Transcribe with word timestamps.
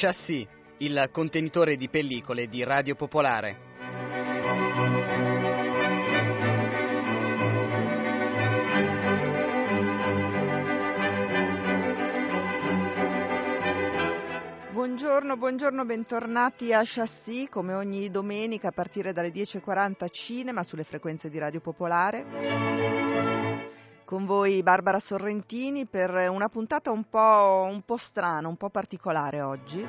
Chassis, 0.00 0.46
il 0.76 1.08
contenitore 1.10 1.74
di 1.74 1.88
pellicole 1.88 2.46
di 2.46 2.62
Radio 2.62 2.94
Popolare. 2.94 3.56
Buongiorno, 14.70 15.36
buongiorno, 15.36 15.84
bentornati 15.84 16.72
a 16.72 16.82
Chassis, 16.84 17.48
come 17.48 17.74
ogni 17.74 18.08
domenica 18.08 18.68
a 18.68 18.70
partire 18.70 19.12
dalle 19.12 19.32
10.40 19.32 20.06
cinema 20.12 20.62
sulle 20.62 20.84
frequenze 20.84 21.28
di 21.28 21.38
Radio 21.38 21.58
Popolare. 21.58 23.07
Con 24.08 24.24
voi 24.24 24.62
Barbara 24.62 25.00
Sorrentini 25.00 25.84
per 25.84 26.30
una 26.30 26.48
puntata 26.48 26.90
un 26.90 27.10
po', 27.10 27.68
un 27.70 27.82
po' 27.84 27.98
strana, 27.98 28.48
un 28.48 28.56
po' 28.56 28.70
particolare 28.70 29.42
oggi 29.42 29.86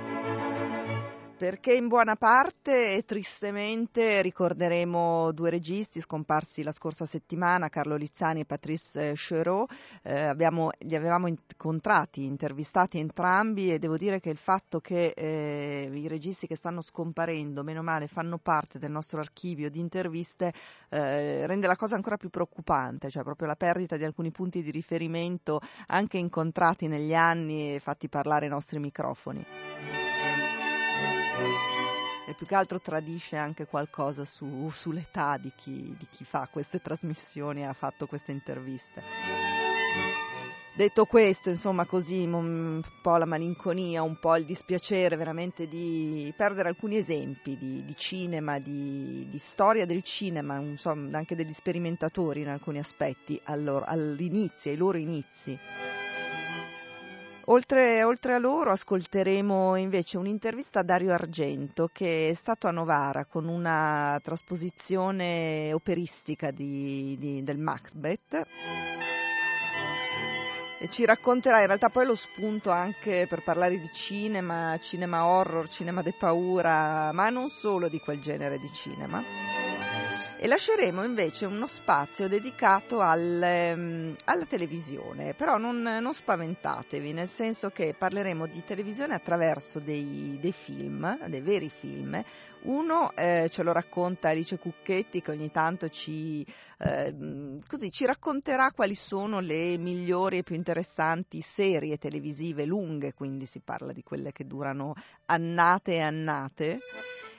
perché 1.39 1.73
in 1.73 1.87
buona 1.87 2.17
parte 2.17 2.95
e 2.95 3.05
tristemente 3.05 4.21
ricorderemo 4.21 5.31
due 5.31 5.49
registi 5.49 6.01
scomparsi 6.01 6.63
la 6.63 6.73
scorsa 6.73 7.05
settimana, 7.05 7.69
Carlo 7.69 7.95
Lizzani 7.95 8.41
e 8.41 8.45
Patrice 8.45 9.13
Chereau. 9.15 9.65
Eh, 10.03 10.21
abbiamo, 10.21 10.71
li 10.79 10.97
avevamo 10.97 11.27
incontrati, 11.27 12.25
intervistati 12.25 12.99
entrambi 12.99 13.71
e 13.71 13.79
devo 13.79 13.95
dire 13.95 14.19
che 14.19 14.29
il 14.29 14.37
fatto 14.37 14.81
che 14.81 15.13
eh, 15.15 15.89
i 15.89 16.09
registi 16.09 16.45
che 16.45 16.57
stanno 16.57 16.81
scomparendo, 16.81 17.63
meno 17.63 17.83
male, 17.83 18.07
fanno 18.07 18.37
parte 18.37 18.77
del 18.77 18.91
nostro 18.91 19.21
archivio 19.21 19.69
di 19.69 19.79
interviste 19.79 20.51
eh, 20.89 21.47
rende 21.47 21.67
la 21.67 21.77
cosa 21.77 21.95
ancora 21.95 22.17
più 22.17 22.27
preoccupante, 22.29 23.09
cioè 23.09 23.23
proprio 23.23 23.47
la 23.47 23.55
perdita 23.55 23.95
di 23.95 24.03
alcuni 24.03 24.31
punti 24.31 24.61
di 24.61 24.71
riferimento 24.71 25.61
anche 25.87 26.17
incontrati 26.17 26.87
negli 26.89 27.15
anni 27.15 27.75
e 27.75 27.79
fatti 27.79 28.09
parlare 28.09 28.43
ai 28.43 28.51
nostri 28.51 28.77
microfoni 28.79 29.68
e 32.29 32.35
più 32.35 32.45
che 32.45 32.53
altro 32.53 32.79
tradisce 32.79 33.37
anche 33.37 33.65
qualcosa 33.65 34.23
su, 34.23 34.69
sull'età 34.69 35.37
di 35.37 35.51
chi, 35.55 35.95
di 35.97 36.07
chi 36.11 36.23
fa 36.23 36.47
queste 36.51 36.79
trasmissioni 36.79 37.61
e 37.61 37.65
ha 37.65 37.73
fatto 37.73 38.05
queste 38.05 38.31
interviste. 38.31 39.01
Detto 40.75 41.05
questo, 41.05 41.49
insomma, 41.49 41.85
così 41.85 42.23
un 42.23 42.81
po' 43.01 43.17
la 43.17 43.25
malinconia, 43.25 44.03
un 44.03 44.19
po' 44.19 44.35
il 44.37 44.45
dispiacere 44.45 45.15
veramente 45.15 45.67
di 45.67 46.31
perdere 46.37 46.69
alcuni 46.69 46.97
esempi 46.97 47.57
di, 47.57 47.83
di 47.83 47.95
cinema, 47.95 48.59
di, 48.59 49.27
di, 49.27 49.37
storia 49.39 49.87
del 49.87 50.03
cinema, 50.03 50.57
insomma, 50.59 51.17
anche 51.17 51.35
degli 51.35 51.51
sperimentatori 51.51 52.41
in 52.41 52.49
alcuni 52.49 52.77
aspetti, 52.77 53.41
allora, 53.45 53.87
all'inizio, 53.87 54.69
ai 54.69 54.77
loro 54.77 54.99
inizi. 54.99 55.57
Oltre, 57.51 58.03
oltre, 58.03 58.35
a 58.35 58.37
loro 58.37 58.71
ascolteremo 58.71 59.75
invece 59.75 60.19
un'intervista 60.19 60.81
a 60.81 60.83
Dario 60.83 61.13
Argento 61.13 61.89
che 61.91 62.27
è 62.27 62.33
stato 62.35 62.67
a 62.67 62.71
Novara 62.71 63.25
con 63.25 63.47
una 63.47 64.19
trasposizione 64.23 65.73
operistica 65.73 66.51
di, 66.51 67.17
di, 67.17 67.43
del 67.43 67.57
Macbeth. 67.57 68.45
E 70.79 70.87
ci 70.89 71.05
racconterà 71.05 71.61
in 71.61 71.65
realtà 71.65 71.89
poi 71.89 72.05
lo 72.05 72.15
spunto 72.15 72.69
anche 72.69 73.25
per 73.27 73.43
parlare 73.43 73.79
di 73.79 73.89
cinema, 73.91 74.77
cinema 74.79 75.25
horror, 75.25 75.69
cinema 75.69 76.03
de 76.03 76.13
paura, 76.17 77.11
ma 77.13 77.31
non 77.31 77.49
solo 77.49 77.87
di 77.87 77.99
quel 77.99 78.21
genere 78.21 78.59
di 78.59 78.71
cinema 78.71 79.48
e 80.41 80.47
lasceremo 80.47 81.03
invece 81.03 81.45
uno 81.45 81.67
spazio 81.67 82.29
dedicato 82.29 83.01
al, 83.01 83.73
um, 83.75 84.15
alla 84.23 84.45
televisione, 84.45 85.33
però 85.33 85.57
non, 85.57 85.81
non, 85.81 86.13
spaventatevi, 86.13 87.11
nel 87.11 87.27
senso 87.27 87.71
che 87.71 87.93
parleremo 87.93 88.47
di 88.47 88.63
televisione 88.63 89.15
attraverso 89.15 89.79
dei, 89.79 90.37
dei 90.39 90.53
film, 90.53 91.27
dei 91.27 91.41
veri 91.41 91.69
film. 91.69 92.23
Uno 92.61 93.11
eh, 93.15 93.49
ce 93.49 93.63
lo 93.63 93.73
racconta 93.73 94.29
Alice 94.29 94.57
Cucchetti 94.57 95.21
che 95.21 95.31
ogni 95.31 95.51
tanto 95.51 95.89
ci, 95.89 96.45
eh, 96.77 97.13
così, 97.67 97.91
ci 97.91 98.05
racconterà 98.05 98.71
quali 98.71 98.95
sono 98.95 99.41
le 99.41 99.77
migliori 99.77 100.37
e 100.37 100.43
più 100.43 100.55
interessanti 100.55 101.41
serie 101.41 101.97
televisive 101.97 102.63
lunghe, 102.63 103.13
quindi 103.13 103.45
si 103.45 103.59
parla 103.59 103.91
di 103.91 104.03
quelle 104.03 104.31
che 104.31 104.47
durano 104.47 104.93
annate 105.25 105.95
e 105.95 105.99
annate 105.99 106.79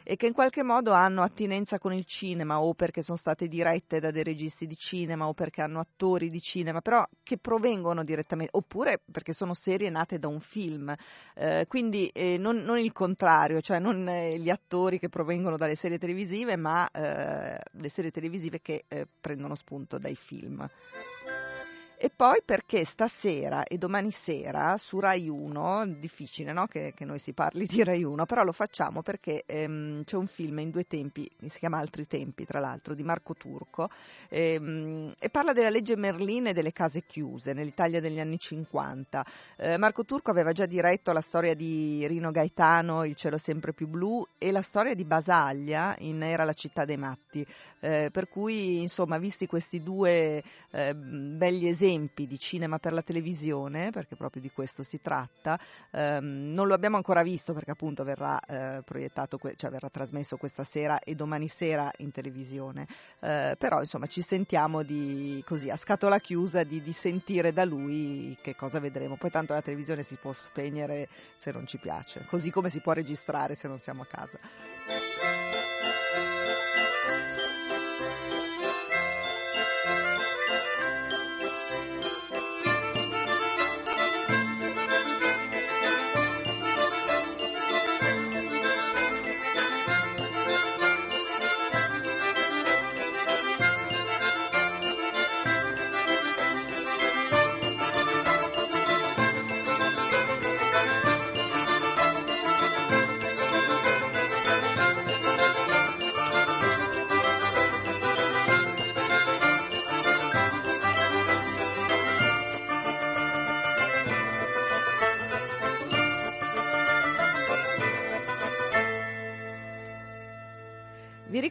e 0.02 0.16
che 0.16 0.26
in 0.26 0.32
qualche 0.32 0.62
modo 0.62 0.92
hanno 0.92 1.22
attinenza 1.22 1.78
con 1.78 1.92
il 1.92 2.04
cinema 2.04 2.60
o 2.60 2.74
perché 2.74 3.02
sono 3.02 3.16
state 3.16 3.48
dirette 3.48 4.00
da 4.00 4.10
dei 4.10 4.22
registi 4.22 4.66
di 4.66 4.76
cinema 4.76 5.26
o 5.26 5.34
perché 5.34 5.62
hanno 5.62 5.80
attori 5.80 6.30
di 6.30 6.40
cinema, 6.40 6.80
però 6.80 7.06
che 7.22 7.38
provengono 7.38 8.04
direttamente, 8.04 8.56
oppure 8.56 9.00
perché 9.10 9.32
sono 9.32 9.54
serie 9.54 9.90
nate 9.90 10.18
da 10.18 10.28
un 10.28 10.40
film. 10.40 10.94
Eh, 11.34 11.64
quindi 11.68 12.08
eh, 12.08 12.36
non, 12.38 12.56
non, 12.56 12.78
il 12.78 12.92
contrario, 12.92 13.60
cioè 13.60 13.78
non 13.78 14.08
eh, 14.08 14.38
gli 14.38 14.50
attori 14.50 14.98
che 14.98 15.08
provengono 15.08 15.56
dalle 15.56 15.74
serie 15.74 15.98
televisive, 15.98 16.56
ma 16.56 16.88
eh, 16.90 17.58
le 17.70 17.88
serie 17.88 18.10
televisive 18.10 18.60
che 18.60 18.84
eh, 18.88 19.06
prendono 19.20 19.54
spunto 19.54 19.98
dai 19.98 20.14
film. 20.14 20.68
E 22.02 22.08
poi 22.08 22.40
perché 22.42 22.86
stasera 22.86 23.64
e 23.64 23.76
domani 23.76 24.10
sera 24.10 24.78
su 24.78 25.00
Rai 25.00 25.28
1, 25.28 25.96
difficile 25.98 26.50
no? 26.50 26.66
che, 26.66 26.94
che, 26.96 27.04
noi 27.04 27.18
si 27.18 27.34
parli 27.34 27.66
di 27.66 27.84
Rai 27.84 28.02
1, 28.02 28.24
però 28.24 28.42
lo 28.42 28.52
facciamo 28.52 29.02
perché 29.02 29.42
ehm, 29.44 30.04
c'è 30.04 30.16
un 30.16 30.26
film 30.26 30.60
in 30.60 30.70
due 30.70 30.86
tempi, 30.86 31.30
si 31.44 31.58
chiama 31.58 31.76
Altri 31.76 32.06
tempi 32.06 32.46
tra 32.46 32.58
l'altro, 32.58 32.94
di 32.94 33.02
Marco 33.02 33.34
Turco, 33.34 33.90
ehm, 34.30 35.12
e 35.18 35.28
parla 35.28 35.52
della 35.52 35.68
legge 35.68 35.94
Merlin 35.94 36.46
e 36.46 36.52
delle 36.54 36.72
case 36.72 37.04
chiuse 37.04 37.52
nell'Italia 37.52 38.00
degli 38.00 38.18
anni 38.18 38.38
50. 38.38 39.26
Eh, 39.56 39.76
Marco 39.76 40.06
Turco 40.06 40.30
aveva 40.30 40.52
già 40.52 40.64
diretto 40.64 41.12
la 41.12 41.20
storia 41.20 41.54
di 41.54 42.06
Rino 42.06 42.30
Gaetano, 42.30 43.04
Il 43.04 43.14
cielo 43.14 43.36
sempre 43.36 43.74
più 43.74 43.86
blu, 43.86 44.26
e 44.38 44.50
la 44.52 44.62
storia 44.62 44.94
di 44.94 45.04
Basaglia 45.04 45.94
in 45.98 46.22
Era 46.22 46.44
la 46.44 46.54
città 46.54 46.86
dei 46.86 46.96
matti, 46.96 47.46
eh, 47.80 48.08
per 48.10 48.26
cui 48.30 48.80
insomma 48.80 49.18
visti 49.18 49.46
questi 49.46 49.82
due 49.82 50.42
eh, 50.70 50.94
belli 50.94 51.68
esempi, 51.68 51.88
esempi 51.90 52.26
di 52.26 52.38
cinema 52.38 52.78
per 52.78 52.92
la 52.92 53.02
televisione, 53.02 53.90
perché 53.90 54.14
proprio 54.16 54.40
di 54.40 54.50
questo 54.50 54.82
si 54.82 55.00
tratta. 55.00 55.58
Um, 55.90 56.52
non 56.52 56.66
lo 56.66 56.74
abbiamo 56.74 56.96
ancora 56.96 57.22
visto 57.22 57.52
perché 57.52 57.72
appunto 57.72 58.04
verrà 58.04 58.38
eh, 58.40 58.82
proiettato, 58.82 59.38
que- 59.38 59.54
cioè 59.56 59.70
verrà 59.70 59.88
trasmesso 59.90 60.36
questa 60.36 60.64
sera 60.64 61.00
e 61.00 61.14
domani 61.14 61.48
sera 61.48 61.90
in 61.98 62.12
televisione. 62.12 62.86
Uh, 63.18 63.56
però 63.58 63.80
insomma 63.80 64.06
ci 64.06 64.22
sentiamo 64.22 64.82
di, 64.82 65.42
così 65.46 65.70
a 65.70 65.76
scatola 65.76 66.18
chiusa 66.18 66.62
di, 66.62 66.80
di 66.80 66.92
sentire 66.92 67.52
da 67.52 67.64
lui 67.64 68.36
che 68.40 68.54
cosa 68.54 68.78
vedremo. 68.78 69.16
Poi 69.16 69.30
tanto 69.30 69.52
la 69.52 69.62
televisione 69.62 70.02
si 70.02 70.16
può 70.16 70.32
spegnere 70.32 71.08
se 71.36 71.50
non 71.50 71.66
ci 71.66 71.78
piace, 71.78 72.24
così 72.26 72.50
come 72.50 72.70
si 72.70 72.80
può 72.80 72.92
registrare 72.92 73.54
se 73.54 73.68
non 73.68 73.78
siamo 73.78 74.02
a 74.02 74.06
casa. 74.06 74.38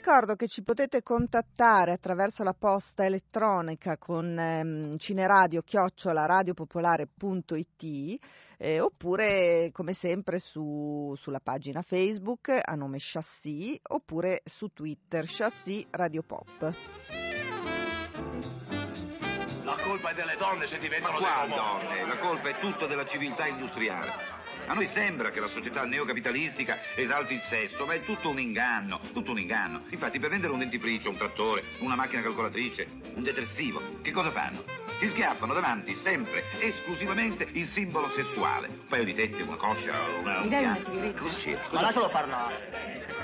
Ricordo 0.10 0.36
che 0.36 0.48
ci 0.48 0.64
potete 0.64 1.04
contattare 1.04 1.92
attraverso 1.92 2.44
la 2.44 2.56
posta 2.58 3.06
elettronica 3.06 3.96
con 4.00 4.40
ehm, 4.40 4.98
cineradio 4.98 5.62
chiocciola 5.62 6.26
radiopopolare.it 6.26 8.18
eh, 8.58 8.80
oppure 8.80 9.70
come 9.72 9.94
sempre 9.94 10.40
su, 10.40 11.14
sulla 11.16 11.40
pagina 11.40 11.84
Facebook 11.84 12.50
a 12.60 12.74
nome 12.74 12.98
Chassis 13.00 13.82
oppure 13.84 14.42
su 14.46 14.70
Twitter 14.74 15.26
Chassis 15.28 15.86
Radio 15.92 16.24
Pop. 16.24 16.60
La 19.64 19.78
colpa 19.84 20.10
è 20.10 20.16
delle 20.16 20.38
donne 20.38 20.66
se 20.66 20.80
diventano 20.80 21.20
Ma 21.20 21.46
donne? 21.46 22.08
La 22.08 22.18
colpa 22.18 22.50
è 22.50 22.60
tutta 22.60 22.88
della 22.88 23.06
civiltà 23.06 23.46
industriale. 23.46 24.49
A 24.70 24.74
noi 24.76 24.86
sembra 24.90 25.32
che 25.32 25.40
la 25.40 25.48
società 25.48 25.84
neocapitalistica 25.84 26.78
esalti 26.96 27.34
il 27.34 27.42
sesso, 27.50 27.88
ma 27.88 27.96
è 27.96 28.04
tutto 28.04 28.30
un 28.30 28.40
inganno, 28.40 29.00
tutto 29.12 29.32
un 29.32 29.40
inganno. 29.40 29.82
Infatti 29.90 30.20
per 30.20 30.30
vendere 30.30 30.54
un 30.54 30.60
dentifricio, 30.60 31.10
un 31.10 31.18
trattore, 31.18 31.64
una 31.80 31.96
macchina 31.96 32.22
calcolatrice, 32.22 32.88
un 33.16 33.24
detersivo, 33.24 33.82
che 34.04 34.12
cosa 34.12 34.30
fanno? 34.30 34.64
ti 35.00 35.08
schiaffano 35.08 35.54
davanti 35.54 35.96
sempre 36.04 36.44
esclusivamente 36.60 37.48
il 37.54 37.68
simbolo 37.68 38.10
sessuale. 38.10 38.68
Un 38.68 38.88
paio 38.90 39.06
di 39.06 39.16
tette, 39.16 39.42
una 39.42 39.56
coscia, 39.56 39.94
una... 40.20 40.42
Mi 40.42 40.50
dai 40.50 40.66
una? 40.66 40.78
Ma 41.72 41.82
lascialo 41.82 42.10
parlare. 42.10 43.19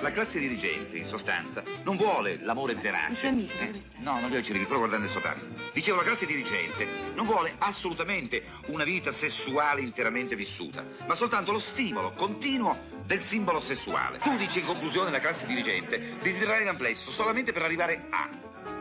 La 0.00 0.12
classe 0.12 0.38
dirigente, 0.38 0.96
in 0.96 1.06
sostanza, 1.06 1.62
non 1.82 1.96
vuole 1.96 2.38
l'amore 2.42 2.74
verace. 2.74 3.28
Eh? 3.28 3.82
No, 3.98 4.20
non 4.20 4.30
li 4.30 4.36
ho 4.36 4.42
cerchi, 4.42 4.64
provo 4.64 4.80
guardando 4.80 5.06
il 5.06 5.12
soltanto. 5.12 5.44
Dicevo, 5.72 5.96
la 5.96 6.04
classe 6.04 6.24
dirigente 6.24 6.86
non 7.14 7.26
vuole 7.26 7.54
assolutamente 7.58 8.44
una 8.66 8.84
vita 8.84 9.10
sessuale 9.10 9.80
interamente 9.80 10.36
vissuta, 10.36 10.84
ma 11.06 11.14
soltanto 11.16 11.50
lo 11.50 11.58
stimolo 11.58 12.12
continuo 12.12 12.96
del 13.06 13.22
simbolo 13.22 13.60
sessuale. 13.60 14.18
Tu 14.18 14.36
dici 14.36 14.60
in 14.60 14.66
conclusione 14.66 15.10
la 15.10 15.20
classe 15.20 15.46
dirigente 15.46 16.16
desidererai 16.22 16.64
l'amplesso 16.64 17.10
solamente 17.10 17.52
per 17.52 17.62
arrivare 17.62 18.06
a. 18.10 18.28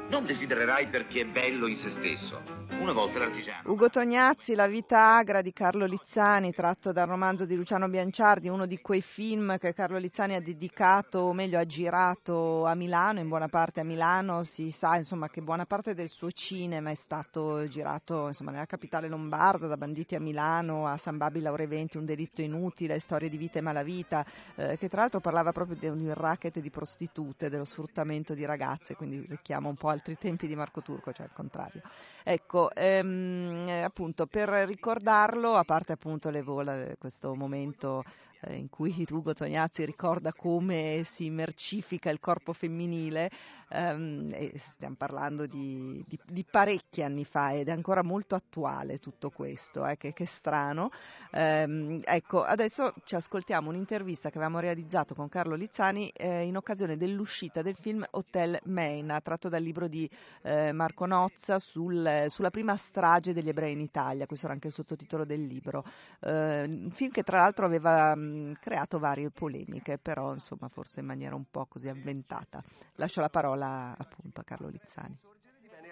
Non 0.10 0.26
desidererai 0.26 0.88
perché 0.88 1.22
è 1.22 1.26
bello 1.26 1.68
in 1.68 1.78
se 1.78 1.90
stesso. 1.90 2.57
Una 2.80 2.94
volta 2.94 3.20
l'artigiano. 3.20 3.70
Ugo 3.70 3.90
Tognazzi, 3.90 4.56
La 4.56 4.68
vita 4.68 5.18
agra 5.18 5.42
di 5.42 5.52
Carlo 5.52 5.86
Lizzani, 5.86 6.54
tratto 6.54 6.94
dal 6.94 7.08
romanzo 7.08 7.46
di 7.46 7.56
Luciano 7.56 7.90
Bianciardi, 7.90 8.48
uno 8.48 8.66
di 8.66 8.80
quei 8.80 9.02
film 9.02 9.58
che 9.58 9.74
Carlo 9.74 9.98
Lizzani 9.98 10.36
ha 10.36 10.42
dedicato, 10.42 11.20
o 11.20 11.34
meglio 11.34 11.60
ha 11.60 11.66
girato 11.66 12.66
a 12.66 12.76
Milano, 12.76 13.20
in 13.20 13.28
buona 13.28 13.50
parte 13.50 13.82
a 13.82 13.84
Milano, 13.84 14.44
si 14.44 14.72
sa 14.72 14.96
insomma 14.96 15.28
che 15.28 15.42
buona 15.42 15.66
parte 15.66 15.94
del 15.94 16.08
suo 16.08 16.32
cinema 16.32 16.90
è 16.90 16.94
stato 16.94 17.68
girato 17.68 18.28
insomma, 18.28 18.52
nella 18.52 18.66
capitale 18.66 19.10
lombarda, 19.10 19.68
da 19.68 19.76
Banditi 19.76 20.16
a 20.16 20.22
Milano, 20.22 20.88
a 20.88 20.96
San 20.96 21.18
Babi 21.18 21.42
Laureventi, 21.42 21.98
Un 21.98 22.06
delitto 22.06 22.42
inutile, 22.42 23.00
Storie 23.00 23.28
di 23.28 23.38
vita 23.38 23.60
e 23.60 23.62
malavita, 23.62 24.26
eh, 24.56 24.78
che 24.78 24.88
tra 24.88 25.02
l'altro 25.02 25.20
parlava 25.20 25.52
proprio 25.52 25.76
di 25.78 25.88
un 25.88 26.14
racket 26.14 26.60
di 26.60 26.70
prostitute, 26.70 27.50
dello 27.50 27.66
sfruttamento 27.66 28.34
di 28.34 28.46
ragazze, 28.46 28.96
quindi 28.96 29.26
richiama 29.28 29.68
un 29.68 29.76
po' 29.76 29.90
altri 29.90 30.18
tempi 30.18 30.48
di 30.48 30.56
Marco 30.56 30.82
Turco, 30.82 31.12
cioè 31.12 31.26
al 31.26 31.34
contrario. 31.34 31.82
Ecco, 32.24 32.67
ehm, 32.74 33.82
appunto 33.84 34.26
per 34.26 34.50
ricordarlo, 34.50 35.56
a 35.56 35.64
parte 35.64 35.94
appunto 35.94 36.30
le 36.30 36.42
vola, 36.42 36.96
questo 36.98 37.36
momento 37.36 38.04
in 38.50 38.70
cui 38.70 39.06
Ugo 39.10 39.34
Tognazzi 39.34 39.86
ricorda 39.86 40.34
come 40.34 41.02
si 41.06 41.30
mercifica 41.30 42.10
il 42.10 42.20
corpo 42.20 42.54
femminile, 42.54 43.30
ehm, 43.70 44.34
stiamo 44.56 44.96
parlando 44.96 45.46
di, 45.46 46.04
di, 46.08 46.20
di, 46.26 46.46
parecchi 46.50 47.02
anni 47.04 47.26
fa 47.26 47.54
ed 47.54 47.68
è 47.68 47.72
ancora 47.72 48.04
molto 48.04 48.36
attuale 48.36 49.00
tutto 49.00 49.30
questo, 49.30 49.86
eh, 49.86 49.98
che, 49.98 50.14
che, 50.14 50.26
strano. 50.26 50.92
Ehm, 51.32 52.00
ecco, 52.04 52.44
adesso 52.44 52.94
ci 53.04 53.16
ascoltiamo 53.16 53.70
un'intervista 53.70 54.30
che 54.30 54.38
avevamo 54.38 54.60
realizzato 54.60 55.16
con 55.16 55.30
Carlo 55.30 55.56
Lizzani 55.56 56.10
eh, 56.10 56.44
in 56.44 56.56
occasione 56.58 56.98
dell'uscita 56.98 57.62
del 57.62 57.76
film 57.76 58.06
Hotel 58.12 58.60
Maine, 58.66 59.20
tratto 59.22 59.50
dal 59.50 59.62
libro 59.62 59.88
di 59.88 60.10
eh, 60.44 60.72
Marco 60.72 61.06
Nozza 61.06 61.60
sul, 61.60 62.26
sulla 62.28 62.50
prima 62.50 62.78
strage 62.78 63.34
degli 63.34 63.50
ebrei 63.50 63.74
in 63.74 63.82
Italia, 63.82 64.26
questo 64.26 64.46
era 64.46 64.54
anche 64.54 64.68
il 64.68 64.74
sottotitolo 64.74 65.26
del 65.26 65.46
libro. 65.46 65.84
Eh, 66.20 66.64
un 66.64 66.92
film 66.92 67.12
che 67.12 67.24
tra 67.24 67.40
l'altro 67.40 67.66
aveva 67.66 68.16
creato 68.60 69.00
varie 69.00 69.30
polemiche, 69.32 69.98
però 69.98 70.34
insomma 70.34 70.68
forse 70.70 71.00
in 71.00 71.06
maniera 71.06 71.36
un 71.36 71.46
po' 71.50 71.66
così 71.66 71.90
avventata. 71.90 72.64
Lascio 72.96 73.22
la 73.22 73.30
parola 73.30 73.96
appunto 73.98 74.42
a 74.42 74.44
Carlo 74.44 74.68
Lizzani 74.68 75.18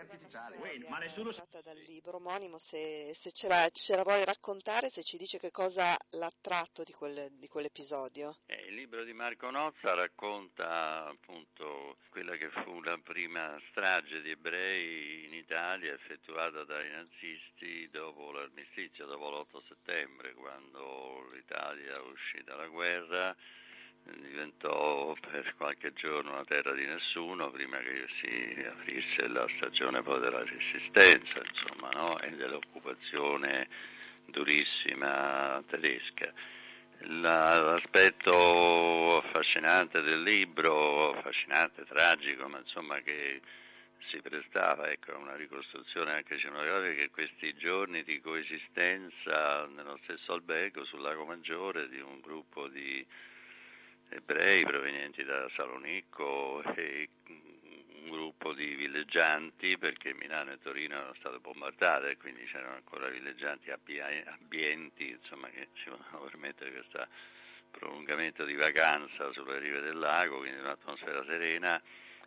artificiale. 0.06 0.58
Uè, 0.58 0.78
ma 0.90 0.98
nessuno 0.98 1.34
dal 1.64 1.78
libro 1.88 2.18
omonimo, 2.18 2.58
se, 2.58 3.14
se 3.14 3.32
ce, 3.32 3.48
la, 3.48 3.70
ce, 3.72 3.96
la, 3.96 4.04
vuoi 4.04 4.24
raccontare, 4.24 4.90
se 4.90 5.04
ci 5.04 5.18
dice 5.18 5.38
che 5.38 5.52
cosa 5.52 5.98
l'ha 6.12 6.32
tratto 6.42 6.84
di, 6.84 6.92
quel, 6.92 7.32
di 7.34 7.48
quell'episodio. 7.48 8.38
Eh, 8.46 8.66
il 8.68 8.76
libro 8.76 9.04
di 9.04 9.14
Marco 9.14 9.50
Nozza 9.50 9.94
racconta 9.94 11.06
appunto 11.08 11.98
quella 12.10 12.36
che 12.38 12.50
fu 12.50 12.82
la 12.82 12.98
prima 12.98 13.60
strage 13.70 14.22
di 14.22 14.32
ebrei 14.32 15.26
in 15.26 15.34
Italia 15.34 15.94
effettuata 15.94 16.64
dai 16.64 16.90
nazisti 16.92 17.90
dopo 17.90 18.32
l'armistizio, 18.32 19.06
dopo 19.06 19.30
l'8 19.30 19.68
settembre, 19.68 20.34
quando 20.34 21.30
l'Italia 21.32 21.94
uscì 22.04 22.44
dalla 22.44 22.68
guerra 22.68 23.36
diventò 24.14 25.16
per 25.20 25.54
qualche 25.58 25.94
giorno 25.94 26.34
una 26.34 26.46
terra 26.46 26.74
di 26.74 26.86
nessuno 26.86 27.50
prima 27.50 27.78
che 27.80 28.06
si 28.20 28.66
aprisse 28.68 29.28
la 29.28 29.48
stagione 29.58 30.04
poi 30.04 30.20
della 30.20 30.44
resistenza 30.44 31.42
insomma, 31.44 31.90
no? 31.90 32.20
e 32.20 32.30
dell'occupazione 32.32 33.68
durissima 34.26 35.64
tedesca. 35.68 36.32
La, 37.08 37.60
l'aspetto 37.60 39.18
affascinante 39.18 40.02
del 40.02 40.24
libro, 40.24 41.12
affascinante, 41.12 41.84
tragico, 41.86 42.48
ma 42.48 42.60
insomma 42.60 43.00
che 43.02 43.42
si 44.10 44.22
prestava 44.22 44.90
ecco, 44.90 45.12
a 45.12 45.18
una 45.18 45.36
ricostruzione 45.36 46.14
anche 46.14 46.38
cinematografica 46.38 47.02
che 47.02 47.10
questi 47.10 47.54
giorni 47.58 48.04
di 48.04 48.22
coesistenza 48.22 49.66
nello 49.66 50.00
stesso 50.04 50.34
albergo 50.34 50.86
sul 50.86 51.02
Lago 51.02 51.26
Maggiore 51.26 51.90
di 51.90 52.00
un 52.00 52.22
gruppo 52.22 52.68
di 52.68 53.06
ebrei 54.16 54.64
provenienti 54.64 55.24
da 55.24 55.50
Salonicco 55.56 56.64
e 56.76 57.10
un 57.28 58.10
gruppo 58.10 58.54
di 58.54 58.74
villeggianti 58.76 59.78
perché 59.78 60.14
Milano 60.14 60.54
e 60.54 60.60
Torino 60.60 60.96
erano 60.96 61.14
state 61.16 61.40
bombardate 61.40 62.12
e 62.12 62.18
quindi 62.18 62.46
c'erano 62.46 62.76
ancora 62.76 63.10
villeggianti 63.10 63.72
abbienti 63.72 65.10
insomma, 65.10 65.50
che 65.50 65.68
ci 65.74 65.90
potevano 65.90 66.26
permettere 66.26 66.72
questo 66.72 67.08
prolungamento 67.72 68.46
di 68.46 68.56
vacanza 68.56 69.32
sulle 69.34 69.60
rive 69.60 69.82
del 69.82 69.98
lago, 69.98 70.38
quindi 70.38 70.60
un'atmosfera 70.60 71.26
serena 71.26 71.82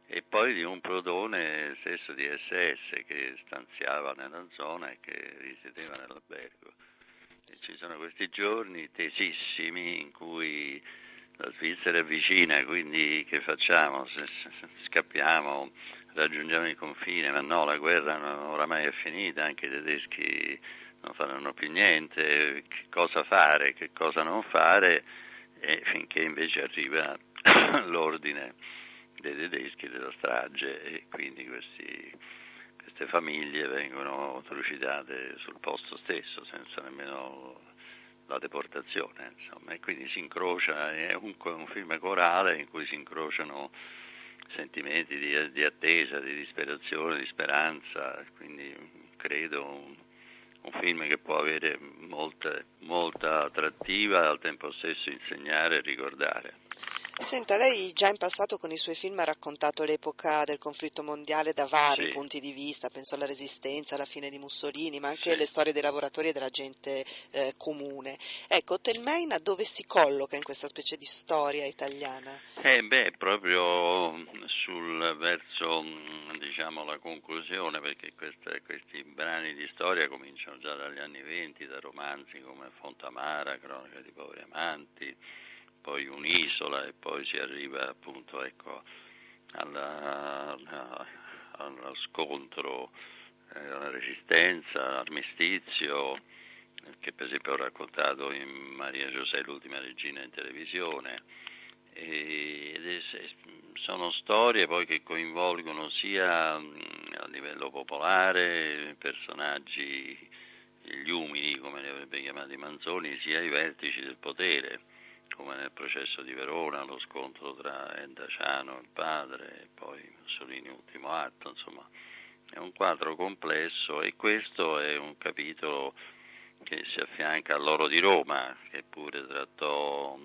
e 0.07 0.23
poi 0.23 0.55
di 0.55 0.63
un 0.63 0.81
protone 0.81 1.77
stesso 1.81 2.13
di 2.13 2.25
SS 2.25 3.05
che 3.07 3.37
stanziava 3.47 4.13
nella 4.13 4.45
zona 4.53 4.91
e 4.91 4.99
che 5.01 5.37
risiedeva 5.39 5.95
nell'albergo. 5.97 6.73
E 7.51 7.57
ci 7.61 7.77
sono 7.77 7.97
questi 7.97 8.29
giorni 8.29 8.91
tesissimi 8.91 10.01
in 10.01 10.13
cui 10.13 10.83
la 11.39 11.53
Svizzera 11.57 11.99
è 11.99 12.05
vicina, 12.05 12.65
quindi 12.65 13.25
che 13.29 13.41
facciamo? 13.41 14.07
Se, 14.07 14.27
se 14.43 14.69
scappiamo, 14.87 15.71
raggiungiamo 16.15 16.69
il 16.69 16.77
confine, 16.77 17.31
ma 17.31 17.41
no, 17.41 17.65
la 17.65 17.77
guerra 17.77 18.41
oramai 18.41 18.87
è 18.87 18.91
finita, 18.91 19.45
anche 19.45 19.67
i 19.67 19.71
tedeschi 19.71 20.59
non 21.03 21.15
faranno 21.15 21.53
più 21.53 21.71
niente, 21.71 22.65
che 22.67 22.87
cosa 22.91 23.23
fare, 23.23 23.75
che 23.75 23.91
cosa 23.93 24.25
non 24.25 24.43
fare, 24.45 25.05
e 25.61 25.81
finché 25.85 26.23
invece 26.23 26.63
arriva 26.63 27.17
l'ordine 27.87 28.55
dei 29.21 29.37
tedeschi 29.37 29.89
della 29.89 30.13
strage 30.17 30.83
e 30.83 31.05
quindi 31.09 31.47
questi, 31.47 32.13
queste 32.83 33.07
famiglie 33.07 33.69
vengono 33.69 34.43
trucidate 34.45 35.35
sul 35.39 35.59
posto 35.61 35.97
stesso 35.99 36.45
senza 36.47 36.83
nemmeno 36.83 37.61
la 38.29 38.39
deportazione, 38.39 39.33
insomma, 39.37 39.73
e 39.73 39.81
quindi 39.81 40.09
si 40.09 40.19
incrocia, 40.19 40.95
è 40.95 41.15
un, 41.15 41.35
un 41.39 41.67
film 41.69 41.99
corale 41.99 42.59
in 42.59 42.69
cui 42.69 42.87
si 42.87 42.95
incrociano 42.95 43.71
sentimenti 44.55 45.19
di, 45.19 45.51
di, 45.53 45.65
attesa, 45.65 46.21
di 46.21 46.35
disperazione, 46.35 47.19
di 47.19 47.27
speranza, 47.27 48.25
quindi 48.37 48.75
credo 49.17 49.65
un, 49.65 49.95
un 50.63 50.73
film 50.81 51.07
che 51.07 51.19
può 51.19 51.39
avere 51.39 51.79
molta, 52.01 52.63
molta 52.81 53.45
attrattiva 53.45 54.23
e 54.23 54.27
al 54.27 54.39
tempo 54.39 54.71
stesso 54.73 55.11
insegnare 55.11 55.79
e 55.79 55.81
ricordare. 55.81 56.55
Senta, 57.21 57.57
lei 57.57 57.93
già 57.93 58.09
in 58.09 58.17
passato 58.17 58.59
con 58.59 58.71
i 58.71 58.77
suoi 58.77 58.95
film 58.95 59.19
ha 59.19 59.25
raccontato 59.25 59.83
l'epoca 59.83 60.45
del 60.45 60.57
conflitto 60.57 61.03
mondiale 61.03 61.53
da 61.53 61.67
vari 61.67 62.03
sì. 62.03 62.09
punti 62.11 62.39
di 62.39 62.53
vista, 62.53 62.89
penso 62.89 63.17
alla 63.17 63.27
resistenza, 63.27 63.97
alla 63.97 64.05
fine 64.05 64.31
di 64.31 64.39
Mussolini, 64.39 65.01
ma 65.01 65.09
anche 65.09 65.33
sì. 65.33 65.37
le 65.37 65.45
storie 65.45 65.73
dei 65.73 65.83
lavoratori 65.83 66.29
e 66.29 66.33
della 66.33 66.49
gente 66.49 67.05
eh, 67.33 67.55
comune. 67.57 68.17
Ecco, 68.47 68.75
Hotel 68.75 69.03
Maine 69.03 69.41
dove 69.43 69.65
si 69.65 69.85
colloca 69.85 70.37
in 70.37 70.45
questa 70.45 70.69
specie 70.69 70.97
di 70.97 71.05
storia 71.05 71.67
italiana? 71.67 72.41
Eh 72.63 72.83
beh, 72.83 73.13
proprio 73.19 74.15
sul 74.47 75.17
verso 75.19 75.85
diciamo 76.39 76.85
la 76.85 76.99
conclusione, 76.99 77.81
perché 77.81 78.13
queste, 78.15 78.63
questi 78.65 79.03
brani 79.03 79.55
di 79.55 79.69
storia 79.75 80.09
cominciano 80.09 80.57
già 80.59 80.75
dagli 80.77 81.01
anni 81.01 81.21
venti, 81.23 81.67
da 81.67 81.81
romanzi 81.81 82.41
come 82.41 82.71
Fontamara, 82.79 83.59
Cronaca 83.59 84.01
di 84.01 84.13
poveri 84.13 84.43
amanti 84.49 85.17
poi 85.89 86.07
un'isola 86.07 86.85
e 86.85 86.93
poi 86.93 87.25
si 87.25 87.39
arriva 87.39 87.89
appunto 87.89 88.45
ecco, 88.45 88.83
alla, 89.53 90.53
alla, 90.53 91.07
allo 91.53 91.95
scontro, 91.95 92.91
eh, 93.55 93.59
alla 93.59 93.89
resistenza, 93.89 94.85
all'armistizio, 94.85 96.19
che 97.01 97.13
per 97.15 97.27
esempio 97.27 97.53
ho 97.53 97.57
raccontato 97.57 98.33
in 98.33 98.51
Maria 98.77 99.11
Giuseppe, 99.11 99.51
l'ultima 99.51 99.79
regina 99.79 100.23
in 100.23 100.31
televisione. 100.31 101.23
è, 101.95 103.01
sono 103.81 104.11
storie 104.11 104.67
poi 104.67 104.85
che 104.85 105.03
coinvolgono 105.03 105.89
sia 105.89 106.53
a 106.53 107.27
livello 107.29 107.71
popolare 107.71 108.95
personaggi, 108.99 110.19
gli 110.83 111.09
umili 111.09 111.57
come 111.57 111.81
li 111.81 111.89
avrebbe 111.89 112.21
chiamati 112.21 112.59
Manzoni, 112.59 113.19
sia 113.21 113.41
i 113.41 113.49
vertici 113.49 114.03
del 114.03 114.17
potere 114.17 114.97
come 115.35 115.57
nel 115.57 115.73
processo 115.73 116.23
di 116.23 116.33
Verona, 116.33 116.85
lo 116.85 116.99
scontro 117.01 117.55
tra 117.55 117.97
Endaciano, 117.99 118.79
il 118.81 118.89
padre, 118.93 119.63
e 119.63 119.69
poi 119.75 120.01
Mussolini, 120.21 120.69
ultimo 120.69 121.11
atto, 121.11 121.51
insomma, 121.51 121.87
è 122.51 122.59
un 122.59 122.73
quadro 122.73 123.15
complesso 123.15 124.03
e 124.03 124.15
questo 124.17 124.79
è 124.79 124.97
un 124.97 125.17
capitolo 125.19 125.95
che 126.65 126.85
si 126.87 127.01
affianca 127.01 127.55
all'Oro 127.55 127.89
di 127.89 127.99
Roma, 127.99 128.57
che 128.71 128.83
pure 128.83 129.27
trattò 129.27 130.19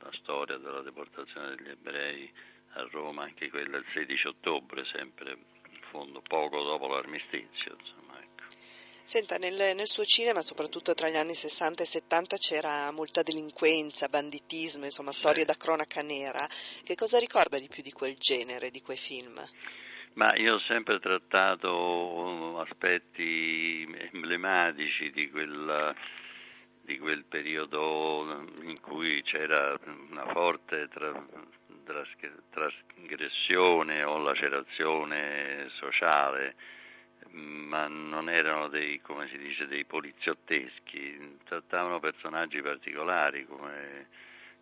la 0.00 0.10
storia 0.12 0.56
della 0.56 0.82
deportazione 0.82 1.54
degli 1.54 1.70
ebrei 1.70 2.30
a 2.74 2.86
Roma, 2.90 3.24
anche 3.24 3.50
quella 3.50 3.78
il 3.78 3.86
16 3.92 4.28
ottobre, 4.28 4.84
sempre 4.84 5.32
in 5.32 5.80
fondo 5.90 6.20
poco 6.20 6.62
dopo 6.62 6.88
l'armistizio. 6.88 7.76
Insomma. 7.78 7.99
Senta, 9.10 9.38
nel, 9.38 9.74
nel, 9.74 9.88
suo 9.88 10.04
cinema, 10.04 10.40
soprattutto 10.40 10.94
tra 10.94 11.08
gli 11.08 11.16
anni 11.16 11.34
60 11.34 11.82
e 11.82 11.84
70, 11.84 12.36
c'era 12.36 12.92
molta 12.92 13.24
delinquenza, 13.24 14.06
banditismo, 14.06 14.84
insomma, 14.84 15.10
storie 15.10 15.44
da 15.44 15.56
cronaca 15.56 16.00
nera. 16.00 16.46
Che 16.84 16.94
cosa 16.94 17.18
ricorda 17.18 17.58
di 17.58 17.66
più 17.66 17.82
di 17.82 17.90
quel 17.90 18.14
genere, 18.14 18.70
di 18.70 18.80
quei 18.80 18.96
film? 18.96 19.34
Ma 20.12 20.32
io 20.36 20.54
ho 20.54 20.58
sempre 20.60 21.00
trattato 21.00 22.60
aspetti 22.60 23.84
emblematici 24.12 25.10
di 25.10 25.28
quel, 25.28 25.92
di 26.82 26.96
quel 27.00 27.24
periodo 27.24 28.46
in 28.62 28.78
cui 28.80 29.24
c'era 29.24 29.76
una 30.08 30.30
forte 30.30 30.86
tra, 30.86 31.26
trasgressione 32.50 34.04
o 34.04 34.18
lacerazione 34.18 35.66
sociale, 35.80 36.54
ma 37.30 37.86
non 37.86 38.28
erano 38.28 38.68
dei, 38.68 39.00
come 39.00 39.28
si 39.28 39.38
dice, 39.38 39.66
dei 39.66 39.84
poliziotteschi, 39.84 41.38
trattavano 41.44 42.00
personaggi 42.00 42.60
particolari 42.60 43.46
come 43.46 44.08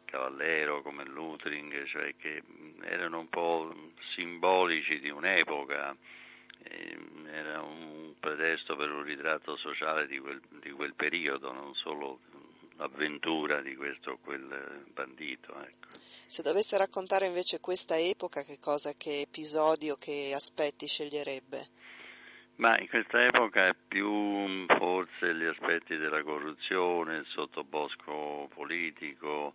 Cavallero, 0.04 0.82
come 0.82 1.04
Lutring, 1.04 1.86
cioè 1.86 2.14
che 2.16 2.42
erano 2.82 3.20
un 3.20 3.28
po' 3.28 3.74
simbolici 4.14 5.00
di 5.00 5.10
un'epoca, 5.10 5.96
era 7.30 7.62
un 7.62 8.14
pretesto 8.18 8.76
per 8.76 8.90
un 8.90 9.02
ritratto 9.02 9.56
sociale 9.56 10.06
di 10.06 10.18
quel, 10.18 10.40
di 10.60 10.70
quel 10.70 10.94
periodo, 10.94 11.52
non 11.52 11.74
solo 11.74 12.20
l'avventura 12.76 13.60
di 13.60 13.74
questo 13.76 14.12
o 14.12 14.18
quel 14.18 14.84
bandito. 14.92 15.54
Ecco. 15.60 15.88
Se 16.26 16.42
dovesse 16.42 16.76
raccontare 16.76 17.26
invece 17.26 17.60
questa 17.60 17.98
epoca, 17.98 18.42
che 18.42 18.58
cosa, 18.60 18.92
che 18.96 19.20
episodio, 19.20 19.94
che 19.96 20.32
aspetti 20.34 20.86
sceglierebbe? 20.86 21.68
Ma 22.58 22.76
in 22.78 22.88
questa 22.88 23.24
epoca 23.24 23.68
è 23.68 23.74
più 23.86 24.66
forse 24.66 25.32
gli 25.32 25.44
aspetti 25.44 25.96
della 25.96 26.24
corruzione, 26.24 27.18
il 27.18 27.26
sottobosco 27.26 28.50
politico, 28.52 29.54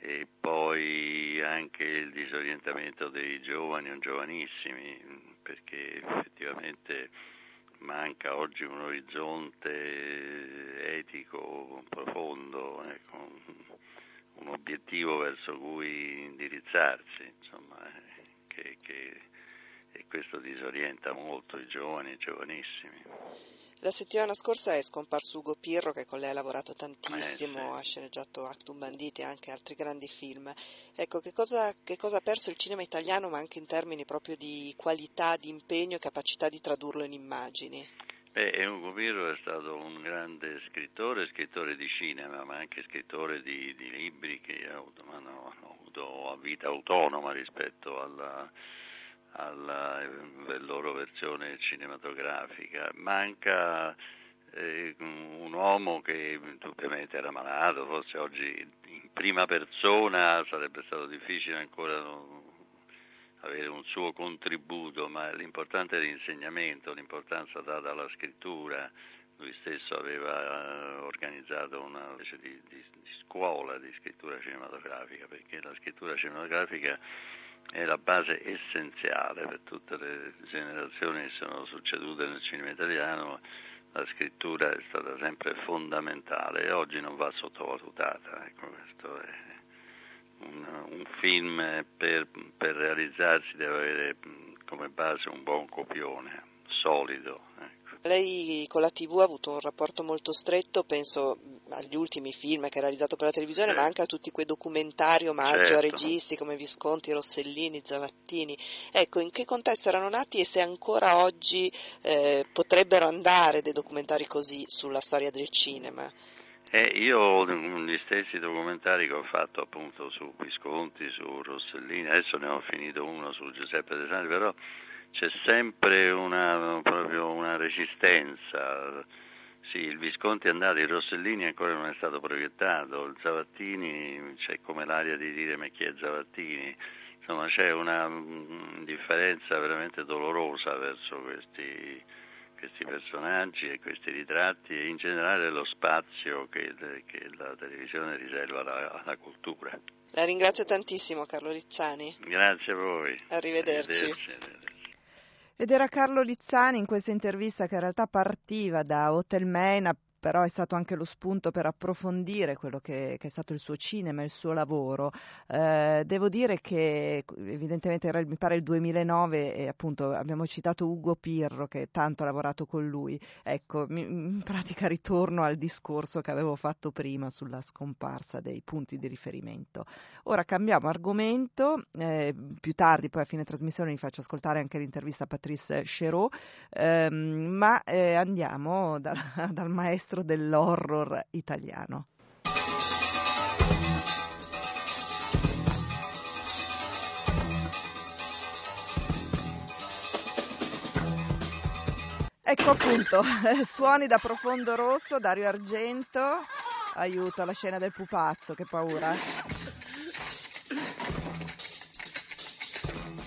e 0.00 0.26
poi 0.40 1.40
anche 1.40 1.84
il 1.84 2.10
disorientamento 2.10 3.08
dei 3.08 3.40
giovani 3.40 3.90
o 3.90 3.98
giovanissimi, 3.98 5.00
perché 5.42 6.02
effettivamente 6.04 7.10
manca 7.78 8.36
oggi 8.36 8.64
un 8.64 8.80
orizzonte 8.80 10.96
etico 10.98 11.84
profondo, 11.88 12.82
ecco, 12.82 13.30
un 14.34 14.48
obiettivo 14.48 15.18
verso 15.18 15.56
cui 15.56 16.24
indirizzarsi, 16.24 17.32
insomma, 17.38 17.76
che, 18.48 18.76
che, 18.82 19.20
e 19.98 20.04
questo 20.06 20.38
disorienta 20.38 21.12
molto 21.12 21.58
i 21.58 21.66
giovani 21.66 22.12
i 22.12 22.18
giovanissimi. 22.18 23.02
La 23.80 23.90
settimana 23.90 24.34
scorsa 24.34 24.74
è 24.74 24.82
scomparso 24.82 25.38
Ugo 25.38 25.56
Pirro 25.60 25.92
che 25.92 26.04
con 26.04 26.18
lei 26.18 26.30
ha 26.30 26.34
lavorato 26.34 26.74
tantissimo, 26.74 27.58
eh, 27.58 27.62
sì. 27.62 27.78
ha 27.78 27.82
sceneggiato 27.82 28.46
Actum 28.46 28.78
Banditi 28.78 29.20
e 29.20 29.24
anche 29.24 29.52
altri 29.52 29.76
grandi 29.76 30.08
film. 30.08 30.52
Ecco, 30.96 31.20
che 31.20 31.32
cosa, 31.32 31.72
che 31.84 31.96
cosa, 31.96 32.16
ha 32.16 32.20
perso 32.20 32.50
il 32.50 32.56
cinema 32.56 32.82
italiano 32.82 33.28
ma 33.28 33.38
anche 33.38 33.58
in 33.58 33.66
termini 33.66 34.04
proprio 34.04 34.36
di 34.36 34.74
qualità, 34.76 35.36
di 35.36 35.48
impegno 35.48 35.96
e 35.96 36.00
capacità 36.00 36.48
di 36.48 36.60
tradurlo 36.60 37.04
in 37.04 37.12
immagini? 37.12 37.86
Beh, 38.32 38.66
Ugo 38.66 38.92
Pirro 38.92 39.32
è 39.32 39.38
stato 39.40 39.76
un 39.76 40.02
grande 40.02 40.60
scrittore, 40.68 41.28
scrittore 41.28 41.76
di 41.76 41.88
cinema, 41.88 42.44
ma 42.44 42.56
anche 42.56 42.82
scrittore 42.82 43.42
di, 43.42 43.74
di 43.76 43.90
libri 43.90 44.40
che 44.40 44.68
hanno 44.68 45.54
avuto 45.62 46.36
vita 46.40 46.66
autonoma 46.66 47.32
rispetto 47.32 48.00
alla 48.00 48.50
alla 49.32 50.02
eh, 50.02 50.58
loro 50.58 50.92
versione 50.92 51.58
cinematografica. 51.58 52.90
Manca 52.94 53.94
eh, 54.52 54.94
un 54.98 55.52
uomo 55.52 56.00
che 56.02 56.40
indubbiamente 56.42 57.16
era 57.16 57.30
malato, 57.30 57.86
forse 57.86 58.18
oggi 58.18 58.68
in 58.86 59.12
prima 59.12 59.46
persona 59.46 60.44
sarebbe 60.48 60.82
stato 60.86 61.06
difficile 61.06 61.58
ancora 61.58 62.02
avere 63.40 63.68
un 63.68 63.84
suo 63.84 64.12
contributo, 64.12 65.08
ma 65.08 65.30
l'importante 65.32 65.96
è 65.96 66.00
l'insegnamento, 66.00 66.92
l'importanza 66.92 67.60
data 67.60 67.90
alla 67.90 68.08
scrittura. 68.10 68.90
Lui 69.36 69.52
stesso 69.60 69.96
aveva 69.96 70.42
eh, 70.42 70.94
organizzato 71.02 71.80
una 71.80 72.10
specie 72.14 72.38
di, 72.38 72.60
di, 72.68 72.82
di 72.90 73.10
scuola 73.22 73.78
di 73.78 73.92
scrittura 73.98 74.40
cinematografica, 74.40 75.26
perché 75.28 75.60
la 75.62 75.74
scrittura 75.76 76.16
cinematografica 76.16 76.98
è 77.70 77.84
la 77.84 77.98
base 77.98 78.40
essenziale 78.44 79.46
per 79.46 79.60
tutte 79.64 79.96
le 79.96 80.34
generazioni 80.50 81.22
che 81.22 81.32
sono 81.38 81.64
succedute 81.66 82.26
nel 82.26 82.42
cinema 82.42 82.70
italiano. 82.70 83.40
La 83.92 84.04
scrittura 84.14 84.70
è 84.70 84.78
stata 84.88 85.16
sempre 85.18 85.54
fondamentale 85.64 86.64
e 86.64 86.72
oggi 86.72 87.00
non 87.00 87.16
va 87.16 87.30
sottovalutata. 87.32 88.46
Ecco, 88.46 88.68
questo 88.68 89.20
è 89.20 89.48
un, 90.40 90.66
un 90.90 91.04
film 91.20 91.84
per, 91.96 92.28
per, 92.56 92.76
realizzarsi 92.76 93.56
deve 93.56 93.74
avere 93.74 94.16
come 94.66 94.88
base 94.88 95.28
un 95.28 95.42
buon 95.42 95.68
copione, 95.68 96.42
solido. 96.68 97.40
Ecco. 97.58 97.96
Lei 98.02 98.66
con 98.68 98.82
la 98.82 98.90
TV 98.90 99.18
ha 99.20 99.24
avuto 99.24 99.52
un 99.52 99.60
rapporto 99.60 100.02
molto 100.02 100.32
stretto, 100.32 100.84
penso 100.84 101.38
agli 101.70 101.96
ultimi 101.96 102.32
film 102.32 102.68
che 102.68 102.78
ha 102.78 102.82
realizzato 102.82 103.16
per 103.16 103.26
la 103.26 103.32
televisione, 103.32 103.68
certo. 103.68 103.80
ma 103.80 103.86
anche 103.86 104.02
a 104.02 104.06
tutti 104.06 104.30
quei 104.30 104.46
documentari 104.46 105.28
omaggio 105.28 105.64
certo. 105.64 105.78
a 105.78 105.80
registi 105.80 106.36
come 106.36 106.56
Visconti, 106.56 107.12
Rossellini, 107.12 107.82
Zavattini. 107.84 108.56
Ecco, 108.92 109.20
in 109.20 109.30
che 109.30 109.44
contesto 109.44 109.88
erano 109.88 110.08
nati 110.08 110.40
e 110.40 110.44
se 110.44 110.60
ancora 110.60 111.16
oggi 111.18 111.70
eh, 112.02 112.44
potrebbero 112.52 113.06
andare 113.06 113.62
dei 113.62 113.72
documentari 113.72 114.26
così 114.26 114.64
sulla 114.66 115.00
storia 115.00 115.30
del 115.30 115.48
cinema? 115.48 116.10
Eh, 116.70 116.98
io 116.98 117.46
gli 117.46 117.98
stessi 118.04 118.38
documentari 118.38 119.06
che 119.06 119.14
ho 119.14 119.22
fatto 119.24 119.62
appunto 119.62 120.10
su 120.10 120.34
Visconti, 120.38 121.08
su 121.10 121.42
Rossellini, 121.42 122.06
adesso 122.08 122.36
ne 122.36 122.48
ho 122.48 122.60
finito 122.68 123.04
uno 123.04 123.32
su 123.32 123.50
Giuseppe 123.52 123.96
De 123.96 124.06
Sani, 124.06 124.28
però 124.28 124.52
c'è 125.12 125.28
sempre 125.46 126.10
una, 126.10 126.80
proprio 126.82 127.30
una 127.30 127.56
resistenza. 127.56 129.04
Sì, 129.70 129.78
il 129.78 129.98
Visconti 129.98 130.46
è 130.46 130.50
andato, 130.50 130.78
il 130.78 130.88
Rossellini 130.88 131.44
ancora 131.44 131.74
non 131.74 131.86
è 131.86 131.94
stato 131.98 132.20
proiettato, 132.20 133.04
il 133.04 133.16
Zavattini 133.20 134.34
c'è 134.36 134.60
come 134.62 134.86
l'aria 134.86 135.16
di 135.16 135.32
dire 135.32 135.56
ma 135.56 135.66
chi 135.68 135.84
è 135.84 135.92
Zavattini? 136.00 136.74
Insomma 137.18 137.46
c'è 137.48 137.70
una 137.72 138.08
differenza 138.84 139.58
veramente 139.58 140.04
dolorosa 140.04 140.74
verso 140.78 141.20
questi, 141.20 142.02
questi 142.58 142.84
personaggi 142.86 143.68
e 143.68 143.78
questi 143.78 144.10
ritratti 144.10 144.72
e 144.72 144.88
in 144.88 144.96
generale 144.96 145.50
lo 145.50 145.64
spazio 145.64 146.48
che, 146.48 146.74
che 147.04 147.28
la 147.36 147.54
televisione 147.56 148.16
riserva 148.16 148.60
alla, 148.60 149.02
alla 149.02 149.16
cultura. 149.18 149.78
La 150.12 150.24
ringrazio 150.24 150.64
tantissimo 150.64 151.26
Carlo 151.26 151.50
Lizzani. 151.50 152.16
Grazie 152.20 152.72
a 152.72 152.76
voi. 152.76 153.14
Arrivederci, 153.28 154.04
arrivederci. 154.04 154.77
Ed 155.60 155.72
era 155.72 155.88
Carlo 155.88 156.22
Lizzani 156.22 156.78
in 156.78 156.86
questa 156.86 157.10
intervista 157.10 157.66
che 157.66 157.74
in 157.74 157.80
realtà 157.80 158.06
partiva 158.06 158.84
da 158.84 159.12
Hotel 159.12 159.44
Maine, 159.44 159.88
però 160.18 160.42
è 160.42 160.48
stato 160.48 160.74
anche 160.74 160.94
lo 160.94 161.04
spunto 161.04 161.50
per 161.50 161.66
approfondire 161.66 162.56
quello 162.56 162.78
che, 162.80 163.16
che 163.18 163.26
è 163.26 163.30
stato 163.30 163.52
il 163.52 163.58
suo 163.58 163.76
cinema, 163.76 164.22
il 164.22 164.30
suo 164.30 164.52
lavoro. 164.52 165.12
Eh, 165.46 166.02
devo 166.04 166.28
dire 166.28 166.60
che 166.60 167.24
evidentemente 167.36 168.08
era 168.08 168.20
mi 168.24 168.36
pare 168.36 168.56
il 168.56 168.62
2009 168.62 169.54
e 169.54 169.68
appunto 169.68 170.12
abbiamo 170.12 170.46
citato 170.46 170.88
Ugo 170.88 171.14
Pirro 171.14 171.66
che 171.66 171.88
tanto 171.90 172.22
ha 172.22 172.26
lavorato 172.26 172.66
con 172.66 172.88
lui. 172.88 173.18
Ecco, 173.42 173.86
mi, 173.88 174.02
in 174.02 174.42
pratica 174.42 174.86
ritorno 174.88 175.42
al 175.42 175.56
discorso 175.56 176.20
che 176.20 176.30
avevo 176.30 176.56
fatto 176.56 176.90
prima 176.90 177.30
sulla 177.30 177.62
scomparsa 177.62 178.40
dei 178.40 178.62
punti 178.64 178.98
di 178.98 179.06
riferimento. 179.06 179.84
Ora 180.24 180.44
cambiamo 180.44 180.88
argomento, 180.88 181.84
eh, 181.92 182.34
più 182.60 182.72
tardi 182.74 183.08
poi 183.08 183.22
a 183.22 183.24
fine 183.24 183.44
trasmissione 183.44 183.90
vi 183.90 183.98
faccio 183.98 184.20
ascoltare 184.20 184.58
anche 184.60 184.78
l'intervista 184.78 185.24
a 185.24 185.26
Patrice 185.26 185.82
Chéreau, 185.84 186.28
ehm, 186.70 187.46
ma 187.50 187.82
eh, 187.84 188.14
andiamo 188.14 188.98
da, 188.98 189.14
dal 189.50 189.70
maestro 189.70 190.07
dell'horror 190.16 191.26
italiano. 191.30 192.06
Ecco 202.50 202.70
appunto, 202.70 203.22
suoni 203.66 204.06
da 204.06 204.16
profondo 204.16 204.74
rosso, 204.74 205.18
Dario 205.18 205.46
Argento, 205.46 206.38
aiuto 206.94 207.42
alla 207.42 207.52
scena 207.52 207.76
del 207.76 207.92
pupazzo, 207.92 208.54
che 208.54 208.64
paura. 208.64 209.14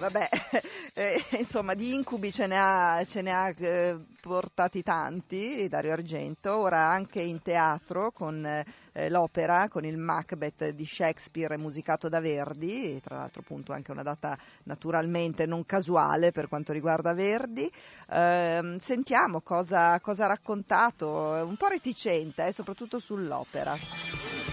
Vabbè, 0.01 0.29
eh, 0.95 1.23
insomma, 1.37 1.75
di 1.75 1.93
incubi 1.93 2.31
ce 2.31 2.47
ne 2.47 2.57
ha, 2.59 3.03
ce 3.05 3.21
ne 3.21 3.31
ha 3.31 3.53
eh, 3.55 3.97
portati 4.19 4.81
tanti, 4.81 5.67
Dario 5.69 5.91
Argento, 5.91 6.57
ora 6.57 6.89
anche 6.89 7.21
in 7.21 7.41
teatro 7.41 8.11
con 8.11 8.43
eh, 8.43 9.09
l'opera, 9.09 9.67
con 9.69 9.85
il 9.85 9.97
Macbeth 9.97 10.69
di 10.69 10.85
Shakespeare 10.85 11.55
musicato 11.57 12.09
da 12.09 12.19
Verdi, 12.19 12.99
tra 13.01 13.17
l'altro 13.17 13.41
appunto 13.41 13.73
anche 13.73 13.91
una 13.91 14.03
data 14.03 14.35
naturalmente 14.63 15.45
non 15.45 15.65
casuale 15.65 16.31
per 16.31 16.47
quanto 16.47 16.73
riguarda 16.73 17.13
Verdi. 17.13 17.71
Ehm, 18.09 18.79
sentiamo 18.79 19.41
cosa, 19.41 19.99
cosa 19.99 20.25
ha 20.25 20.29
raccontato, 20.29 21.07
un 21.09 21.55
po' 21.57 21.67
reticente, 21.67 22.47
eh, 22.47 22.51
soprattutto 22.51 22.97
sull'opera. 22.97 24.50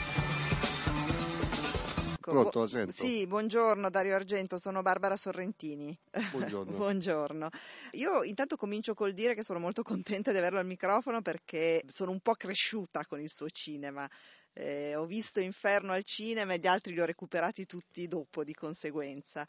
Pronto, 2.31 2.61
la 2.61 2.67
sento. 2.67 2.93
Sì, 2.93 3.27
buongiorno 3.27 3.91
Dario 3.91 4.15
Argento, 4.15 4.59
sono 4.59 4.83
Barbara 4.83 5.17
Sorrentini. 5.17 5.99
Buongiorno. 6.33 6.77
buongiorno. 6.77 7.49
Io 7.93 8.23
intanto 8.23 8.57
comincio 8.57 8.95
col 8.95 9.13
dire 9.13 9.35
che 9.35 9.43
sono 9.43 9.59
molto 9.59 9.83
contenta 9.83 10.31
di 10.31 10.39
averlo 10.39 10.59
al 10.59 10.67
microfono 10.67 11.23
perché 11.23 11.83
sono 11.89 12.11
un 12.11 12.21
po' 12.21 12.35
cresciuta 12.35 13.05
con 13.07 13.21
il 13.21 13.31
suo 13.31 13.49
cinema. 13.49 14.09
Eh, 14.53 14.97
ho 14.97 15.07
visto 15.07 15.41
Inferno 15.41 15.93
al 15.93 16.05
cinema 16.05 16.55
e 16.55 16.59
gli 16.59 16.67
altri 16.67 16.93
li 16.93 17.01
ho 17.01 17.05
recuperati 17.05 17.67
tutti 17.67 18.07
dopo 18.09 18.45
di 18.45 18.55
conseguenza. 18.55 19.47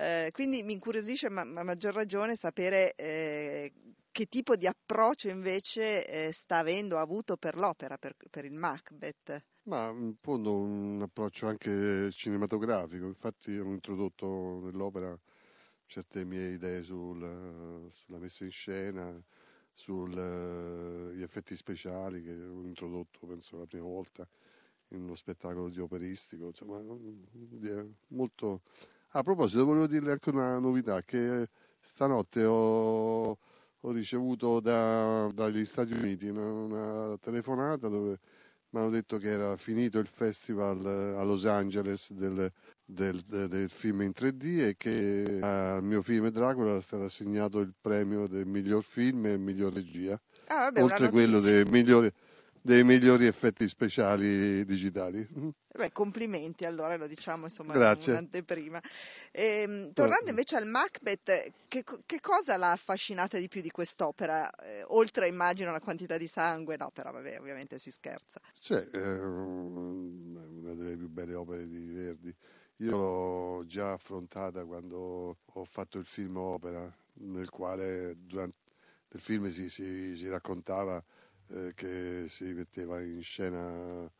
Eh, 0.00 0.30
quindi 0.32 0.62
mi 0.62 0.74
incuriosisce 0.74 1.28
ma, 1.28 1.40
a 1.40 1.64
maggior 1.64 1.92
ragione 1.92 2.36
sapere 2.36 2.94
eh, 2.94 3.72
che 4.12 4.26
tipo 4.26 4.54
di 4.54 4.68
approccio 4.68 5.28
invece 5.28 6.06
eh, 6.06 6.30
sta 6.30 6.58
avendo, 6.58 6.98
ha 6.98 7.00
avuto 7.00 7.36
per 7.36 7.56
l'opera, 7.56 7.98
per, 7.98 8.14
per 8.30 8.44
il 8.44 8.52
Macbeth. 8.52 9.44
Ma 9.64 9.88
in 9.88 10.14
fondo 10.20 10.54
un 10.54 11.02
approccio 11.02 11.48
anche 11.48 12.12
cinematografico, 12.12 13.06
infatti 13.06 13.58
ho 13.58 13.72
introdotto 13.72 14.60
nell'opera 14.62 15.18
certe 15.86 16.24
mie 16.24 16.52
idee 16.52 16.84
sul, 16.84 17.90
sulla 17.92 18.18
messa 18.18 18.44
in 18.44 18.52
scena, 18.52 19.20
sugli 19.72 21.22
effetti 21.22 21.56
speciali 21.56 22.22
che 22.22 22.34
ho 22.34 22.64
introdotto 22.64 23.26
penso 23.26 23.58
la 23.58 23.66
prima 23.66 23.86
volta 23.86 24.24
in 24.90 25.02
uno 25.02 25.16
spettacolo 25.16 25.68
di 25.70 25.80
operistico, 25.80 26.46
insomma, 26.46 26.80
molto... 28.10 28.62
A 29.12 29.22
proposito, 29.22 29.64
volevo 29.64 29.86
dirle 29.86 30.12
anche 30.12 30.28
una 30.28 30.58
novità, 30.58 31.00
che 31.02 31.48
stanotte 31.80 32.44
ho, 32.44 33.30
ho 33.30 33.90
ricevuto 33.90 34.60
da, 34.60 35.30
dagli 35.32 35.64
Stati 35.64 35.94
Uniti 35.94 36.28
una, 36.28 36.42
una 36.42 37.16
telefonata 37.18 37.88
dove 37.88 38.18
mi 38.70 38.80
hanno 38.80 38.90
detto 38.90 39.16
che 39.16 39.30
era 39.30 39.56
finito 39.56 39.98
il 39.98 40.08
festival 40.08 40.84
eh, 40.84 41.18
a 41.18 41.22
Los 41.22 41.46
Angeles 41.46 42.12
del, 42.12 42.52
del, 42.84 43.22
del, 43.26 43.48
del 43.48 43.70
film 43.70 44.02
in 44.02 44.12
3D 44.14 44.60
e 44.60 44.74
che 44.76 45.38
al 45.40 45.82
mio 45.82 46.02
film 46.02 46.28
Dracula 46.28 46.72
era 46.72 46.80
stato 46.82 47.04
assegnato 47.04 47.60
il 47.60 47.72
premio 47.80 48.26
del 48.26 48.44
miglior 48.44 48.84
film 48.84 49.24
e 49.24 49.38
miglior 49.38 49.72
regia, 49.72 50.20
ah, 50.48 50.64
vabbè, 50.64 50.82
oltre 50.82 51.08
quello 51.08 51.40
dei 51.40 51.64
migliori, 51.64 52.12
dei 52.68 52.84
migliori 52.84 53.26
effetti 53.26 53.66
speciali 53.66 54.62
digitali. 54.66 55.26
Beh, 55.74 55.90
complimenti 55.90 56.66
allora, 56.66 56.96
lo 56.96 57.06
diciamo 57.06 57.44
insomma 57.44 57.72
Grazie. 57.72 58.12
un'anteprima. 58.12 58.78
E, 59.32 59.90
tornando 59.94 60.28
invece 60.28 60.56
al 60.56 60.66
Macbeth, 60.66 61.52
che, 61.66 61.82
che, 62.04 62.20
cosa 62.20 62.58
l'ha 62.58 62.72
affascinata 62.72 63.38
di 63.38 63.48
più 63.48 63.62
di 63.62 63.70
quest'opera? 63.70 64.50
Eh, 64.50 64.84
oltre 64.88 65.28
immagino 65.28 65.72
la 65.72 65.80
quantità 65.80 66.18
di 66.18 66.26
sangue, 66.26 66.76
no, 66.76 66.90
però 66.90 67.10
vabbè, 67.10 67.40
ovviamente 67.40 67.78
si 67.78 67.90
scherza. 67.90 68.38
Cioè, 68.60 68.86
è 68.90 69.18
una 69.18 70.74
delle 70.74 70.96
più 70.96 71.08
belle 71.08 71.34
opere 71.34 71.66
di 71.66 71.90
Verdi. 71.90 72.36
Io 72.80 72.96
l'ho 72.96 73.64
già 73.66 73.92
affrontata 73.92 74.62
quando 74.66 75.38
ho 75.42 75.64
fatto 75.64 75.98
il 75.98 76.04
film 76.04 76.36
opera, 76.36 76.94
nel 77.14 77.48
quale 77.48 78.14
durante 78.18 78.58
il 79.12 79.20
film 79.20 79.48
si, 79.48 79.70
si, 79.70 80.14
si 80.14 80.28
raccontava 80.28 81.02
eh, 81.50 81.72
che 81.74 82.26
si 82.28 82.44
metteva 82.52 83.00
in 83.00 83.22
scena 83.22 84.10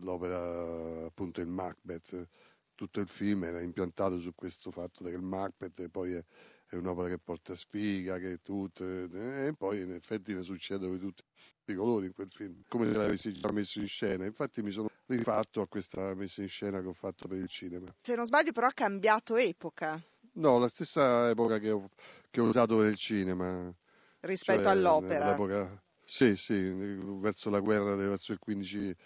l'opera 0.00 1.06
appunto 1.06 1.40
il 1.40 1.46
Macbeth, 1.46 2.28
tutto 2.74 3.00
il 3.00 3.08
film 3.08 3.44
era 3.44 3.60
impiantato 3.60 4.20
su 4.20 4.34
questo 4.34 4.70
fatto 4.70 5.04
che 5.04 5.10
il 5.10 5.22
Macbeth 5.22 5.88
poi 5.88 6.12
è, 6.12 6.24
è 6.66 6.76
un'opera 6.76 7.08
che 7.08 7.18
porta 7.18 7.54
sfiga, 7.54 8.18
che 8.18 8.40
tutto, 8.42 8.84
e 8.84 9.52
poi 9.56 9.80
in 9.80 9.92
effetti 9.92 10.34
ne 10.34 10.42
succedono 10.42 10.92
di 10.92 11.00
tutti 11.00 11.24
i 11.66 11.74
colori 11.74 12.06
in 12.06 12.12
quel 12.12 12.30
film, 12.30 12.62
come 12.68 12.92
se 12.92 12.98
l'avessi 12.98 13.32
già 13.32 13.50
messo 13.52 13.80
in 13.80 13.88
scena. 13.88 14.24
Infatti 14.24 14.62
mi 14.62 14.70
sono 14.70 14.88
rifatto 15.06 15.60
a 15.60 15.66
questa 15.66 16.14
messa 16.14 16.42
in 16.42 16.48
scena 16.48 16.80
che 16.80 16.86
ho 16.86 16.92
fatto 16.92 17.26
per 17.26 17.38
il 17.38 17.48
cinema. 17.48 17.92
Se 18.00 18.14
non 18.14 18.26
sbaglio 18.26 18.52
però 18.52 18.68
ha 18.68 18.72
cambiato 18.72 19.36
epoca. 19.36 20.00
No, 20.34 20.58
la 20.58 20.68
stessa 20.68 21.30
epoca 21.30 21.58
che 21.58 21.70
ho, 21.70 21.90
che 22.30 22.40
ho 22.40 22.44
usato 22.44 22.76
per 22.76 22.86
il 22.88 22.96
cinema. 22.96 23.74
Rispetto 24.20 24.62
cioè, 24.62 24.72
all'opera. 24.72 25.30
L'epoca, 25.30 25.82
sì, 26.10 26.36
sì, 26.36 26.54
verso 27.20 27.50
la 27.50 27.60
guerra, 27.60 27.94
verso 27.94 28.32
il 28.32 28.38
15 28.38 28.96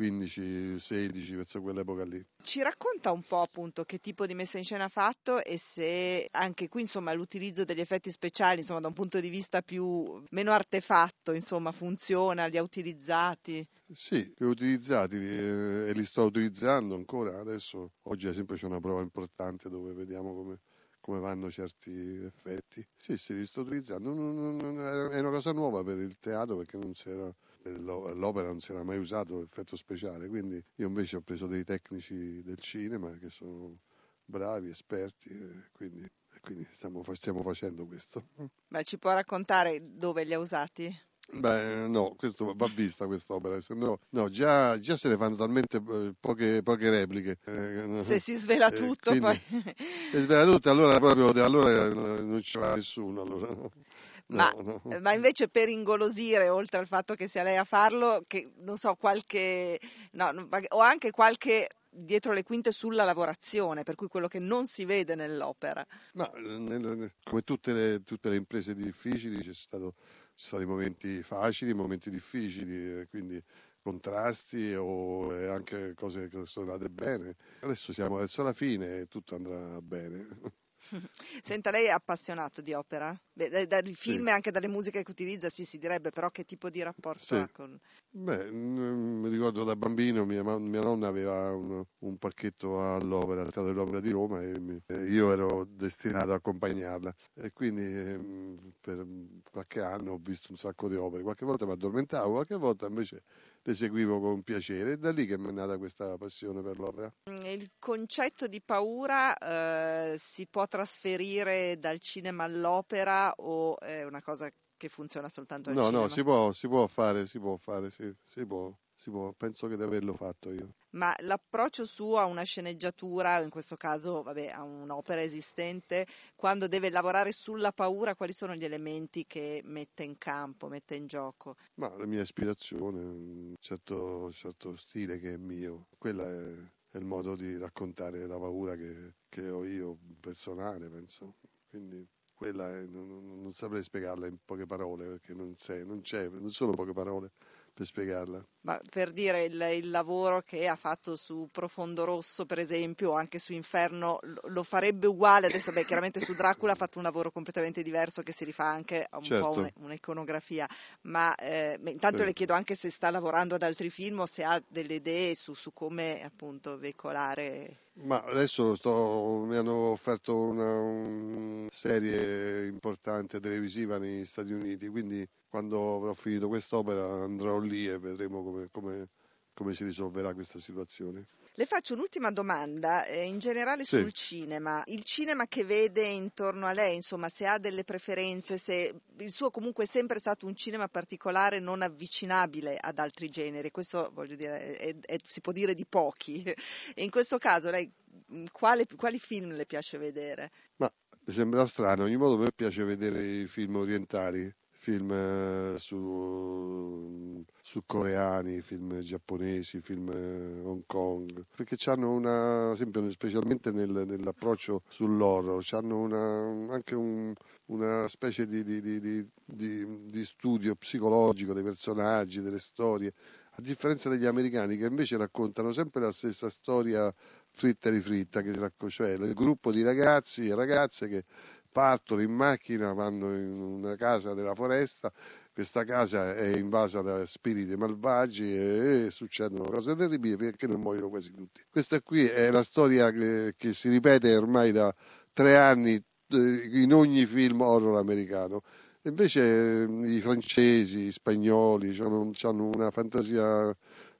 15, 0.00 0.78
16, 0.78 1.34
verso 1.34 1.60
quell'epoca 1.60 2.04
lì. 2.04 2.24
Ci 2.42 2.62
racconta 2.62 3.12
un 3.12 3.22
po' 3.22 3.42
appunto 3.42 3.84
che 3.84 3.98
tipo 3.98 4.24
di 4.24 4.32
messa 4.32 4.56
in 4.56 4.64
scena 4.64 4.84
ha 4.84 4.88
fatto 4.88 5.44
e 5.44 5.58
se 5.58 6.26
anche 6.30 6.68
qui 6.68 6.80
insomma 6.80 7.12
l'utilizzo 7.12 7.64
degli 7.64 7.80
effetti 7.80 8.10
speciali 8.10 8.60
insomma 8.60 8.80
da 8.80 8.88
un 8.88 8.94
punto 8.94 9.20
di 9.20 9.28
vista 9.28 9.60
più 9.60 10.22
meno 10.30 10.52
artefatto 10.52 11.32
insomma 11.32 11.70
funziona, 11.70 12.46
li 12.46 12.56
ha 12.56 12.62
utilizzati? 12.62 13.66
Sì, 13.92 14.32
li 14.38 14.46
ho 14.46 14.48
utilizzati 14.48 15.16
eh, 15.16 15.88
e 15.88 15.92
li 15.92 16.06
sto 16.06 16.22
utilizzando 16.24 16.94
ancora 16.94 17.38
adesso. 17.38 17.92
Oggi 18.04 18.24
ad 18.24 18.32
esempio 18.32 18.56
c'è 18.56 18.64
una 18.64 18.80
prova 18.80 19.02
importante 19.02 19.68
dove 19.68 19.92
vediamo 19.92 20.34
come 20.34 20.60
come 21.00 21.18
vanno 21.20 21.50
certi 21.50 22.22
effetti. 22.24 22.86
Sì, 22.96 23.18
li 23.34 23.46
sto 23.46 23.62
utilizzando. 23.62 24.10
è 25.10 25.18
una 25.18 25.30
cosa 25.30 25.52
nuova 25.52 25.82
per 25.82 25.98
il 25.98 26.18
teatro 26.18 26.56
perché 26.56 26.76
non 26.76 26.92
c'era 26.92 27.32
l'opera 27.62 28.48
non 28.48 28.60
si 28.60 28.72
era 28.72 28.82
mai 28.82 28.98
usato 28.98 29.40
l'effetto 29.40 29.76
speciale, 29.76 30.28
quindi 30.28 30.62
io 30.76 30.86
invece 30.86 31.16
ho 31.16 31.20
preso 31.20 31.46
dei 31.46 31.64
tecnici 31.64 32.42
del 32.42 32.58
cinema 32.58 33.10
che 33.18 33.28
sono 33.28 33.78
bravi, 34.24 34.70
esperti, 34.70 35.28
quindi, 35.72 36.10
quindi 36.40 36.66
stiamo, 36.70 37.02
stiamo, 37.12 37.42
facendo 37.42 37.84
questo. 37.86 38.28
Beh, 38.68 38.84
ci 38.84 38.98
può 38.98 39.12
raccontare 39.12 39.80
dove 39.96 40.24
li 40.24 40.32
ha 40.32 40.38
usati? 40.38 41.08
Beh, 41.32 41.86
no, 41.86 42.14
questo 42.16 42.54
va 42.56 42.68
vista 42.74 43.06
quest'opera, 43.06 43.60
se 43.60 43.74
no, 43.74 44.00
no 44.10 44.28
già, 44.28 44.78
già, 44.80 44.96
se 44.96 45.08
ne 45.08 45.16
fanno 45.16 45.36
talmente 45.36 45.76
eh, 45.76 46.12
poche, 46.18 46.62
poche 46.62 46.90
repliche. 46.90 47.38
Eh, 47.44 48.02
se 48.02 48.18
si 48.18 48.34
svela 48.34 48.68
eh, 48.68 48.72
tutto, 48.72 49.10
quindi, 49.10 49.40
poi. 49.48 49.74
Se 50.10 50.22
svela 50.22 50.44
tutto, 50.44 50.70
allora 50.70 50.98
proprio 50.98 51.28
allora 51.42 51.88
non 51.88 52.40
c'era 52.42 52.74
nessuno. 52.74 53.22
Allora, 53.22 53.46
no. 53.54 53.70
Ma, 54.26 54.52
no. 54.56 54.82
ma, 55.00 55.12
invece 55.12 55.48
per 55.48 55.68
ingolosire, 55.68 56.48
oltre 56.48 56.78
al 56.78 56.86
fatto 56.86 57.14
che 57.14 57.26
sia 57.26 57.42
lei 57.42 57.56
a 57.56 57.64
farlo, 57.64 58.24
che 58.26 58.52
non 58.58 58.76
so, 58.76 58.94
qualche. 58.94 59.78
No, 60.12 60.48
o 60.68 60.80
anche 60.80 61.10
qualche 61.10 61.68
dietro 61.90 62.32
le 62.32 62.44
quinte 62.44 62.70
sulla 62.70 63.04
lavorazione, 63.04 63.82
per 63.82 63.96
cui 63.96 64.06
quello 64.06 64.28
che 64.28 64.38
non 64.38 64.66
si 64.66 64.84
vede 64.84 65.14
nell'opera. 65.14 65.84
Ma 66.14 66.30
come 66.30 67.42
tutte 67.42 67.72
le, 67.72 68.02
tutte 68.04 68.28
le 68.28 68.36
imprese 68.36 68.74
difficili 68.74 69.42
c'è 69.42 69.54
stato 69.54 69.94
ci 70.40 70.46
sono 70.46 70.62
stati 70.62 70.64
momenti 70.64 71.22
facili, 71.22 71.74
momenti 71.74 72.08
difficili, 72.08 73.06
quindi 73.08 73.42
contrasti 73.82 74.72
o 74.74 75.30
anche 75.52 75.92
cose 75.94 76.28
che 76.28 76.46
sono 76.46 76.72
andate 76.72 76.90
bene. 76.90 77.36
Adesso 77.60 77.92
siamo 77.92 78.16
verso 78.16 78.42
la 78.42 78.54
fine 78.54 79.00
e 79.00 79.06
tutto 79.06 79.34
andrà 79.34 79.80
bene. 79.82 80.28
Senta, 81.42 81.70
lei 81.70 81.86
è 81.86 81.90
appassionato 81.90 82.60
di 82.60 82.72
opera? 82.72 83.18
Beh, 83.32 83.66
dai 83.66 83.94
film 83.94 84.24
sì. 84.24 84.28
e 84.28 84.32
anche 84.32 84.50
dalle 84.50 84.68
musiche 84.68 85.02
che 85.02 85.10
utilizza, 85.10 85.50
sì, 85.50 85.64
si 85.64 85.78
direbbe, 85.78 86.10
però 86.10 86.30
che 86.30 86.44
tipo 86.44 86.70
di 86.70 86.82
rapporto 86.82 87.24
sì. 87.24 87.34
ha 87.34 87.48
con... 87.52 87.78
Beh, 88.12 88.50
mi 88.50 89.28
ricordo 89.28 89.62
da 89.62 89.76
bambino 89.76 90.24
mia, 90.24 90.42
mia 90.42 90.80
nonna 90.80 91.06
aveva 91.06 91.54
un, 91.54 91.84
un, 91.98 92.18
parchetto 92.18 92.94
all'opera, 92.94 93.42
al 93.42 93.52
Teatro 93.52 93.72
dell'Opera 93.72 94.00
di 94.00 94.10
Roma 94.10 94.42
e 94.42 94.58
mi, 94.58 94.82
io 95.08 95.32
ero 95.32 95.64
destinato 95.64 96.32
a 96.32 96.36
accompagnarla 96.36 97.14
e 97.34 97.52
quindi 97.52 97.82
ehm, 97.82 98.72
per 98.80 99.06
qualche 99.48 99.80
anno 99.80 100.12
ho 100.12 100.18
visto 100.20 100.48
un 100.50 100.56
sacco 100.56 100.88
di 100.88 100.96
opere, 100.96 101.22
qualche 101.22 101.44
volta 101.44 101.66
mi 101.66 101.72
addormentavo, 101.72 102.32
qualche 102.32 102.56
volta 102.56 102.86
invece 102.86 103.22
le 103.62 103.74
seguivo 103.74 104.20
con 104.20 104.42
piacere. 104.42 104.92
È 104.92 104.96
da 104.96 105.10
lì 105.12 105.26
che 105.26 105.38
mi 105.38 105.48
è 105.48 105.52
nata 105.52 105.78
questa 105.78 106.16
passione 106.16 106.62
per 106.62 106.78
l'opera. 106.78 107.12
Mm, 107.30 107.44
il 107.44 107.70
concetto 107.78 108.46
di 108.46 108.60
paura 108.62 109.36
eh, 109.36 110.16
si 110.18 110.46
può 110.46 110.66
trasferire 110.66 111.78
dal 111.78 111.98
cinema 112.00 112.44
all'opera 112.44 113.32
o 113.36 113.78
è 113.78 114.04
una 114.04 114.22
cosa 114.22 114.50
che 114.76 114.88
funziona 114.88 115.28
soltanto 115.28 115.70
al 115.70 115.76
no, 115.76 115.84
cinema? 115.84 116.02
No, 116.02 116.08
si 116.08 116.22
può, 116.22 116.52
si 116.52 116.68
può 116.68 116.86
fare, 116.86 117.26
si 117.26 117.38
può 117.38 117.56
fare, 117.56 117.90
sì, 117.90 118.10
si 118.24 118.46
può. 118.46 118.74
Può, 119.04 119.32
penso 119.32 119.66
che 119.66 119.76
di 119.76 119.82
averlo 119.82 120.14
fatto 120.14 120.52
io. 120.52 120.74
Ma 120.90 121.14
l'approccio 121.20 121.84
suo 121.84 122.18
a 122.18 122.24
una 122.24 122.42
sceneggiatura, 122.42 123.40
in 123.42 123.48
questo 123.48 123.76
caso 123.76 124.22
vabbè, 124.22 124.48
a 124.48 124.62
un'opera 124.62 125.22
esistente, 125.22 126.06
quando 126.34 126.66
deve 126.66 126.90
lavorare 126.90 127.32
sulla 127.32 127.72
paura, 127.72 128.16
quali 128.16 128.32
sono 128.32 128.54
gli 128.54 128.64
elementi 128.64 129.26
che 129.26 129.62
mette 129.64 130.02
in 130.02 130.18
campo, 130.18 130.68
mette 130.68 130.96
in 130.96 131.06
gioco? 131.06 131.56
Ma 131.74 131.94
la 131.96 132.06
mia 132.06 132.22
ispirazione, 132.22 132.98
un 133.00 133.54
certo, 133.60 134.32
certo 134.32 134.76
stile 134.76 135.18
che 135.20 135.34
è 135.34 135.36
mio, 135.36 135.86
quella 135.96 136.28
è, 136.28 136.52
è 136.90 136.96
il 136.98 137.04
modo 137.04 137.36
di 137.36 137.56
raccontare 137.56 138.26
la 138.26 138.38
paura 138.38 138.74
che, 138.74 139.14
che 139.28 139.48
ho 139.48 139.64
io 139.64 139.96
personale, 140.18 140.88
penso. 140.88 141.36
Quindi 141.68 142.04
quella 142.34 142.74
è, 142.74 142.82
non, 142.82 143.42
non, 143.42 143.52
saprei 143.52 143.82
spiegarla 143.82 144.26
in 144.26 144.38
poche 144.44 144.66
parole 144.66 145.06
perché 145.06 145.34
non, 145.34 145.54
c'è, 145.54 145.84
non, 145.84 146.00
c'è, 146.00 146.26
non 146.28 146.50
sono 146.50 146.72
poche 146.72 146.92
parole 146.92 147.32
per 147.80 147.86
spiegarla. 147.86 148.44
Ma 148.62 148.78
per 148.90 149.10
dire 149.10 149.44
il, 149.44 149.58
il, 149.72 149.88
lavoro 149.88 150.42
che 150.42 150.68
ha 150.68 150.76
fatto 150.76 151.16
su 151.16 151.48
Profondo 151.50 152.04
Rosso, 152.04 152.44
per 152.44 152.58
esempio, 152.58 153.12
o 153.12 153.14
anche 153.14 153.38
su 153.38 153.54
Inferno, 153.54 154.18
lo 154.48 154.62
farebbe 154.64 155.06
uguale. 155.06 155.46
Adesso, 155.46 155.72
beh, 155.72 155.86
chiaramente 155.86 156.20
su 156.20 156.34
Dracula 156.34 156.72
ha 156.72 156.74
fatto 156.74 156.98
un 156.98 157.04
lavoro 157.04 157.30
completamente 157.30 157.82
diverso 157.82 158.20
che 158.20 158.32
si 158.32 158.44
rifà 158.44 158.66
anche 158.66 159.06
a 159.08 159.16
un 159.16 159.24
certo. 159.24 159.48
po' 159.48 159.70
un'iconografia. 159.76 160.68
Ma 161.02 161.34
eh, 161.36 161.80
intanto 161.86 162.18
sì. 162.18 162.24
le 162.24 162.32
chiedo 162.34 162.52
anche 162.52 162.74
se 162.74 162.90
sta 162.90 163.10
lavorando 163.10 163.54
ad 163.54 163.62
altri 163.62 163.88
film 163.88 164.20
o 164.20 164.26
se 164.26 164.44
ha 164.44 164.62
delle 164.68 164.96
idee 164.96 165.34
su, 165.34 165.54
su 165.54 165.72
come 165.72 166.22
appunto 166.22 166.76
veicolare. 166.76 167.88
Ma 167.94 168.22
adesso 168.24 168.76
sto, 168.76 169.44
mi 169.46 169.56
hanno 169.56 169.90
offerto 169.90 170.34
una, 170.36 170.80
una 170.80 171.68
serie 171.70 172.66
importante 172.66 173.40
televisiva 173.40 173.98
negli 173.98 174.24
Stati 174.24 174.52
Uniti, 174.52 174.88
quindi 174.88 175.28
quando 175.48 175.96
avrò 175.96 176.14
finito 176.14 176.48
quest'opera 176.48 177.24
andrò 177.24 177.58
lì 177.58 177.86
e 177.88 177.98
vedremo 177.98 178.42
come, 178.42 178.68
come, 178.70 179.08
come 179.52 179.74
si 179.74 179.84
risolverà 179.84 180.32
questa 180.32 180.58
situazione. 180.58 181.26
Le 181.60 181.66
faccio 181.66 181.92
un'ultima 181.92 182.30
domanda, 182.30 183.04
eh, 183.04 183.24
in 183.24 183.38
generale 183.38 183.84
sì. 183.84 183.96
sul 183.96 184.14
cinema. 184.14 184.82
Il 184.86 185.04
cinema 185.04 185.46
che 185.46 185.62
vede 185.62 186.06
intorno 186.06 186.64
a 186.64 186.72
lei, 186.72 186.94
insomma, 186.94 187.28
se 187.28 187.46
ha 187.46 187.58
delle 187.58 187.84
preferenze, 187.84 188.56
se 188.56 189.02
il 189.18 189.30
suo 189.30 189.50
comunque 189.50 189.84
è 189.84 189.86
sempre 189.86 190.20
stato 190.20 190.46
un 190.46 190.56
cinema 190.56 190.88
particolare 190.88 191.58
non 191.58 191.82
avvicinabile 191.82 192.78
ad 192.80 192.98
altri 192.98 193.28
generi, 193.28 193.70
questo 193.70 194.10
voglio 194.14 194.36
dire, 194.36 194.74
è, 194.78 194.96
è, 195.00 195.18
si 195.22 195.42
può 195.42 195.52
dire 195.52 195.74
di 195.74 195.84
pochi. 195.84 196.42
E 196.94 197.04
in 197.04 197.10
questo 197.10 197.36
caso 197.36 197.70
lei 197.70 197.92
quale, 198.50 198.86
quali 198.96 199.18
film 199.18 199.52
le 199.52 199.66
piace 199.66 199.98
vedere? 199.98 200.50
Sembra 201.26 201.66
strano, 201.66 202.04
ogni 202.04 202.16
modo 202.16 202.36
a 202.36 202.38
me 202.38 202.52
piace 202.56 202.84
vedere 202.84 203.22
i 203.22 203.46
film 203.46 203.76
orientali 203.76 204.50
film 204.80 205.12
eh, 205.12 205.74
su, 205.78 207.44
su, 207.60 207.82
coreani, 207.84 208.62
film 208.62 209.00
giapponesi, 209.00 209.80
film 209.82 210.08
eh, 210.08 210.60
Hong 210.62 210.84
Kong, 210.86 211.44
perché 211.54 211.76
hanno 211.90 212.12
una, 212.12 212.72
esempio, 212.72 213.08
specialmente 213.10 213.70
nel, 213.72 213.90
nell'approccio 213.90 214.82
sull'horror, 214.88 215.62
hanno 215.72 215.98
una, 215.98 216.72
anche 216.74 216.94
un, 216.94 217.34
una 217.66 218.08
specie 218.08 218.46
di, 218.46 218.64
di, 218.64 218.80
di, 218.80 219.26
di, 219.44 220.24
studio 220.24 220.74
psicologico 220.76 221.52
dei 221.52 221.62
personaggi, 221.62 222.40
delle 222.40 222.58
storie, 222.58 223.12
a 223.50 223.60
differenza 223.60 224.08
degli 224.08 224.26
americani 224.26 224.78
che 224.78 224.86
invece 224.86 225.18
raccontano 225.18 225.72
sempre 225.72 226.00
la 226.00 226.12
stessa 226.12 226.48
storia 226.48 227.12
fritta 227.52 227.88
e 227.88 227.92
rifritta, 227.92 228.40
che 228.40 228.52
cioè 228.88 229.10
il 229.10 229.34
gruppo 229.34 229.70
di 229.72 229.82
ragazzi 229.82 230.48
e 230.48 230.54
ragazze 230.54 231.06
che 231.06 231.24
partono 231.70 232.20
in 232.20 232.32
macchina, 232.32 232.92
vanno 232.92 233.34
in 233.36 233.60
una 233.60 233.96
casa 233.96 234.34
della 234.34 234.54
foresta, 234.54 235.12
questa 235.52 235.84
casa 235.84 236.34
è 236.34 236.56
invasa 236.56 237.02
da 237.02 237.24
spiriti 237.26 237.76
malvagi 237.76 238.44
e, 238.44 239.04
e 239.06 239.10
succedono 239.10 239.64
cose 239.64 239.94
terribili 239.94 240.36
perché 240.36 240.66
non 240.66 240.80
muoiono 240.80 241.08
quasi 241.08 241.32
tutti. 241.32 241.60
Questa 241.70 242.00
qui 242.00 242.26
è 242.26 242.50
la 242.50 242.62
storia 242.62 243.10
che, 243.10 243.54
che 243.56 243.72
si 243.74 243.88
ripete 243.88 244.34
ormai 244.36 244.72
da 244.72 244.94
tre 245.32 245.56
anni 245.56 245.94
eh, 245.94 246.82
in 246.82 246.92
ogni 246.92 247.26
film 247.26 247.60
horror 247.60 247.98
americano. 247.98 248.62
Invece 249.02 249.82
eh, 249.82 249.86
i 250.08 250.20
francesi, 250.20 251.06
gli 251.06 251.12
spagnoli 251.12 251.96
hanno, 251.98 252.30
hanno 252.42 252.70
una 252.74 252.90
fantasia 252.90 253.74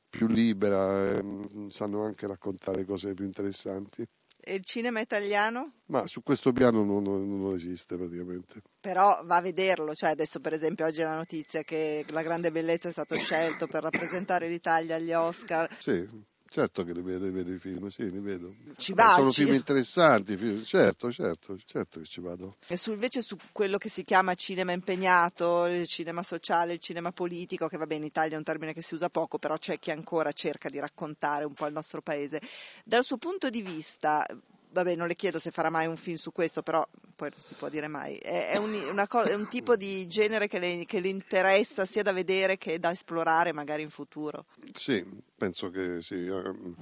più 0.08 0.26
libera, 0.26 1.10
eh, 1.12 1.22
sanno 1.68 2.04
anche 2.04 2.26
raccontare 2.26 2.84
cose 2.84 3.14
più 3.14 3.24
interessanti. 3.24 4.06
E 4.42 4.54
il 4.54 4.64
cinema 4.64 5.00
italiano? 5.00 5.72
Ma 5.86 6.06
su 6.06 6.22
questo 6.22 6.52
piano 6.52 6.82
non, 6.82 7.02
non, 7.02 7.40
non, 7.40 7.54
esiste 7.54 7.96
praticamente. 7.96 8.62
Però 8.80 9.22
va 9.24 9.36
a 9.36 9.40
vederlo, 9.42 9.94
cioè 9.94 10.10
adesso 10.10 10.40
per 10.40 10.54
esempio 10.54 10.86
oggi 10.86 11.00
è 11.00 11.04
la 11.04 11.16
notizia 11.16 11.62
che 11.62 12.04
La 12.08 12.22
Grande 12.22 12.50
Bellezza 12.50 12.88
è 12.88 12.92
stato 12.92 13.16
scelto 13.16 13.66
per 13.66 13.82
rappresentare 13.82 14.48
l'Italia 14.48 14.96
agli 14.96 15.12
Oscar. 15.12 15.68
Sì, 15.78 16.08
Certo 16.52 16.82
che 16.82 16.92
li 16.92 17.00
vedo, 17.00 17.26
li 17.26 17.30
vedo 17.30 17.52
i 17.52 17.58
film, 17.58 17.86
sì, 17.90 18.10
li 18.10 18.18
vedo. 18.18 18.52
Ci 18.76 18.92
vai, 18.92 19.14
Sono 19.14 19.30
film 19.30 19.54
interessanti, 19.54 20.36
film, 20.36 20.64
certo, 20.64 21.12
certo, 21.12 21.56
certo 21.64 22.00
che 22.00 22.06
ci 22.06 22.20
vado. 22.20 22.56
E 22.66 22.76
su, 22.76 22.90
invece 22.90 23.22
su 23.22 23.36
quello 23.52 23.78
che 23.78 23.88
si 23.88 24.02
chiama 24.02 24.34
cinema 24.34 24.72
impegnato, 24.72 25.66
il 25.66 25.86
cinema 25.86 26.24
sociale, 26.24 26.72
il 26.72 26.80
cinema 26.80 27.12
politico, 27.12 27.68
che 27.68 27.76
va 27.76 27.86
bene, 27.86 28.00
in 28.00 28.06
Italia 28.08 28.34
è 28.34 28.38
un 28.38 28.42
termine 28.42 28.72
che 28.72 28.82
si 28.82 28.94
usa 28.94 29.08
poco, 29.08 29.38
però 29.38 29.56
c'è 29.58 29.78
chi 29.78 29.92
ancora 29.92 30.32
cerca 30.32 30.68
di 30.68 30.80
raccontare 30.80 31.44
un 31.44 31.54
po' 31.54 31.66
il 31.66 31.72
nostro 31.72 32.02
paese. 32.02 32.40
Dal 32.82 33.04
suo 33.04 33.18
punto 33.18 33.48
di 33.48 33.62
vista, 33.62 34.26
vabbè, 34.72 34.94
non 34.94 35.06
le 35.06 35.14
chiedo 35.14 35.38
se 35.38 35.50
farà 35.50 35.70
mai 35.70 35.86
un 35.86 35.96
film 35.96 36.16
su 36.16 36.32
questo, 36.32 36.62
però 36.62 36.86
poi 37.16 37.30
non 37.30 37.40
si 37.40 37.54
può 37.54 37.68
dire 37.68 37.88
mai. 37.88 38.16
È, 38.16 38.50
è, 38.50 38.56
un, 38.56 39.04
co- 39.08 39.22
è 39.22 39.34
un, 39.34 39.48
tipo 39.48 39.76
di 39.76 40.06
genere 40.06 40.48
che 40.48 40.58
le, 40.58 40.84
che 40.86 41.00
le, 41.00 41.08
interessa 41.08 41.84
sia 41.84 42.02
da 42.02 42.12
vedere 42.12 42.56
che 42.56 42.78
da 42.78 42.90
esplorare 42.90 43.52
magari 43.52 43.82
in 43.82 43.90
futuro? 43.90 44.46
Sì, 44.74 45.04
penso 45.36 45.70
che 45.70 46.00
sì. 46.00 46.26
Ehm, 46.26 46.74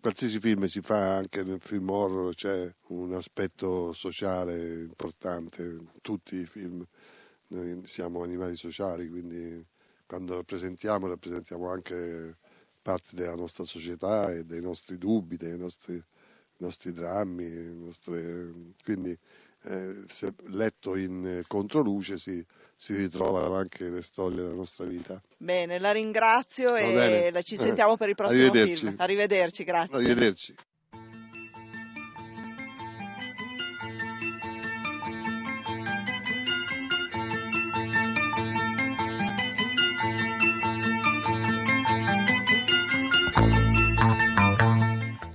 qualsiasi 0.00 0.38
film 0.38 0.64
si 0.64 0.80
fa, 0.80 1.16
anche 1.16 1.42
nel 1.42 1.60
film 1.60 1.88
horror, 1.88 2.34
c'è 2.34 2.72
un 2.88 3.14
aspetto 3.14 3.92
sociale 3.92 4.82
importante. 4.82 5.78
Tutti 6.02 6.36
i 6.36 6.46
film, 6.46 6.84
noi 7.48 7.80
siamo 7.86 8.22
animali 8.22 8.56
sociali, 8.56 9.08
quindi 9.08 9.64
quando 10.06 10.34
rappresentiamo, 10.34 11.08
rappresentiamo 11.08 11.70
anche 11.70 12.36
parte 12.82 13.16
della 13.16 13.34
nostra 13.34 13.64
società 13.64 14.30
e 14.30 14.44
dei 14.44 14.60
nostri 14.60 14.98
dubbi, 14.98 15.38
dei 15.38 15.56
nostri 15.56 16.02
nostri 16.58 16.92
drammi, 16.92 17.48
nostre... 17.74 18.52
quindi 18.82 19.16
eh, 19.66 20.04
se 20.08 20.34
letto 20.48 20.96
in 20.96 21.42
controluce 21.46 22.18
si, 22.18 22.44
si 22.76 22.94
ritrovano 22.94 23.54
anche 23.56 23.88
le 23.88 24.02
storie 24.02 24.36
della 24.36 24.54
nostra 24.54 24.84
vita. 24.84 25.20
Bene, 25.36 25.78
la 25.78 25.92
ringrazio 25.92 26.72
Va 26.72 26.78
e 26.80 26.92
bene. 26.92 27.42
ci 27.42 27.56
sentiamo 27.56 27.96
per 27.96 28.08
il 28.10 28.14
prossimo 28.16 28.46
Arrivederci. 28.50 28.76
film. 28.76 28.94
Arrivederci, 28.98 29.64
grazie. 29.64 29.96
Arrivederci. 29.96 30.54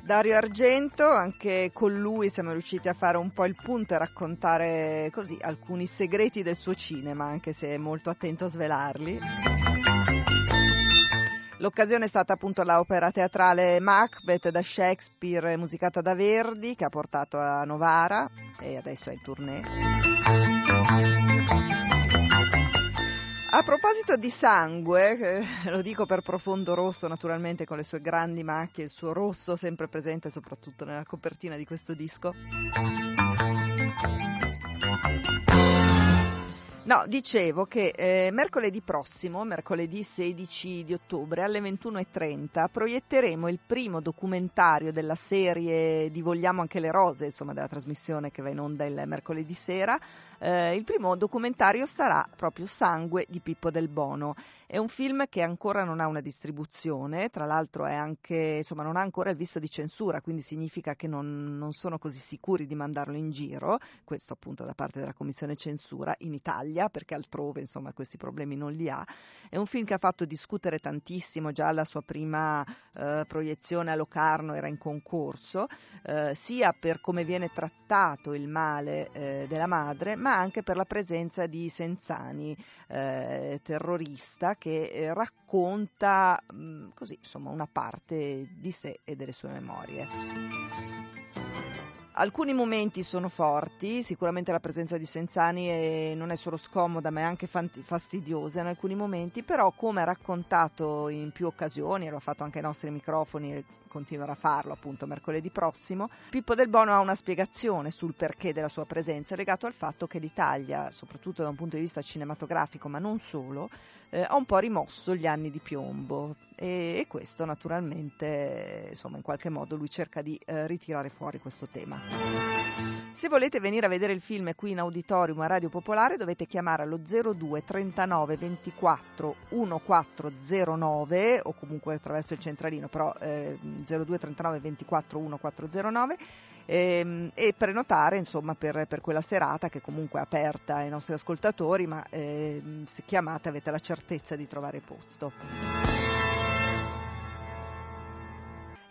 Dario 0.10 0.36
Argento, 0.38 1.08
anche 1.08 1.70
con 1.72 1.94
lui 2.00 2.30
siamo 2.30 2.52
riusciti 2.52 2.90
a 2.90 2.96
fare 2.96 3.18
un 3.18 3.30
po' 3.30 3.46
il 3.46 3.54
punto 3.54 3.94
e 3.94 4.00
raccontare 4.00 5.12
così 5.14 5.38
alcuni 5.40 5.86
segreti 5.86 6.42
del 6.42 6.56
suo 6.56 6.74
cinema, 6.74 7.26
anche 7.26 7.52
se 7.52 7.76
è 7.76 7.78
molto 7.78 8.10
attento 8.10 8.46
a 8.46 8.48
svelarli. 8.50 9.20
L'occasione 11.60 12.06
è 12.06 12.08
stata 12.08 12.34
appunto 12.34 12.64
l'opera 12.64 13.12
teatrale 13.12 13.80
Macbeth 13.80 14.50
da 14.50 14.64
Shakespeare, 14.64 15.56
musicata 15.58 16.02
da 16.02 16.16
Verdi, 16.16 16.74
che 16.74 16.86
ha 16.86 16.90
portato 16.90 17.38
a 17.38 17.64
Novara 17.64 18.28
e 18.60 18.78
adesso 18.78 19.12
è 19.12 19.14
il 19.14 19.22
tournée. 19.22 20.69
A 23.52 23.64
proposito 23.64 24.16
di 24.16 24.30
sangue, 24.30 25.40
eh, 25.40 25.44
lo 25.72 25.82
dico 25.82 26.06
per 26.06 26.22
profondo 26.22 26.76
rosso 26.76 27.08
naturalmente 27.08 27.66
con 27.66 27.78
le 27.78 27.84
sue 27.84 28.00
grandi 28.00 28.44
macchie, 28.44 28.84
il 28.84 28.92
suo 28.92 29.12
rosso 29.12 29.56
sempre 29.56 29.88
presente 29.88 30.30
soprattutto 30.30 30.86
nella 30.86 31.04
copertina 31.04 31.56
di 31.56 31.66
questo 31.66 31.96
disco. 31.96 32.32
No, 36.84 37.04
dicevo 37.08 37.66
che 37.66 37.94
eh, 37.96 38.30
mercoledì 38.32 38.82
prossimo, 38.82 39.44
mercoledì 39.44 40.04
16 40.04 40.84
di 40.84 40.94
ottobre 40.94 41.44
alle 41.44 41.60
21.30, 41.60 42.68
proietteremo 42.72 43.48
il 43.48 43.60
primo 43.64 44.00
documentario 44.00 44.92
della 44.92 45.16
serie 45.16 46.10
di 46.10 46.22
Vogliamo 46.22 46.62
anche 46.62 46.80
le 46.80 46.92
rose, 46.92 47.26
insomma 47.26 47.54
della 47.54 47.68
trasmissione 47.68 48.32
che 48.32 48.42
va 48.42 48.50
in 48.50 48.60
onda 48.60 48.86
il 48.86 49.04
mercoledì 49.06 49.54
sera. 49.54 50.00
Eh, 50.40 50.76
il 50.76 50.86
primo 50.86 51.18
documentario 51.18 51.86
sarà 51.86 52.26
proprio 52.34 52.66
Sangue 52.66 53.26
di 53.28 53.42
Pippo 53.42 53.70
del 53.70 53.90
Bono. 53.90 54.36
È 54.66 54.78
un 54.78 54.88
film 54.88 55.26
che 55.28 55.42
ancora 55.42 55.84
non 55.84 56.00
ha 56.00 56.08
una 56.08 56.22
distribuzione, 56.22 57.30
tra 57.30 57.46
l'altro 57.46 57.86
anche, 57.86 58.56
insomma, 58.58 58.84
non 58.84 58.96
ha 58.96 59.02
ancora 59.02 59.32
il 59.32 59.36
visto 59.36 59.60
di 59.60 59.70
censura, 59.70 60.22
quindi 60.22 60.42
significa 60.42 60.96
che 60.96 61.08
non, 61.08 61.58
non 61.58 61.74
sono 61.74 61.98
così 61.98 62.20
sicuri 62.20 62.68
di 62.68 62.76
mandarlo 62.76 63.18
in 63.18 63.32
giro, 63.32 63.80
questo 64.04 64.34
appunto 64.34 64.64
da 64.64 64.74
parte 64.74 65.00
della 65.00 65.14
Commissione 65.14 65.56
Censura 65.56 66.16
in 66.20 66.34
Italia 66.34 66.88
perché 66.88 67.16
altrove 67.16 67.62
insomma 67.62 67.94
questi 67.94 68.18
problemi 68.18 68.56
non 68.56 68.72
li 68.72 68.90
ha. 68.90 69.06
È 69.50 69.58
un 69.58 69.66
film 69.66 69.86
che 69.86 69.96
ha 69.96 70.00
fatto 70.00 70.24
discutere 70.26 70.78
tantissimo, 70.78 71.52
già 71.52 71.72
la 71.72 71.84
sua 71.84 72.02
prima 72.02 72.64
eh, 72.94 73.26
proiezione 73.28 73.92
a 73.92 73.96
Locarno 73.96 74.54
era 74.54 74.68
in 74.68 74.78
concorso, 74.78 75.66
eh, 76.04 76.34
sia 76.36 76.74
per 76.80 77.02
come 77.02 77.24
viene 77.24 77.52
trattato 77.52 78.34
il 78.34 78.48
male 78.48 79.10
eh, 79.14 79.46
della 79.50 79.68
madre, 79.68 80.16
ma 80.16 80.29
anche 80.36 80.64
per 80.64 80.76
la 80.76 80.86
presenza 80.86 81.46
di 81.46 81.70
Senzani, 81.70 82.56
eh, 82.88 83.60
terrorista, 83.64 84.56
che 84.56 84.84
eh, 84.84 85.14
racconta 85.14 86.42
mh, 86.52 86.62
mm, 86.62 86.90
così 86.94 87.18
insomma 87.20 87.50
una 87.50 87.68
parte 87.72 88.48
di 88.52 88.72
sé 88.72 89.00
e 89.04 89.16
delle 89.16 89.34
sue 89.34 89.50
memorie. 89.50 90.08
Alcuni 92.20 92.54
momenti 92.54 93.02
sono 93.02 93.30
forti, 93.30 94.04
sicuramente 94.04 94.52
la 94.52 94.60
presenza 94.60 94.98
di 94.98 95.06
Senzani 95.06 95.68
è, 95.68 96.14
non 96.16 96.32
è 96.32 96.36
solo 96.36 96.58
scomoda 96.58 97.12
ma 97.12 97.22
è 97.22 97.24
anche 97.24 97.48
fastidiosa 97.48 98.60
in 98.60 98.66
alcuni 98.66 98.94
momenti, 98.94 99.42
però 99.42 99.72
come 99.72 100.02
ha 100.02 100.04
raccontato 100.04 101.08
in 101.08 101.32
più 101.32 101.48
occasioni, 101.48 102.08
e 102.08 102.10
lo 102.10 102.18
ha 102.18 102.20
fatto 102.20 102.44
anche 102.44 102.58
ai 102.58 102.66
nostri 102.66 102.90
microfoni 102.90 103.64
continuerà 103.90 104.32
a 104.32 104.36
farlo 104.36 104.72
appunto 104.72 105.06
mercoledì 105.06 105.50
prossimo, 105.50 106.10
Pippo 106.30 106.56
Del 106.56 106.70
Bono 106.70 106.94
ha 106.94 107.00
una 107.00 107.16
spiegazione 107.16 107.92
sul 107.92 108.14
perché 108.14 108.54
della 108.54 108.70
sua 108.70 108.86
presenza 108.86 109.36
legato 109.36 109.66
al 109.66 109.74
fatto 109.74 110.08
che 110.08 110.20
l'Italia, 110.20 110.92
soprattutto 110.92 111.44
da 111.44 111.50
un 111.50 111.56
punto 111.56 111.76
di 111.76 111.82
vista 111.82 112.02
cinematografico 112.02 112.88
ma 112.88 113.00
non 113.00 113.20
solo, 113.20 113.70
eh, 114.10 114.22
ha 114.22 114.36
un 114.36 114.46
po' 114.46 114.58
rimosso 114.58 115.16
gli 115.16 115.28
anni 115.28 115.52
di 115.52 115.60
piombo 115.60 116.36
e, 116.56 116.98
e 117.00 117.06
questo 117.08 117.46
naturalmente 117.46 118.88
insomma 118.90 119.18
in 119.18 119.24
qualche 119.24 119.50
modo 119.50 119.76
lui 119.76 119.90
cerca 119.90 120.22
di 120.22 120.40
eh, 120.46 120.68
ritirare 120.68 121.10
fuori 121.10 121.40
questo 121.40 121.68
tema. 121.72 122.00
Se 123.14 123.28
volete 123.28 123.60
venire 123.60 123.86
a 123.86 123.90
vedere 123.90 124.14
il 124.14 124.22
film 124.22 124.56
qui 124.56 124.72
in 124.72 124.80
auditorium 124.80 125.42
a 125.42 125.48
Radio 125.48 125.70
Popolare 125.70 126.18
dovete 126.18 126.46
chiamare 126.46 126.84
allo 126.84 126.98
02 126.98 127.64
39 127.64 128.38
24 128.38 129.36
1409 129.50 131.42
o 131.44 131.54
comunque 131.54 131.96
attraverso 131.96 132.34
il 132.34 132.40
centralino 132.40 132.88
però 132.88 133.14
eh, 133.20 133.58
02 133.84 134.18
39 134.18 134.60
24 134.60 135.20
1409 135.20 136.18
ehm, 136.66 137.32
e 137.34 137.54
prenotare 137.58 138.18
insomma, 138.18 138.54
per, 138.56 138.86
per, 138.88 139.02
quella 139.02 139.22
serata 139.22 139.70
che 139.70 139.82
comunque 139.82 140.20
è 140.20 140.24
aperta 140.24 140.76
ai 140.76 140.90
nostri 140.90 141.14
ascoltatori, 141.14 141.88
ma 141.88 142.04
eh, 142.10 142.62
se 142.86 143.04
chiamate 143.06 143.50
avete 143.50 143.72
la 143.72 143.80
certezza 143.80 144.36
di 144.36 144.48
trovare 144.48 144.80
posto. 144.80 145.89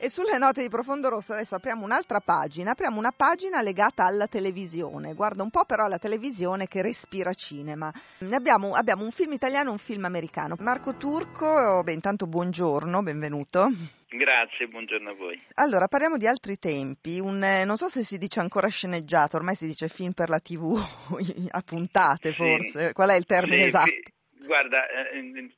E 0.01 0.09
sulle 0.11 0.39
note 0.39 0.63
di 0.63 0.69
Profondo 0.69 1.09
Rosso 1.09 1.33
adesso 1.33 1.57
apriamo 1.57 1.85
un'altra 1.85 2.21
pagina, 2.21 2.71
apriamo 2.71 3.01
una 3.01 3.11
pagina 3.11 3.61
legata 3.63 4.05
alla 4.05 4.29
televisione, 4.29 5.13
guarda 5.13 5.43
un 5.43 5.51
po' 5.51 5.65
però 5.65 5.87
alla 5.87 5.99
televisione 5.99 6.69
che 6.69 6.83
respira 6.83 7.35
cinema. 7.35 7.93
Abbiamo, 8.31 8.75
abbiamo 8.75 9.03
un 9.03 9.11
film 9.11 9.33
italiano 9.33 9.71
e 9.71 9.73
un 9.73 9.79
film 9.79 10.05
americano. 10.05 10.55
Marco 10.61 10.97
Turco, 10.97 11.83
beh 11.83 11.93
intanto 11.93 12.29
buongiorno, 12.29 13.03
benvenuto. 13.03 13.73
Grazie, 14.09 14.69
buongiorno 14.69 15.11
a 15.11 15.15
voi. 15.15 15.43
Allora, 15.55 15.89
parliamo 15.89 16.17
di 16.17 16.29
altri 16.29 16.61
tempi, 16.61 17.19
un, 17.19 17.43
eh, 17.43 17.65
non 17.65 17.77
so 17.77 17.89
se 17.89 18.05
si 18.05 18.19
dice 18.19 18.39
ancora 18.39 18.69
sceneggiato, 18.69 19.37
ormai 19.37 19.57
si 19.57 19.67
dice 19.67 19.89
film 19.89 20.13
per 20.13 20.29
la 20.29 20.39
tv, 20.39 20.79
a 21.51 21.63
puntate 21.63 22.33
forse, 22.33 22.87
sì. 22.87 22.93
qual 22.93 23.11
è 23.11 23.17
il 23.17 23.27
termine 23.27 23.63
sì, 23.63 23.69
esatto? 23.69 23.91
Guarda, 24.41 24.89
eh, 24.89 25.51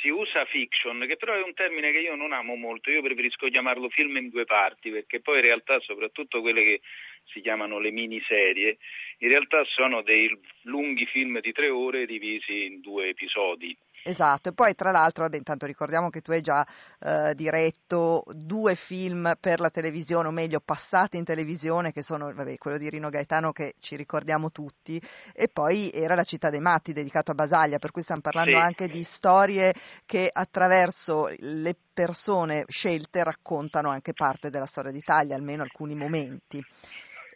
si 0.00 0.08
usa 0.08 0.44
fiction, 0.46 1.04
che 1.06 1.16
però 1.16 1.34
è 1.34 1.42
un 1.42 1.54
termine 1.54 1.92
che 1.92 2.00
io 2.00 2.16
non 2.16 2.32
amo 2.32 2.56
molto, 2.56 2.90
io 2.90 3.02
preferisco 3.02 3.48
chiamarlo 3.48 3.88
film 3.88 4.16
in 4.16 4.30
due 4.30 4.44
parti, 4.44 4.90
perché 4.90 5.20
poi 5.20 5.36
in 5.36 5.42
realtà 5.42 5.78
soprattutto 5.80 6.40
quelle 6.40 6.62
che 6.62 6.80
si 7.24 7.40
chiamano 7.40 7.78
le 7.78 7.92
miniserie, 7.92 8.78
in 9.18 9.28
realtà 9.28 9.64
sono 9.64 10.02
dei 10.02 10.28
lunghi 10.62 11.06
film 11.06 11.40
di 11.40 11.52
tre 11.52 11.68
ore 11.68 12.04
divisi 12.04 12.64
in 12.64 12.80
due 12.80 13.08
episodi. 13.08 13.76
Esatto, 14.06 14.50
e 14.50 14.52
poi 14.52 14.74
tra 14.74 14.90
l'altro, 14.90 15.24
vabbè, 15.24 15.38
intanto 15.38 15.64
ricordiamo 15.64 16.10
che 16.10 16.20
tu 16.20 16.30
hai 16.30 16.42
già 16.42 16.66
eh, 17.00 17.32
diretto 17.34 18.22
due 18.32 18.74
film 18.74 19.32
per 19.40 19.60
la 19.60 19.70
televisione, 19.70 20.28
o 20.28 20.30
meglio 20.30 20.60
passati 20.60 21.16
in 21.16 21.24
televisione, 21.24 21.90
che 21.90 22.02
sono 22.02 22.30
vabbè, 22.30 22.58
quello 22.58 22.76
di 22.76 22.90
Rino 22.90 23.08
Gaetano 23.08 23.52
che 23.52 23.76
ci 23.80 23.96
ricordiamo 23.96 24.50
tutti, 24.50 25.00
e 25.32 25.48
poi 25.48 25.90
era 25.90 26.14
La 26.14 26.22
città 26.22 26.50
dei 26.50 26.60
matti 26.60 26.92
dedicato 26.92 27.30
a 27.30 27.34
Basaglia, 27.34 27.78
per 27.78 27.92
cui 27.92 28.02
stiamo 28.02 28.20
parlando 28.20 28.58
sì. 28.58 28.62
anche 28.62 28.88
di 28.88 29.02
storie 29.04 29.72
che 30.04 30.28
attraverso 30.30 31.30
le 31.38 31.74
persone 31.94 32.64
scelte 32.68 33.24
raccontano 33.24 33.88
anche 33.88 34.12
parte 34.12 34.50
della 34.50 34.66
storia 34.66 34.92
d'Italia, 34.92 35.34
almeno 35.34 35.62
alcuni 35.62 35.94
momenti. 35.94 36.62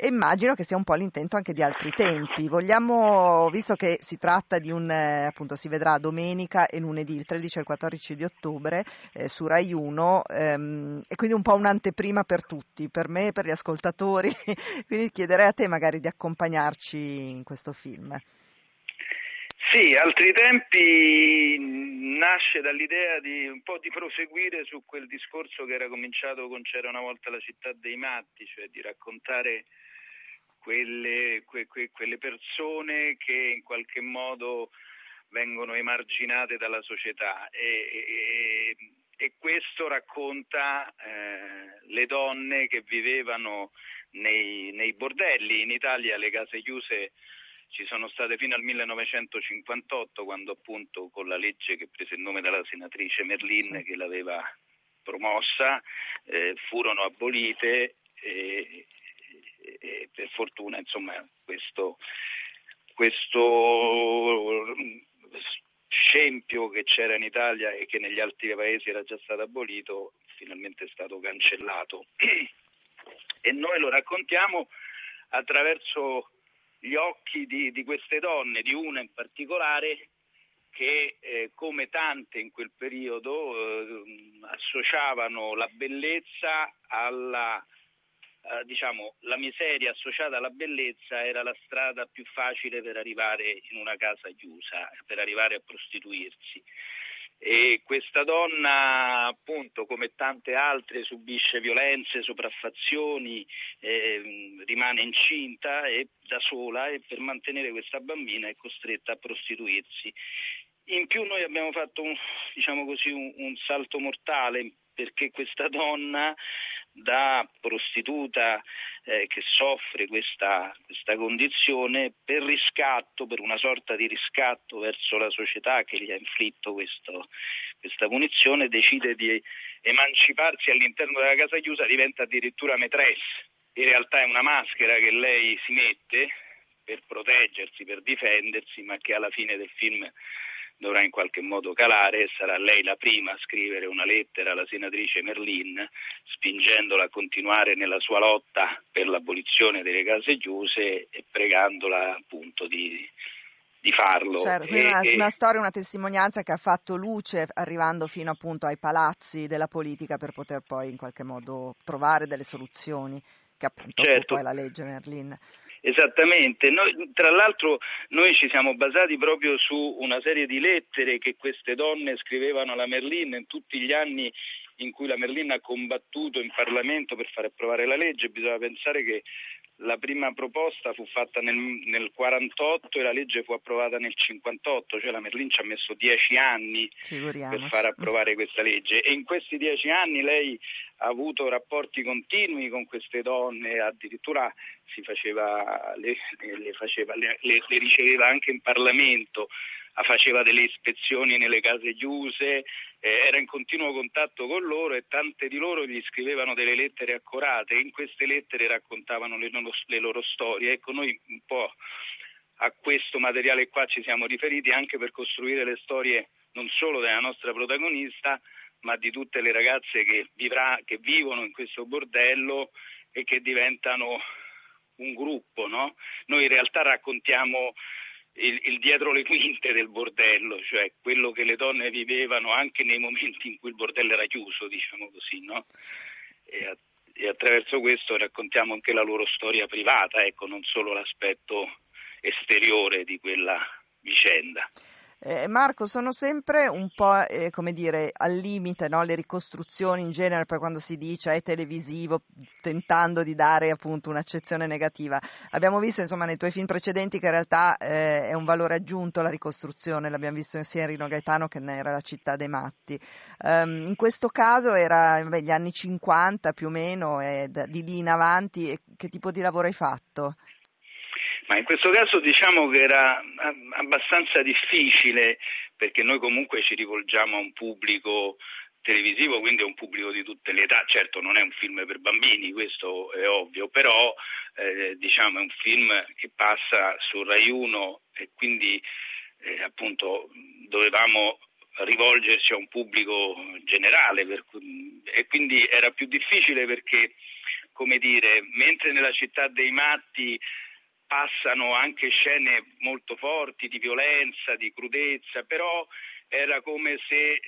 E 0.01 0.07
immagino 0.07 0.55
che 0.55 0.63
sia 0.63 0.77
un 0.77 0.85
po' 0.85 0.95
l'intento 0.95 1.35
anche 1.35 1.53
di 1.53 1.61
altri 1.61 1.91
tempi. 1.91 2.47
Vogliamo, 2.47 3.51
visto 3.51 3.75
che 3.75 3.99
si 4.01 4.17
tratta 4.17 4.61
di 4.61 4.71
un, 4.71 4.89
eh, 4.89 5.25
appunto, 5.25 5.57
si 5.57 5.69
vedrà 5.69 5.99
domenica 5.99 6.69
e 6.69 6.79
lunedì, 6.79 7.17
il 7.17 7.25
13 7.25 7.57
e 7.57 7.61
il 7.63 7.67
14 7.67 8.15
di 8.15 8.23
ottobre, 8.23 8.85
eh, 9.13 9.27
su 9.27 9.49
Rai 9.49 9.73
1, 9.73 10.23
ehm, 10.25 11.03
e 11.09 11.17
quindi 11.17 11.35
un 11.35 11.43
po' 11.43 11.57
un'anteprima 11.57 12.23
per 12.23 12.47
tutti, 12.47 12.89
per 12.89 13.09
me 13.09 13.27
e 13.27 13.33
per 13.33 13.47
gli 13.47 13.51
ascoltatori. 13.51 14.31
quindi 14.87 15.11
chiederei 15.11 15.49
a 15.49 15.53
te 15.53 15.67
magari 15.67 15.99
di 15.99 16.07
accompagnarci 16.07 17.31
in 17.31 17.43
questo 17.43 17.73
film. 17.73 18.17
Sì, 19.73 19.97
altri 19.97 20.33
tempi 20.33 21.57
nasce 21.59 22.61
dall'idea 22.61 23.19
di 23.19 23.49
un 23.49 23.63
po' 23.63 23.79
di 23.79 23.91
proseguire 23.91 24.65
su 24.65 24.85
quel 24.87 25.09
discorso 25.09 25.65
che 25.65 25.75
era 25.75 25.89
cominciato 25.89 26.47
con 26.47 26.63
C'era 26.63 26.89
una 26.89 27.01
volta 27.01 27.31
la 27.31 27.41
città 27.41 27.73
dei 27.75 27.97
matti, 27.97 28.47
cioè 28.47 28.69
di 28.69 28.81
raccontare 28.81 29.65
quelle, 30.69 31.45
que, 31.47 31.67
que, 31.67 31.91
quelle 31.91 32.19
persone 32.19 33.17
che 33.17 33.55
in 33.57 33.63
qualche 33.63 34.03
modo 34.03 34.69
vengono 35.31 35.73
emarginate 35.73 36.59
dalla 36.59 36.83
società 36.83 37.49
e, 37.49 38.77
e, 38.77 38.77
e 39.17 39.33
questo 39.39 39.89
racconta 39.89 40.95
eh, 40.95 41.81
le 41.87 42.05
donne 42.05 42.67
che 42.67 42.83
vivevano 42.87 43.73
nei, 44.11 44.71
nei, 44.73 44.93
bordelli. 44.93 45.63
In 45.63 45.71
Italia 45.71 46.19
le 46.19 46.29
case 46.29 46.61
chiuse 46.61 47.13
ci 47.69 47.87
sono 47.87 48.07
state 48.09 48.37
fino 48.37 48.55
al 48.55 48.63
1958 48.63 50.23
quando 50.25 50.53
appunto 50.53 51.09
con 51.09 51.29
la 51.29 51.39
legge 51.39 51.79
che 51.79 51.89
prese 51.89 52.15
il 52.15 52.21
nome 52.21 52.43
dalla 52.43 52.63
senatrice 52.65 53.25
Merlin 53.25 53.83
che 53.87 53.97
l'aveva 53.97 54.43
promossa 55.03 55.83
eh, 56.25 56.53
furono 56.69 57.05
abolite 57.05 57.95
e, 58.13 58.87
e 59.81 60.09
per 60.15 60.29
fortuna 60.31 60.79
insomma, 60.79 61.13
questo, 61.45 61.99
questo 62.95 64.65
scempio 65.89 66.69
che 66.69 66.85
c'era 66.85 67.17
in 67.17 67.23
Italia 67.23 67.73
e 67.73 67.87
che 67.87 67.99
negli 67.99 68.21
altri 68.21 68.55
paesi 68.55 68.91
era 68.91 69.03
già 69.03 69.19
stato 69.23 69.43
abolito 69.43 70.13
finalmente 70.37 70.85
è 70.85 70.89
stato 70.89 71.19
cancellato. 71.21 72.07
E 73.41 73.53
noi 73.53 73.79
lo 73.79 73.89
raccontiamo 73.89 74.69
attraverso 75.29 76.31
gli 76.81 76.95
occhi 76.95 77.47
di, 77.47 77.71
di 77.71 77.85
queste 77.85 78.19
donne, 78.19 78.63
di 78.63 78.75
una 78.75 79.01
in 79.01 79.13
particolare 79.15 80.09
che 80.71 81.17
eh, 81.21 81.51
come 81.55 81.89
tante 81.89 82.41
in 82.41 82.51
quel 82.51 82.71
periodo 82.77 83.55
eh, 83.57 84.03
associavano 84.51 85.55
la 85.55 85.69
bellezza 85.73 86.71
alla 86.89 87.65
eh, 88.43 88.65
diciamo, 88.65 89.17
la 89.21 89.37
miseria 89.37 89.91
associata 89.91 90.37
alla 90.37 90.51
bellezza 90.51 91.25
era 91.25 91.43
la 91.43 91.55
strada 91.65 92.07
più 92.07 92.25
facile 92.25 92.83
per 92.83 92.97
arrivare 92.97 93.63
in 93.71 93.79
una 93.79 93.97
casa 93.97 94.29
chiusa, 94.37 94.91
per 95.05 95.19
arrivare 95.19 95.57
a 95.57 95.63
prostituirsi. 95.65 96.63
E 97.41 97.83
questa 97.85 98.25
donna, 98.25 99.27
appunto, 99.27 99.87
come 99.87 100.13
tante 100.17 100.55
altre, 100.55 101.05
subisce 101.05 101.61
violenze, 101.61 102.23
sopraffazioni, 102.23 103.47
eh, 103.79 104.57
rimane 104.67 105.03
incinta 105.03 105.87
e 105.87 106.09
da 106.27 106.41
sola 106.41 106.89
e 106.89 107.01
per 107.07 107.21
mantenere 107.21 107.71
questa 107.71 108.01
bambina 108.01 108.49
è 108.49 108.57
costretta 108.57 109.13
a 109.13 109.17
prostituirsi. 109.17 110.13
In 110.87 111.07
più 111.07 111.23
noi 111.25 111.43
abbiamo 111.45 111.71
fatto 111.71 112.03
un, 112.03 112.15
diciamo 112.55 112.85
così, 112.85 113.11
un, 113.11 113.33
un 113.37 113.55
salto 113.57 114.01
mortale 114.01 114.73
perché 114.93 115.31
questa 115.31 115.69
donna 115.69 116.35
da 117.03 117.49
prostituta 117.61 118.63
eh, 119.05 119.27
che 119.27 119.43
soffre 119.45 120.07
questa, 120.07 120.75
questa, 120.85 121.17
condizione 121.17 122.13
per 122.25 122.43
riscatto, 122.43 123.27
per 123.27 123.41
una 123.41 123.57
sorta 123.57 123.97
di 123.97 124.07
riscatto 124.07 124.79
verso 124.79 125.17
la 125.17 125.31
società 125.31 125.85
che 125.85 125.99
gli 125.99 126.11
ha 126.11 126.17
inflitto 126.17 126.73
questo, 126.73 127.29
questa 127.81 128.07
punizione, 128.09 128.69
decide 128.69 129.15
di 129.15 129.43
emanciparsi 129.81 130.71
all'interno 130.71 131.21
della 131.21 131.37
casa 131.37 131.59
chiusa, 131.59 131.87
diventa 131.87 132.25
addirittura 132.25 132.77
maîtresse. 132.77 133.47
In 133.75 133.85
realtà 133.85 134.21
è 134.21 134.25
una 134.25 134.43
maschera 134.43 134.95
che 134.97 135.13
lei 135.13 135.59
si 135.65 135.73
mette 135.73 136.29
per 136.85 137.03
proteggersi, 137.07 137.85
per 137.85 138.03
difendersi, 138.03 138.83
ma 138.83 138.97
che 138.99 139.15
alla 139.15 139.31
fine 139.31 139.57
del 139.57 139.71
film 139.77 140.11
dovrà 140.79 141.03
in 141.03 141.11
qualche 141.11 141.43
modo 141.43 141.73
calare 141.73 142.23
e 142.23 142.31
sarà 142.37 142.57
lei 142.57 142.83
la 142.83 142.95
prima 142.95 143.33
a 143.33 143.39
scrivere 143.39 143.87
una 143.87 144.05
lettera 144.05 144.53
alla 144.53 144.67
senatrice 144.67 145.23
Merlin 145.23 145.87
spingendola 146.25 147.05
a 147.05 147.09
continuare 147.09 147.75
nella 147.75 147.99
sua 147.99 148.21
lotta 148.21 148.81
per 148.91 149.09
l'abolizione 149.09 149.83
delle 149.83 150.05
case 150.05 150.39
chiuse 150.39 151.09
e 151.11 151.25
pregandola 151.31 152.15
appunto 152.15 152.69
di, 152.69 153.07
di 153.81 153.93
farlo. 153.93 154.41
Certo, 154.41 154.73
e, 154.73 154.87
una, 154.87 155.01
e... 155.01 155.15
una, 155.15 155.31
storia, 155.31 155.61
una 155.61 155.71
testimonianza 155.71 156.43
che 156.43 156.53
ha 156.53 156.57
fatto 156.57 156.95
luce 156.95 157.47
arrivando 157.55 158.07
fino 158.07 158.31
appunto 158.31 158.67
ai 158.67 158.79
palazzi 158.79 159.49
della 159.49 159.69
politica 159.69 160.17
per 160.17 160.31
poter 160.33 160.63
poi 160.65 160.91
in 160.91 160.97
qualche 160.97 161.25
modo 161.25 161.75
trovare 161.85 162.27
delle 162.27 162.45
soluzioni, 162.45 163.21
che 163.57 163.67
appunto 163.67 164.05
certo. 164.05 164.35
poi 164.35 164.45
la 164.45 164.53
legge 164.53 164.85
Merlin. 164.85 165.37
Esattamente, 165.89 166.69
noi, 166.69 167.13
tra 167.15 167.31
l'altro 167.31 167.79
noi 168.09 168.35
ci 168.35 168.47
siamo 168.51 168.75
basati 168.75 169.17
proprio 169.17 169.57
su 169.57 169.97
una 170.01 170.21
serie 170.21 170.45
di 170.45 170.61
lettere 170.61 171.17
che 171.17 171.35
queste 171.35 171.75
donne 171.75 172.19
scrivevano 172.19 172.73
alla 172.73 172.87
Merlin 172.87 173.33
in 173.33 173.47
tutti 173.47 173.81
gli 173.81 173.95
anni 173.95 174.31
in 174.81 174.91
cui 174.91 175.07
la 175.07 175.17
Merlin 175.17 175.51
ha 175.53 175.61
combattuto 175.61 176.41
in 176.41 176.53
Parlamento 176.55 177.17
per 177.17 177.27
far 177.33 177.47
approvare 177.47 177.87
la 177.87 177.97
legge, 177.97 178.29
bisogna 178.29 178.59
pensare 178.59 179.03
che 179.03 179.23
la 179.83 179.97
prima 179.97 180.33
proposta 180.33 180.93
fu 180.93 181.07
fatta 181.07 181.41
nel, 181.41 181.55
nel 181.55 182.11
48 182.13 182.99
e 182.99 183.03
la 183.03 183.13
legge 183.13 183.43
fu 183.43 183.53
approvata 183.53 183.99
nel 183.99 184.15
58, 184.15 185.01
cioè 185.01 185.11
la 185.11 185.21
Merlin 185.21 185.51
ci 185.51 185.61
ha 185.61 185.65
messo 185.65 185.95
dieci 185.95 186.37
anni 186.37 186.91
per 187.07 187.69
far 187.69 187.85
approvare 187.87 188.35
questa 188.35 188.63
legge. 188.63 189.01
E 189.01 189.13
in 189.13 189.25
questi 189.25 189.57
dieci 189.57 189.91
anni 189.91 190.23
lei 190.23 190.59
ha 190.99 191.07
avuto 191.07 191.49
rapporti 191.49 192.03
continui 192.03 192.69
con 192.69 192.87
queste 192.87 193.23
donne, 193.23 193.79
addirittura 193.79 194.53
faceva, 195.03 195.95
le, 195.97 196.17
le, 196.59 196.73
faceva, 196.73 197.15
le, 197.15 197.39
le 197.41 197.79
riceveva 197.79 198.27
anche 198.27 198.51
in 198.51 198.61
Parlamento 198.61 199.49
faceva 200.03 200.43
delle 200.43 200.63
ispezioni 200.63 201.39
nelle 201.39 201.61
case 201.61 201.95
chiuse, 201.95 202.65
eh, 203.01 203.09
era 203.27 203.39
in 203.39 203.47
continuo 203.47 203.93
contatto 203.93 204.47
con 204.47 204.63
loro 204.63 204.95
e 204.95 205.05
tante 205.09 205.49
di 205.49 205.57
loro 205.57 205.87
gli 205.87 206.01
scrivevano 206.03 206.55
delle 206.55 206.75
lettere 206.75 207.15
accorate 207.15 207.75
e 207.75 207.81
in 207.81 207.91
queste 207.91 208.27
lettere 208.27 208.67
raccontavano 208.67 209.37
le 209.37 209.51
loro, 209.51 209.71
le 209.87 209.99
loro 209.99 210.23
storie. 210.23 210.73
Ecco, 210.73 210.93
noi 210.93 211.19
un 211.29 211.41
po' 211.47 211.73
a 212.61 212.71
questo 212.73 213.19
materiale 213.19 213.69
qua 213.69 213.87
ci 213.87 214.03
siamo 214.03 214.27
riferiti 214.27 214.71
anche 214.71 214.99
per 214.99 215.11
costruire 215.11 215.65
le 215.65 215.77
storie 215.83 216.31
non 216.53 216.69
solo 216.69 217.01
della 217.01 217.21
nostra 217.21 217.53
protagonista, 217.53 218.41
ma 218.81 218.97
di 218.97 219.11
tutte 219.11 219.41
le 219.41 219.53
ragazze 219.53 220.05
che, 220.05 220.29
vivrà, 220.35 220.79
che 220.85 220.99
vivono 220.99 221.43
in 221.43 221.53
questo 221.53 221.85
bordello 221.85 222.71
e 223.11 223.25
che 223.25 223.41
diventano 223.41 224.19
un 224.97 225.15
gruppo. 225.15 225.67
No? 225.67 225.95
Noi 226.27 226.43
in 226.43 226.49
realtà 226.49 226.83
raccontiamo 226.83 227.75
il, 228.39 228.61
il, 228.65 228.79
dietro 228.79 229.13
le 229.13 229.25
quinte 229.25 229.73
del 229.73 229.89
bordello, 229.89 230.61
cioè 230.63 230.93
quello 231.01 231.33
che 231.33 231.45
le 231.45 231.57
donne 231.57 231.91
vivevano 231.91 232.53
anche 232.53 232.85
nei 232.85 232.99
momenti 232.99 233.49
in 233.49 233.59
cui 233.59 233.71
il 233.71 233.75
bordello 233.75 234.13
era 234.13 234.27
chiuso, 234.27 234.69
diciamo 234.69 235.11
così, 235.11 235.45
no? 235.45 235.67
E, 236.45 236.67
a, 236.67 236.77
e 237.13 237.29
attraverso 237.29 237.81
questo 237.81 238.17
raccontiamo 238.17 238.75
anche 238.75 238.93
la 238.93 239.03
loro 239.03 239.27
storia 239.27 239.67
privata, 239.67 240.25
ecco, 240.25 240.47
non 240.47 240.63
solo 240.63 240.93
l'aspetto 240.93 241.81
esteriore 242.21 243.05
di 243.05 243.19
quella 243.19 243.61
vicenda. 244.01 244.71
Eh, 245.21 245.49
Marco, 245.49 245.87
sono 245.87 246.13
sempre 246.13 246.69
un 246.69 246.89
po' 246.95 247.27
eh, 247.27 247.51
come 247.51 247.73
dire 247.73 248.13
al 248.13 248.37
limite 248.37 248.87
no? 248.89 249.03
le 249.03 249.17
ricostruzioni 249.17 250.01
in 250.01 250.13
genere, 250.13 250.45
poi 250.45 250.59
quando 250.59 250.79
si 250.79 250.97
dice 250.97 251.33
è 251.33 251.43
televisivo, 251.43 252.23
tentando 252.63 253.25
di 253.25 253.35
dare 253.35 253.71
appunto 253.71 254.11
un'accezione 254.11 254.69
negativa. 254.69 255.21
Abbiamo 255.51 255.81
visto 255.81 256.03
insomma 256.03 256.25
nei 256.25 256.37
tuoi 256.37 256.53
film 256.53 256.67
precedenti 256.67 257.19
che 257.19 257.27
in 257.27 257.33
realtà 257.33 257.77
eh, 257.79 258.29
è 258.29 258.35
un 258.35 258.45
valore 258.45 258.77
aggiunto 258.77 259.21
la 259.21 259.29
ricostruzione, 259.29 260.09
l'abbiamo 260.09 260.37
visto 260.37 260.63
sia 260.63 260.83
in 260.83 260.89
Rino 260.89 261.09
Gaetano 261.09 261.49
che 261.49 261.61
era 261.65 261.91
La 261.91 262.01
città 262.01 262.37
dei 262.37 262.49
matti. 262.49 262.97
Um, 263.41 263.89
in 263.89 263.97
questo 263.97 264.29
caso 264.29 264.75
era 264.75 265.21
beh, 265.25 265.43
gli 265.43 265.51
anni 265.51 265.73
50 265.73 266.53
più 266.53 266.69
o 266.69 266.71
meno, 266.71 267.21
e 267.21 267.49
da, 267.51 267.67
di 267.67 267.83
lì 267.83 267.99
in 267.99 268.09
avanti, 268.09 268.79
che 268.97 269.09
tipo 269.09 269.33
di 269.33 269.41
lavoro 269.41 269.67
hai 269.67 269.73
fatto? 269.73 270.37
Ma 271.49 271.57
in 271.57 271.65
questo 271.65 271.91
caso 271.91 272.21
diciamo 272.21 272.69
che 272.69 272.83
era 272.83 273.23
abbastanza 273.77 274.43
difficile 274.43 275.39
perché 275.77 276.03
noi 276.03 276.19
comunque 276.19 276.63
ci 276.63 276.75
rivolgiamo 276.75 277.37
a 277.37 277.41
un 277.41 277.53
pubblico 277.53 278.37
televisivo, 278.83 279.41
quindi 279.41 279.63
a 279.63 279.67
un 279.67 279.75
pubblico 279.75 280.11
di 280.11 280.23
tutte 280.23 280.53
le 280.53 280.65
età. 280.65 280.85
Certo 280.87 281.21
non 281.21 281.39
è 281.39 281.41
un 281.41 281.51
film 281.53 281.85
per 281.87 282.01
bambini, 282.01 282.53
questo 282.53 283.13
è 283.13 283.27
ovvio, 283.29 283.69
però 283.69 284.15
eh, 284.57 284.97
diciamo 284.97 285.39
è 285.39 285.43
un 285.43 285.51
film 285.61 285.91
che 286.17 286.31
passa 286.35 286.97
su 286.99 287.23
Rai 287.23 287.49
1 287.49 288.01
e 288.15 288.31
quindi 288.35 288.83
eh, 289.41 289.63
appunto 289.63 290.29
dovevamo 290.69 291.39
rivolgerci 291.85 292.53
a 292.53 292.57
un 292.57 292.69
pubblico 292.69 293.37
generale 293.65 294.27
cui, 294.45 295.01
e 295.05 295.27
quindi 295.27 295.67
era 295.67 295.91
più 295.93 296.07
difficile 296.07 296.67
perché, 296.67 297.15
come 297.73 297.99
dire, 297.99 298.43
mentre 298.55 298.93
nella 298.93 299.13
città 299.13 299.49
dei 299.49 299.71
matti 299.71 300.39
passano 301.09 301.75
anche 301.75 302.11
scene 302.11 302.75
molto 302.81 303.17
forti 303.17 303.67
di 303.67 303.79
violenza, 303.79 304.55
di 304.55 304.73
crudezza, 304.73 305.43
però 305.43 305.85
era 306.29 306.61
come 306.61 306.99
se 307.09 307.41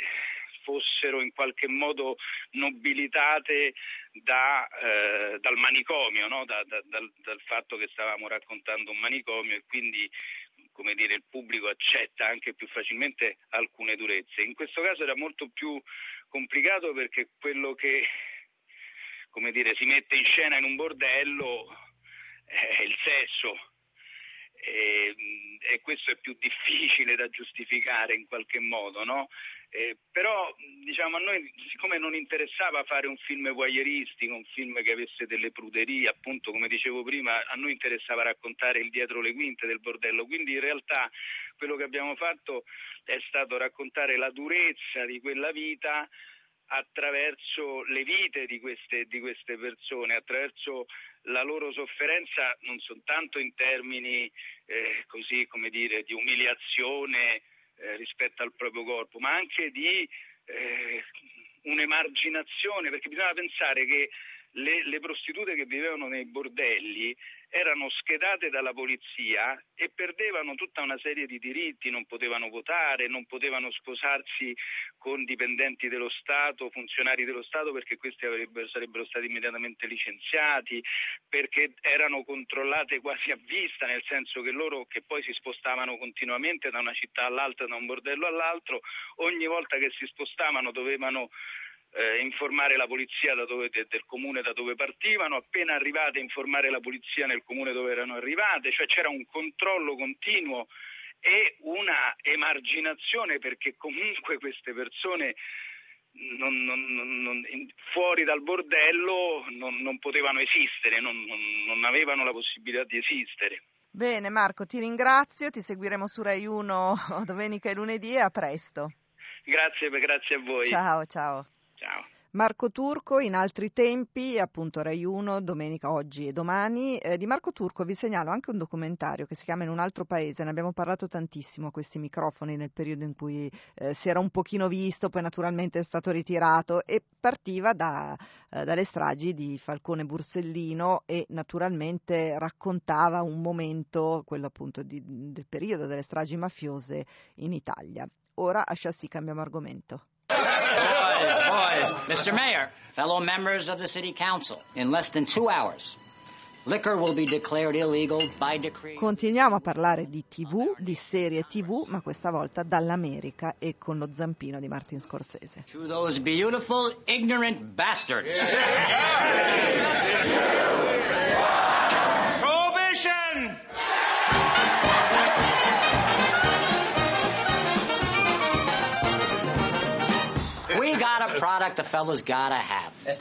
fossero 0.63 1.21
in 1.21 1.33
qualche 1.33 1.69
modo 1.69 2.17
nobilitate 2.53 3.75
da, 4.13 4.67
eh, 4.67 5.39
dal 5.39 5.57
manicomio, 5.57 6.27
no? 6.27 6.45
da, 6.45 6.63
da, 6.65 6.81
dal, 6.85 7.13
dal, 7.23 7.41
fatto 7.45 7.77
che 7.77 7.89
stavamo 7.93 8.27
raccontando 8.29 8.91
un 8.91 8.99
manicomio 8.99 9.57
e 9.57 9.65
quindi 9.69 10.11
dire, 10.95 11.15
il 11.15 11.25
pubblico 11.29 11.69
accetta 11.69 12.27
anche 12.27 12.55
più 12.55 12.67
facilmente 12.69 13.39
alcune 13.51 13.97
durezze. 13.97 14.43
In 14.43 14.55
questo 14.55 14.81
caso 14.81 15.03
era 15.03 15.15
molto 15.15 15.49
più 15.49 15.81
complicato 16.29 16.93
perché 16.93 17.29
quello 17.39 17.75
che 17.75 18.07
dire, 19.53 19.75
si 19.75 19.85
mette 19.85 20.17
in 20.17 20.25
scena 20.25 20.57
in 20.57 20.65
un 20.65 20.77
bordello 20.77 21.90
è 22.51 22.83
il 22.83 22.97
sesso 23.05 23.57
e, 24.63 25.15
e, 25.73 25.81
questo 25.81 26.11
è 26.11 26.17
più 26.17 26.37
difficile 26.39 27.17
da 27.17 27.29
giustificare 27.29 28.15
in 28.15 28.27
qualche 28.27 28.61
modo, 28.61 29.05
no? 29.05 29.29
eh, 29.71 29.97
però 30.11 30.55
diciamo, 30.85 31.17
a 31.17 31.21
noi 31.21 31.51
siccome 31.71 31.97
non 31.97 32.15
interessava 32.15 32.83
fare 32.85 33.07
un 33.07 33.17
film 33.17 33.53
voyeuristico, 33.53 34.35
un 34.35 34.45
film 34.45 34.83
che 34.83 34.93
avesse 34.93 35.27
delle 35.27 35.53
pruderie, 35.53 36.09
appunto 36.09 36.51
come 36.51 36.69
dicevo 36.69 37.03
prima, 37.03 37.45
a 37.47 37.55
noi 37.55 37.73
interessava 37.73 38.23
raccontare 38.23 38.81
il 38.81 38.91
dietro 38.91 39.21
le 39.21 39.33
quinte 39.33 39.67
del 39.67 39.81
bordello, 39.81 40.27
quindi 40.27 40.53
in 40.53 40.61
realtà 40.61 41.11
quello 41.57 41.77
che 41.77 41.85
abbiamo 41.85 42.17
fatto 42.17 42.65
è 43.05 43.19
stato 43.29 43.57
raccontare 43.57 44.17
la 44.17 44.31
durezza 44.31 45.07
di 45.07 45.21
quella 45.21 45.53
vita 45.53 46.09
attraverso 46.73 47.83
le 47.85 48.05
vite 48.05 48.47
di 48.47 48.61
queste, 48.61 49.05
di 49.07 49.21
queste 49.21 49.57
persone, 49.57 50.15
attraverso 50.15 50.87
la 51.25 51.43
loro 51.43 51.73
sofferenza 51.73 52.57
non 52.61 52.79
soltanto 52.81 53.39
in 53.39 53.55
termini 53.55 54.31
eh, 54.67 55.05
così 55.07 55.47
dire 55.69 56.03
di 56.03 56.15
umiliazione 56.15 57.43
eh, 57.77 57.97
rispetto 57.97 58.43
al 58.43 58.53
proprio 58.55 58.85
corpo, 58.85 59.19
ma 59.19 59.35
anche 59.35 59.71
di 59.71 60.09
eh, 60.45 61.05
un'emarginazione, 61.63 62.91
perché 62.91 63.09
bisogna 63.09 63.35
pensare 63.35 63.85
che 63.87 64.11
le, 64.53 64.85
le, 64.87 65.01
prostitute 65.01 65.55
che 65.55 65.65
vivevano 65.65 66.09
nei 66.09 66.25
bordelli 66.25 67.17
erano 67.51 67.91
schedate 67.91 68.49
dalla 68.49 68.73
polizia 68.73 69.61
e 69.75 69.91
perdevano 69.93 70.55
tutta 70.55 70.83
una 70.83 70.99
serie 70.99 71.27
di 71.27 71.39
diritti, 71.39 71.91
non 71.91 72.07
potevano 72.07 72.49
votare, 72.49 73.09
non 73.09 73.27
potevano 73.27 73.71
sposarsi 73.73 74.57
con 74.97 75.25
dipendenti 75.25 75.89
dello 75.89 76.09
Stato, 76.09 76.71
funzionari 76.71 77.25
dello 77.25 77.43
Stato 77.43 77.73
perché 77.73 77.97
questi 77.97 78.27
sarebbero 78.71 79.05
stati 79.07 79.27
immediatamente 79.27 79.87
licenziati, 79.87 80.83
perché 81.29 81.75
erano 81.81 82.23
controllate 82.23 83.01
quasi 83.01 83.33
a 83.33 83.39
vista, 83.45 83.87
nel 83.87 84.05
senso 84.07 84.43
che 84.43 84.53
loro 84.53 84.87
che 84.87 85.03
poi 85.03 85.23
si 85.23 85.33
spostavano 85.33 85.99
continuamente 85.99 86.71
da 86.71 86.79
una 86.79 86.95
città 86.95 87.25
all'altra, 87.25 87.67
da 87.67 87.75
un 87.75 87.87
bordello 87.87 88.27
all'altro, 88.27 88.81
ogni 89.17 89.47
volta 89.47 89.77
che 89.79 89.91
si 89.99 90.07
spostavano 90.07 90.71
dovevano 90.71 91.31
eh, 91.93 92.21
informare 92.21 92.77
la 92.77 92.87
polizia 92.87 93.35
dove, 93.35 93.69
de, 93.69 93.87
del 93.89 94.05
comune 94.07 94.43
da 94.43 94.53
dove 94.53 94.75
partivano, 94.75 95.37
appena 95.37 95.75
arrivate 95.75 96.19
informare 96.19 96.71
la 96.71 96.81
polizia 96.81 97.27
nel 97.27 97.43
comune 97.43 97.73
dove 97.73 97.93
erano 97.93 98.15
arrivate, 98.15 98.71
cioè 98.71 98.87
c'era 98.87 99.09
un 99.09 99.25
controllo 99.27 99.97
continuo 99.97 100.69
e 101.21 101.57
una 101.61 102.15
emarginazione 102.23 103.39
perché 103.39 103.77
comunque 103.77 104.39
queste 104.39 104.73
persone 104.73 105.35
non, 106.13 106.65
non, 106.65 107.23
non, 107.23 107.43
fuori 107.93 108.25
dal 108.25 108.43
bordello 108.43 109.45
non, 109.51 109.99
potevano 109.99 110.41
esistere, 110.41 111.01
non, 111.01 111.85
avevano 111.85 112.25
la 112.25 112.33
possibilità 112.33 112.85
di 112.85 112.99
esistere. 112.99 113.63
Bene 113.93 114.29
Marco, 114.29 114.67
ti 114.67 114.79
ringrazio, 114.79 115.51
ti 115.51 115.61
seguiremo 115.61 116.07
su 116.07 116.23
Rai 116.23 116.47
1 116.47 117.25
domenica 117.27 117.71
e 117.71 117.75
lunedì 117.75 118.15
e 118.15 118.21
a 118.21 118.31
presto. 118.31 118.93
Grazie, 119.45 119.89
grazie 119.89 120.37
a 120.37 120.39
voi. 120.39 120.65
Ciao, 120.65 121.05
ciao. 121.07 121.47
Ciao. 121.81 122.05
Marco 122.33 122.71
Turco 122.71 123.21
in 123.21 123.35
altri 123.35 123.73
tempi, 123.73 124.39
appunto 124.39 124.83
Rai 124.83 125.03
1, 125.03 125.41
domenica, 125.41 125.91
oggi 125.91 126.27
e 126.27 126.33
domani. 126.33 126.99
Eh, 126.99 127.17
di 127.17 127.25
Marco 127.25 127.53
Turco 127.53 127.85
vi 127.85 127.95
segnalo 127.95 128.31
anche 128.31 128.51
un 128.51 128.59
documentario 128.59 129.25
che 129.25 129.35
si 129.35 129.45
chiama 129.47 129.63
In 129.63 129.71
un 129.71 129.79
altro 129.79 130.05
paese, 130.05 130.45
ne 130.45 130.51
abbiamo 130.51 130.73
parlato 130.73 131.09
tantissimo 131.09 131.69
a 131.69 131.71
questi 131.71 131.99
microfoni 131.99 132.59
nel 132.59 132.71
periodo 132.71 133.05
in 133.05 133.17
cui 133.17 133.51
eh, 133.77 133.95
si 133.95 134.11
era 134.11 134.19
un 134.19 134.29
pochino 134.29 134.69
visto, 134.69 135.09
poi 135.09 135.23
naturalmente 135.23 135.79
è 135.79 135.83
stato 135.83 136.11
ritirato 136.11 136.85
e 136.85 137.03
partiva 137.19 137.73
da, 137.73 138.15
eh, 138.51 138.65
dalle 138.65 138.85
stragi 138.85 139.33
di 139.33 139.57
Falcone 139.57 140.05
Borsellino 140.05 141.05
e 141.07 141.25
naturalmente 141.31 142.39
raccontava 142.39 143.23
un 143.23 143.41
momento, 143.41 144.23
quello 144.27 144.49
appunto 144.49 144.83
di, 144.83 145.01
del 145.03 145.47
periodo 145.49 145.87
delle 145.87 146.03
stragi 146.03 146.37
mafiose 146.37 147.07
in 147.37 147.55
Italia. 147.55 148.07
Ora 148.35 148.67
a 148.67 148.75
Chassis 148.77 149.09
cambiamo 149.09 149.41
argomento. 149.41 150.05
Boys, 151.21 151.93
boys, 151.93 151.95
Mr. 152.09 152.33
Mayor, 152.35 152.71
fellow 152.91 153.21
members 153.21 153.69
of 153.69 153.79
the 153.79 153.87
City 153.89 154.13
Council, 154.13 154.63
in 154.75 154.91
less 154.91 155.11
than 155.11 155.27
two 155.27 155.49
hours, 155.51 155.99
liquor 156.65 156.97
will 156.97 157.15
be 157.15 157.27
declared 157.27 157.77
illegal 157.77 158.23
by 158.39 158.59
decree. 158.59 158.95
Continuiamo 158.95 159.57
a 159.57 159.61
parlare 159.61 160.09
di 160.09 160.25
TV, 160.29 160.75
di 160.79 160.95
serie 160.95 161.45
TV, 161.49 161.85
ma 161.89 162.01
questa 162.01 162.31
volta 162.31 162.63
dall'America 162.63 163.57
e 163.59 163.77
con 163.79 163.99
lo 163.99 164.09
zampino 164.13 164.59
di 164.61 164.69
Martin 164.69 165.01
Scorsese. 165.01 165.65
To 165.71 165.87
those 165.87 166.21
beautiful, 166.21 166.95
ignorant 167.05 167.61
bastards. 167.75 168.57
Prohibition! 172.41 173.59
We 180.81 180.97
got 180.97 181.21
a 181.21 181.35
product 181.35 181.77
the 181.77 181.85
fellas 181.85 182.23
gotta 182.23 182.57
have. 182.57 183.19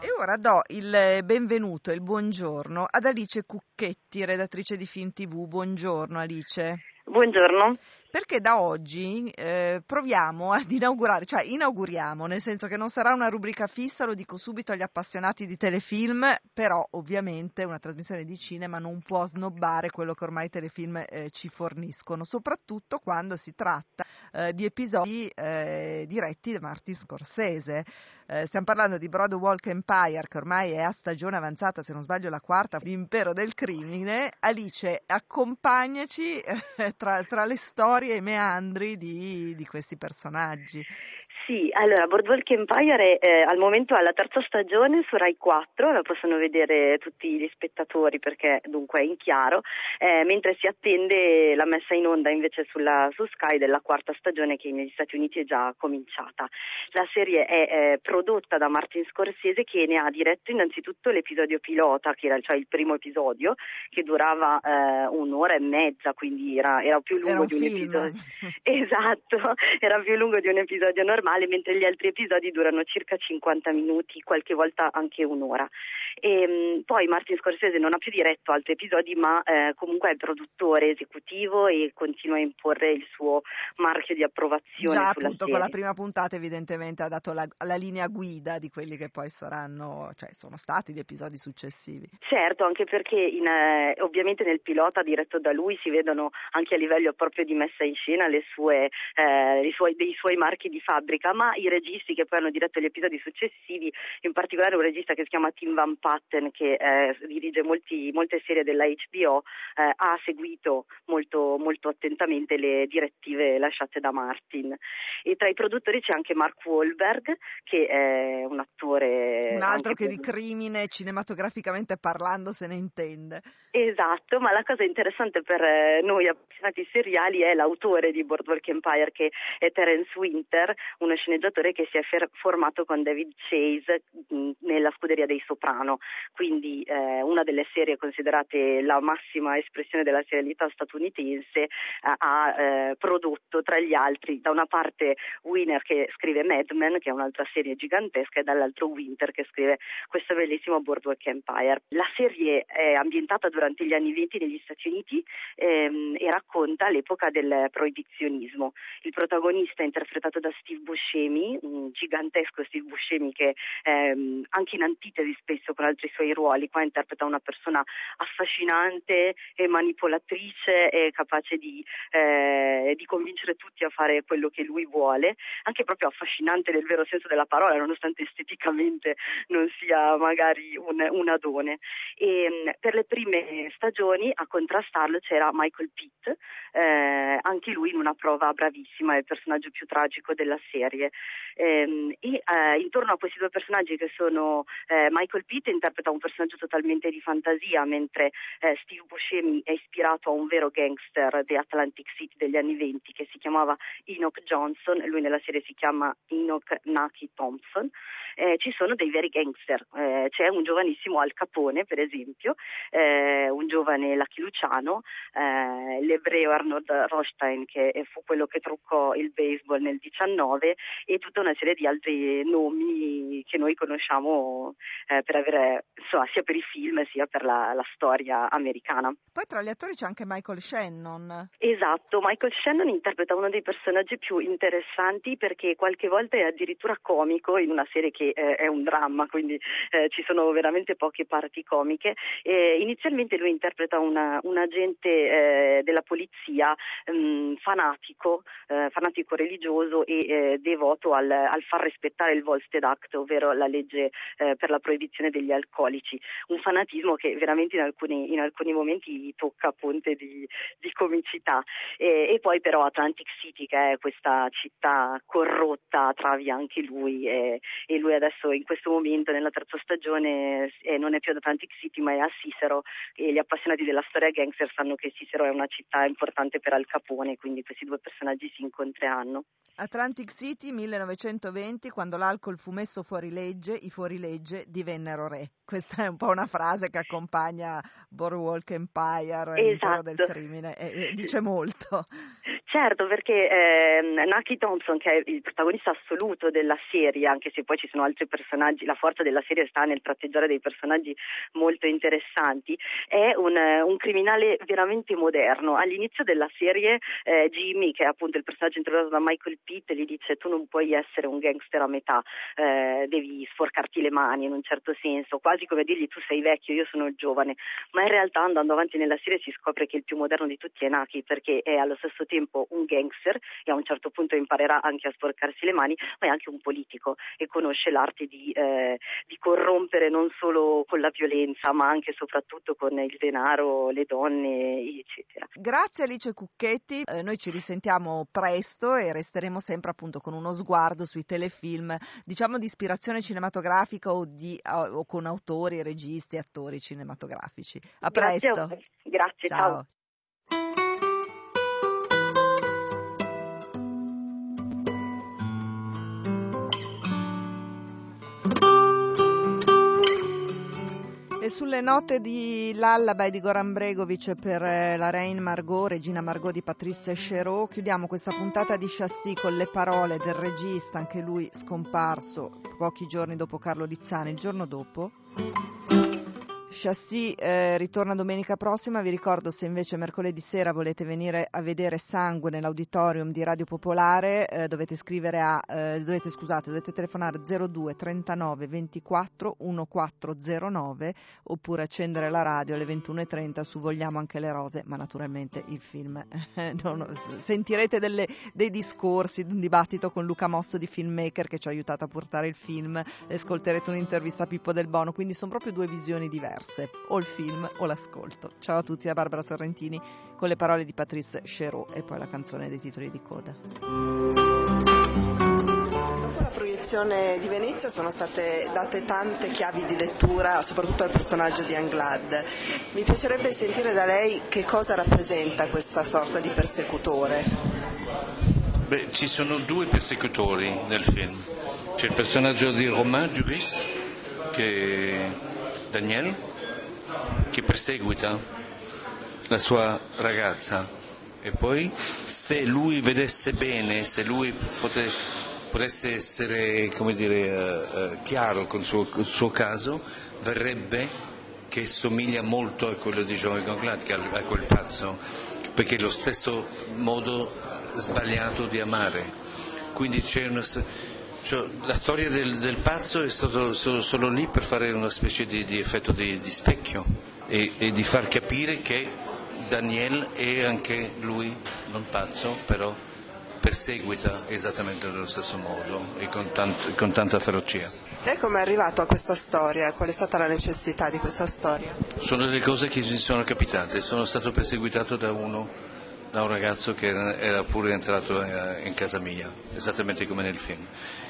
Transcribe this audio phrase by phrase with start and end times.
[0.00, 5.46] E ora do il benvenuto e il buongiorno ad Alice Cucchetti, redattrice di Film TV.
[5.46, 6.78] Buongiorno Alice.
[7.04, 7.74] Buongiorno.
[8.10, 13.28] Perché da oggi eh, proviamo ad inaugurare, cioè inauguriamo, nel senso che non sarà una
[13.28, 18.78] rubrica fissa, lo dico subito agli appassionati di telefilm, però ovviamente una trasmissione di cinema
[18.78, 24.06] non può snobbare quello che ormai i telefilm eh, ci forniscono, soprattutto quando si tratta
[24.32, 27.84] eh, di episodi eh, diretti da Martin Scorsese.
[28.30, 32.28] Eh, stiamo parlando di Broadwalk Empire, che ormai è a stagione avanzata, se non sbaglio
[32.28, 34.30] la quarta, l'impero del crimine.
[34.40, 40.84] Alice, accompagnaci eh, tra, tra, le storie e i meandri di, di questi personaggi.
[41.48, 46.02] Sì, allora Boardwalk Empire è eh, al momento alla terza stagione su Rai 4, la
[46.02, 49.62] possono vedere tutti gli spettatori perché dunque è in chiaro,
[49.96, 54.58] eh, mentre si attende la messa in onda invece sulla, su Sky della quarta stagione
[54.58, 56.46] che negli Stati Uniti è già cominciata.
[56.90, 62.12] La serie è eh, prodotta da Martin Scorsese che ne ha diretto innanzitutto l'episodio pilota,
[62.12, 63.54] che era cioè il primo episodio,
[63.88, 67.60] che durava eh, un'ora e mezza, quindi era, era più lungo era un di un
[67.62, 67.76] film.
[67.76, 68.20] episodio.
[68.64, 73.72] esatto, era più lungo di un episodio normale mentre gli altri episodi durano circa 50
[73.72, 75.68] minuti, qualche volta anche un'ora.
[76.20, 80.12] E, mh, poi Martin Scorsese non ha più diretto altri episodi, ma eh, comunque è
[80.12, 83.42] il produttore esecutivo e continua a imporre il suo
[83.76, 85.52] marchio di approvazione Già appunto serie.
[85.52, 89.28] con la prima puntata evidentemente ha dato la, la linea guida di quelli che poi
[89.28, 92.08] saranno, cioè sono stati gli episodi successivi.
[92.20, 96.78] Certo, anche perché in, eh, ovviamente nel pilota diretto da lui si vedono anche a
[96.78, 100.80] livello proprio di messa in scena le sue, eh, i suoi, dei suoi marchi di
[100.80, 105.14] fabbrica, ma i registi che poi hanno diretto gli episodi successivi, in particolare un regista
[105.14, 109.42] che si chiama Tim Van Patten che eh, dirige molti, molte serie della HBO,
[109.76, 114.76] eh, ha seguito molto, molto attentamente le direttive lasciate da Martin.
[115.22, 119.54] E tra i produttori c'è anche Mark Wahlberg che è un attore...
[119.54, 123.42] Un altro che di crimine cinematograficamente parlando se ne intende.
[123.70, 129.12] Esatto, ma la cosa interessante per eh, noi appassionati seriali è l'autore di Boardwalk Empire
[129.12, 130.74] che è Terence Winter,
[131.08, 135.98] uno sceneggiatore che si è fer- formato con David Chase mh, nella scuderia dei Soprano,
[136.32, 141.68] quindi eh, una delle serie considerate la massima espressione della serialità statunitense eh,
[142.00, 147.08] ha eh, prodotto tra gli altri da una parte Winner che scrive Mad Men, che
[147.08, 151.82] è un'altra serie gigantesca, e dall'altro Winter che scrive questo bellissimo Boardwalk Empire.
[151.88, 155.24] La serie è ambientata durante gli anni 20 negli Stati Uniti
[155.56, 158.72] ehm, e racconta l'epoca del proibizionismo.
[159.02, 160.97] Il protagonista interpretato da Steve Buscemi,
[161.62, 166.82] un gigantesco Steve Buscemi che ehm, anche in antitesi spesso con altri suoi ruoli, qua
[166.82, 167.82] interpreta una persona
[168.16, 174.86] affascinante e manipolatrice e capace di, eh, di convincere tutti a fare quello che lui
[174.86, 179.16] vuole, anche proprio affascinante nel vero senso della parola, nonostante esteticamente
[179.48, 181.78] non sia magari un, un adone.
[182.16, 186.36] E, mh, per le prime stagioni a contrastarlo c'era Michael Pitt,
[186.72, 190.87] eh, anche lui in una prova bravissima, il personaggio più tragico della serie.
[191.60, 196.18] Ehm, e eh, intorno a questi due personaggi che sono eh, Michael Pitt interpreta un
[196.18, 198.30] personaggio totalmente di fantasia, mentre
[198.60, 203.12] eh, Steve Buscemi è ispirato a un vero gangster di Atlantic City degli anni 20
[203.12, 207.90] che si chiamava Enoch Johnson, lui nella serie si chiama Enoch Naki Thompson.
[208.36, 212.54] Eh, ci sono dei veri gangster, eh, c'è un giovanissimo Al Capone per esempio,
[212.90, 215.02] eh, un giovane Lucky Luciano,
[216.00, 221.54] l'ebreo Arnold Rothstein che fu quello che truccò il baseball nel 19 e tutta una
[221.58, 224.74] serie di altri nomi che noi conosciamo
[225.06, 229.14] eh, per avere, insomma, sia per i film sia per la, la storia americana.
[229.32, 231.50] Poi tra gli attori c'è anche Michael Shannon.
[231.58, 237.56] Esatto, Michael Shannon interpreta uno dei personaggi più interessanti perché qualche volta è addirittura comico
[237.58, 239.54] in una serie che eh, è un dramma, quindi
[239.90, 242.14] eh, ci sono veramente poche parti comiche.
[242.42, 246.74] Inizialmente lui interpreta una, un agente eh, della polizia
[247.06, 252.84] mh, mm, fanatico, eh, fanatico religioso e eh, devoto al, al, far rispettare il Volstead
[252.84, 256.20] Act, ovvero la legge eh, per la proibizione degli alcolici.
[256.48, 260.46] Un fanatismo che veramente in alcuni, in alcuni momenti tocca ponte di,
[260.78, 261.62] di comicità.
[261.96, 267.60] E, e, poi però Atlantic City, che è questa città corrotta, travi anche lui e,
[267.86, 271.72] e lui adesso in questo momento nella terza stagione eh, non è più ad Atlantic
[271.78, 272.82] City ma è a Cicero
[273.14, 276.86] e gli appassionati della storia gangster sanno che Cicero è una città importante per Al
[276.86, 279.44] Capone, quindi questi due personaggi si incontreranno.
[279.80, 285.52] Atlantic City 1920, quando l'alcol fu messo fuori legge, i fuorilegge divennero re.
[285.64, 290.02] Questa è un po' una frase che accompagna Boardwalk Empire, esatto.
[290.02, 292.04] del crimine, e, e dice molto.
[292.70, 297.78] Certo, perché eh, Naki Thompson, che è il protagonista assoluto della serie, anche se poi
[297.78, 301.16] ci sono altri personaggi, la forza della serie sta nel tratteggiare dei personaggi
[301.52, 305.76] molto interessanti, è un, un criminale veramente moderno.
[305.76, 310.04] All'inizio della serie eh, Jimmy, che è appunto il personaggio interpretato da Michael Pitt, gli
[310.04, 312.22] dice tu non puoi essere un gangster a metà,
[312.54, 316.74] eh, devi sporcarti le mani in un certo senso, quasi come dirgli tu sei vecchio,
[316.74, 317.54] io sono giovane,
[317.92, 320.84] ma in realtà andando avanti nella serie si scopre che il più moderno di tutti
[320.84, 324.34] è Naki, perché è allo stesso tempo tipo un gangster e a un certo punto
[324.34, 328.50] imparerà anche a sporcarsi le mani, ma è anche un politico e conosce l'arte di,
[328.52, 333.90] eh, di corrompere non solo con la violenza, ma anche e soprattutto con il denaro,
[333.90, 335.46] le donne, eccetera.
[335.52, 341.04] Grazie Alice Cucchetti, eh, noi ci risentiamo presto e resteremo sempre appunto con uno sguardo
[341.04, 347.80] sui telefilm, diciamo di ispirazione cinematografica o, di, o con autori, registi, attori cinematografici.
[348.00, 348.48] A presto.
[348.48, 349.58] Grazie, Grazie ciao.
[349.58, 349.86] ciao.
[361.48, 366.52] E sulle note di Lullaby di Goran Bregovic per eh, la Reine Margot, Regina Margot
[366.52, 371.48] di Patrizia Cherot, chiudiamo questa puntata di Chassis con le parole del regista, anche lui
[371.50, 375.10] scomparso pochi giorni dopo Carlo Lizzani, il giorno dopo.
[376.70, 381.96] Chassis eh, ritorna domenica prossima, vi ricordo se invece mercoledì sera volete venire a vedere
[381.96, 384.94] Sangue nell'auditorium di Radio Popolare eh, dovete
[385.40, 391.14] a, eh, dovete, scusate, dovete telefonare 02 39 24 1409
[391.44, 396.22] oppure accendere la radio alle 21.30 su Vogliamo anche le rose, ma naturalmente il film.
[396.84, 401.70] non, sentirete delle, dei discorsi, un dibattito con Luca Mosso di Filmmaker che ci ha
[401.70, 405.86] aiutato a portare il film, ascolterete un'intervista a Pippo Del Bono, quindi sono proprio due
[405.86, 408.52] visioni diverse diverse, o il film o l'ascolto.
[408.58, 410.00] Ciao a tutti da Barbara Sorrentini
[410.36, 413.54] con le parole di Patrice Cherot e poi la canzone dei titoli di coda.
[416.20, 421.62] Dopo la proiezione di Venezia sono state date tante chiavi di lettura, soprattutto al personaggio
[421.62, 422.44] di Anglad.
[422.92, 427.86] Mi piacerebbe sentire da lei che cosa rappresenta questa sorta di persecutore.
[428.88, 431.36] Beh, ci sono due persecutori nel film.
[431.96, 433.82] C'è il personaggio di Romain Duris,
[434.52, 435.28] che
[435.90, 436.34] Daniel,
[437.50, 438.38] che perseguita
[439.48, 440.86] la sua ragazza
[441.40, 441.90] e poi
[442.24, 445.08] se lui vedesse bene, se lui pote,
[445.70, 448.86] potesse essere dire, uh, chiaro con il
[449.26, 450.02] suo, caso,
[450.42, 451.06] verrebbe
[451.68, 454.02] che somiglia molto a quello di Joey Gonglad,
[454.32, 455.16] a quel pazzo,
[455.74, 457.50] perché è lo stesso modo
[457.94, 459.24] sbagliato di amare.
[459.92, 460.62] Quindi c'è una,
[461.48, 465.64] cioè, la storia del, del pazzo è stato solo, lì per fare una specie di,
[465.64, 467.06] di effetto di, di specchio
[467.46, 469.08] e, e, di far capire che
[469.66, 471.56] Daniel è anche lui
[471.90, 472.94] non pazzo, però
[473.60, 477.90] perseguita esattamente nello stesso modo e con, tant- con tanta ferocia.
[478.24, 479.90] E come è arrivato a questa storia?
[479.94, 481.96] Qual è stata la necessità di questa storia?
[482.18, 484.02] Sono delle cose che mi sono capitate.
[484.02, 485.96] Sono stato perseguitato da uno
[486.30, 490.84] da un ragazzo che era pure entrato eh, in casa mia, esattamente come nel film.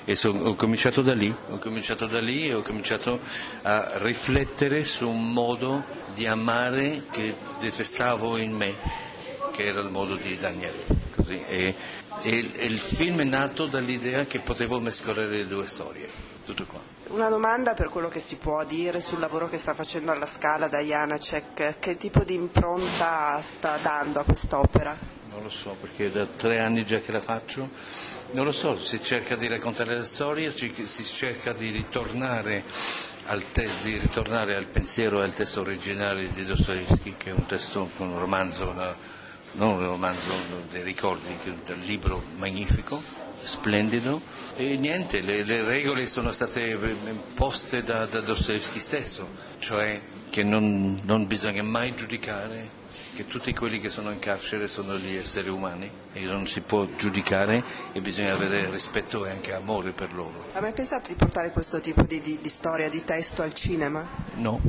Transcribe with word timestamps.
E 0.05 0.17
so, 0.17 0.31
ho 0.31 0.55
cominciato 0.55 1.03
da 1.03 1.15
lì, 1.15 1.33
ho 1.49 1.59
cominciato 1.59 2.07
da 2.07 2.21
lì 2.21 2.49
e 2.49 2.55
ho 2.55 2.63
cominciato 2.63 3.21
a 3.63 3.93
riflettere 3.99 4.85
su 4.85 5.09
un 5.09 5.33
modo 5.33 5.85
di 6.15 6.27
amare 6.27 7.03
che 7.11 7.35
detestavo 7.61 8.39
in 8.39 8.53
me, 8.53 8.75
che 9.53 9.67
era 9.67 9.81
il 9.81 9.91
modo 9.91 10.17
di 10.17 10.37
Daniele. 10.39 10.85
E, 11.29 11.75
e, 12.23 12.51
e 12.55 12.65
il 12.65 12.79
film 12.79 13.21
è 13.21 13.25
nato 13.25 13.67
dall'idea 13.67 14.25
che 14.25 14.39
potevo 14.41 14.81
mescolare 14.81 15.29
le 15.29 15.47
due 15.47 15.67
storie. 15.67 16.09
Tutto 16.45 16.65
qua. 16.65 16.98
Una 17.09 17.31
domanda 17.31 17.73
per 17.73 17.89
quello 17.89 18.09
che 18.09 18.21
si 18.21 18.37
può 18.37 18.65
dire 18.67 19.01
sul 19.01 19.19
lavoro 19.19 19.49
che 19.49 19.57
sta 19.57 19.73
facendo 19.73 20.13
alla 20.13 20.27
Scala 20.27 20.69
da 20.69 20.81
Janacek, 20.81 21.79
che 21.79 21.97
tipo 21.97 22.23
di 22.23 22.35
impronta 22.35 23.41
sta 23.43 23.79
dando 23.79 24.21
a 24.21 24.25
quest'opera? 24.25 24.95
Non 25.31 25.43
lo 25.43 25.49
so, 25.49 25.75
perché 25.81 26.13
da 26.13 26.27
tre 26.27 26.61
anni 26.61 26.85
già 26.85 26.99
che 26.99 27.11
la 27.11 27.23
faccio, 27.23 27.71
non 28.33 28.45
lo 28.45 28.53
so, 28.53 28.77
si 28.79 29.03
cerca 29.03 29.37
di 29.37 29.49
raccontare 29.49 29.97
la 29.97 30.05
storia, 30.05 30.51
si 30.51 31.05
cerca 31.05 31.55
di 31.55 31.71
ritornare 31.71 32.65
al, 33.25 33.43
te- 33.53 33.71
di 33.81 33.97
ritornare 33.97 34.55
al 34.55 34.67
pensiero 34.67 35.21
e 35.21 35.25
al 35.25 35.33
testo 35.33 35.63
originale 35.63 36.31
di 36.31 36.45
Dostoevsky, 36.45 37.17
che 37.17 37.31
è 37.31 37.33
un 37.33 37.47
testo, 37.47 37.89
un 37.97 38.19
romanzo, 38.19 38.69
una, 38.69 38.95
non 39.53 39.77
un 39.77 39.87
romanzo 39.87 40.31
dei 40.71 40.83
ricordi, 40.83 41.39
un 41.45 41.81
libro 41.81 42.23
magnifico, 42.37 43.03
splendido 43.43 44.21
e 44.57 44.77
niente, 44.77 45.21
le, 45.21 45.45
le 45.45 45.63
regole 45.63 46.07
sono 46.07 46.33
state 46.33 46.77
poste 47.35 47.83
da, 47.83 48.07
da 48.07 48.21
Dostoevsky 48.21 48.81
stesso, 48.81 49.29
cioè 49.59 50.01
che 50.31 50.43
non, 50.43 51.01
non 51.05 51.27
bisogna 51.27 51.63
mai 51.63 51.95
giudicare 51.95 52.77
che 53.15 53.27
tutti 53.27 53.53
quelli 53.55 53.81
che 53.81 53.89
sono 53.89 54.11
in 54.11 54.19
carcere 54.19 54.69
sono 54.69 54.97
gli 54.97 55.15
esseri 55.17 55.49
umani 55.49 55.91
e 56.13 56.21
non 56.23 56.47
si 56.47 56.61
può 56.61 56.87
giudicare 56.97 57.63
e 57.93 58.01
bisogna 58.01 58.33
avere 58.35 58.71
rispetto 58.71 59.25
e 59.27 59.31
anche 59.31 59.55
amore 59.55 59.91
per 59.91 60.13
loro. 60.13 60.45
Ha 60.53 60.61
mai 60.61 60.73
pensato 60.73 61.09
di 61.09 61.15
portare 61.15 61.51
questo 61.51 61.81
tipo 61.81 62.03
di, 62.03 62.21
di, 62.21 62.39
di 62.41 62.49
storia, 62.49 62.89
di 62.89 63.05
testo 63.05 63.43
al 63.43 63.53
cinema? 63.53 64.07
No, 64.37 64.61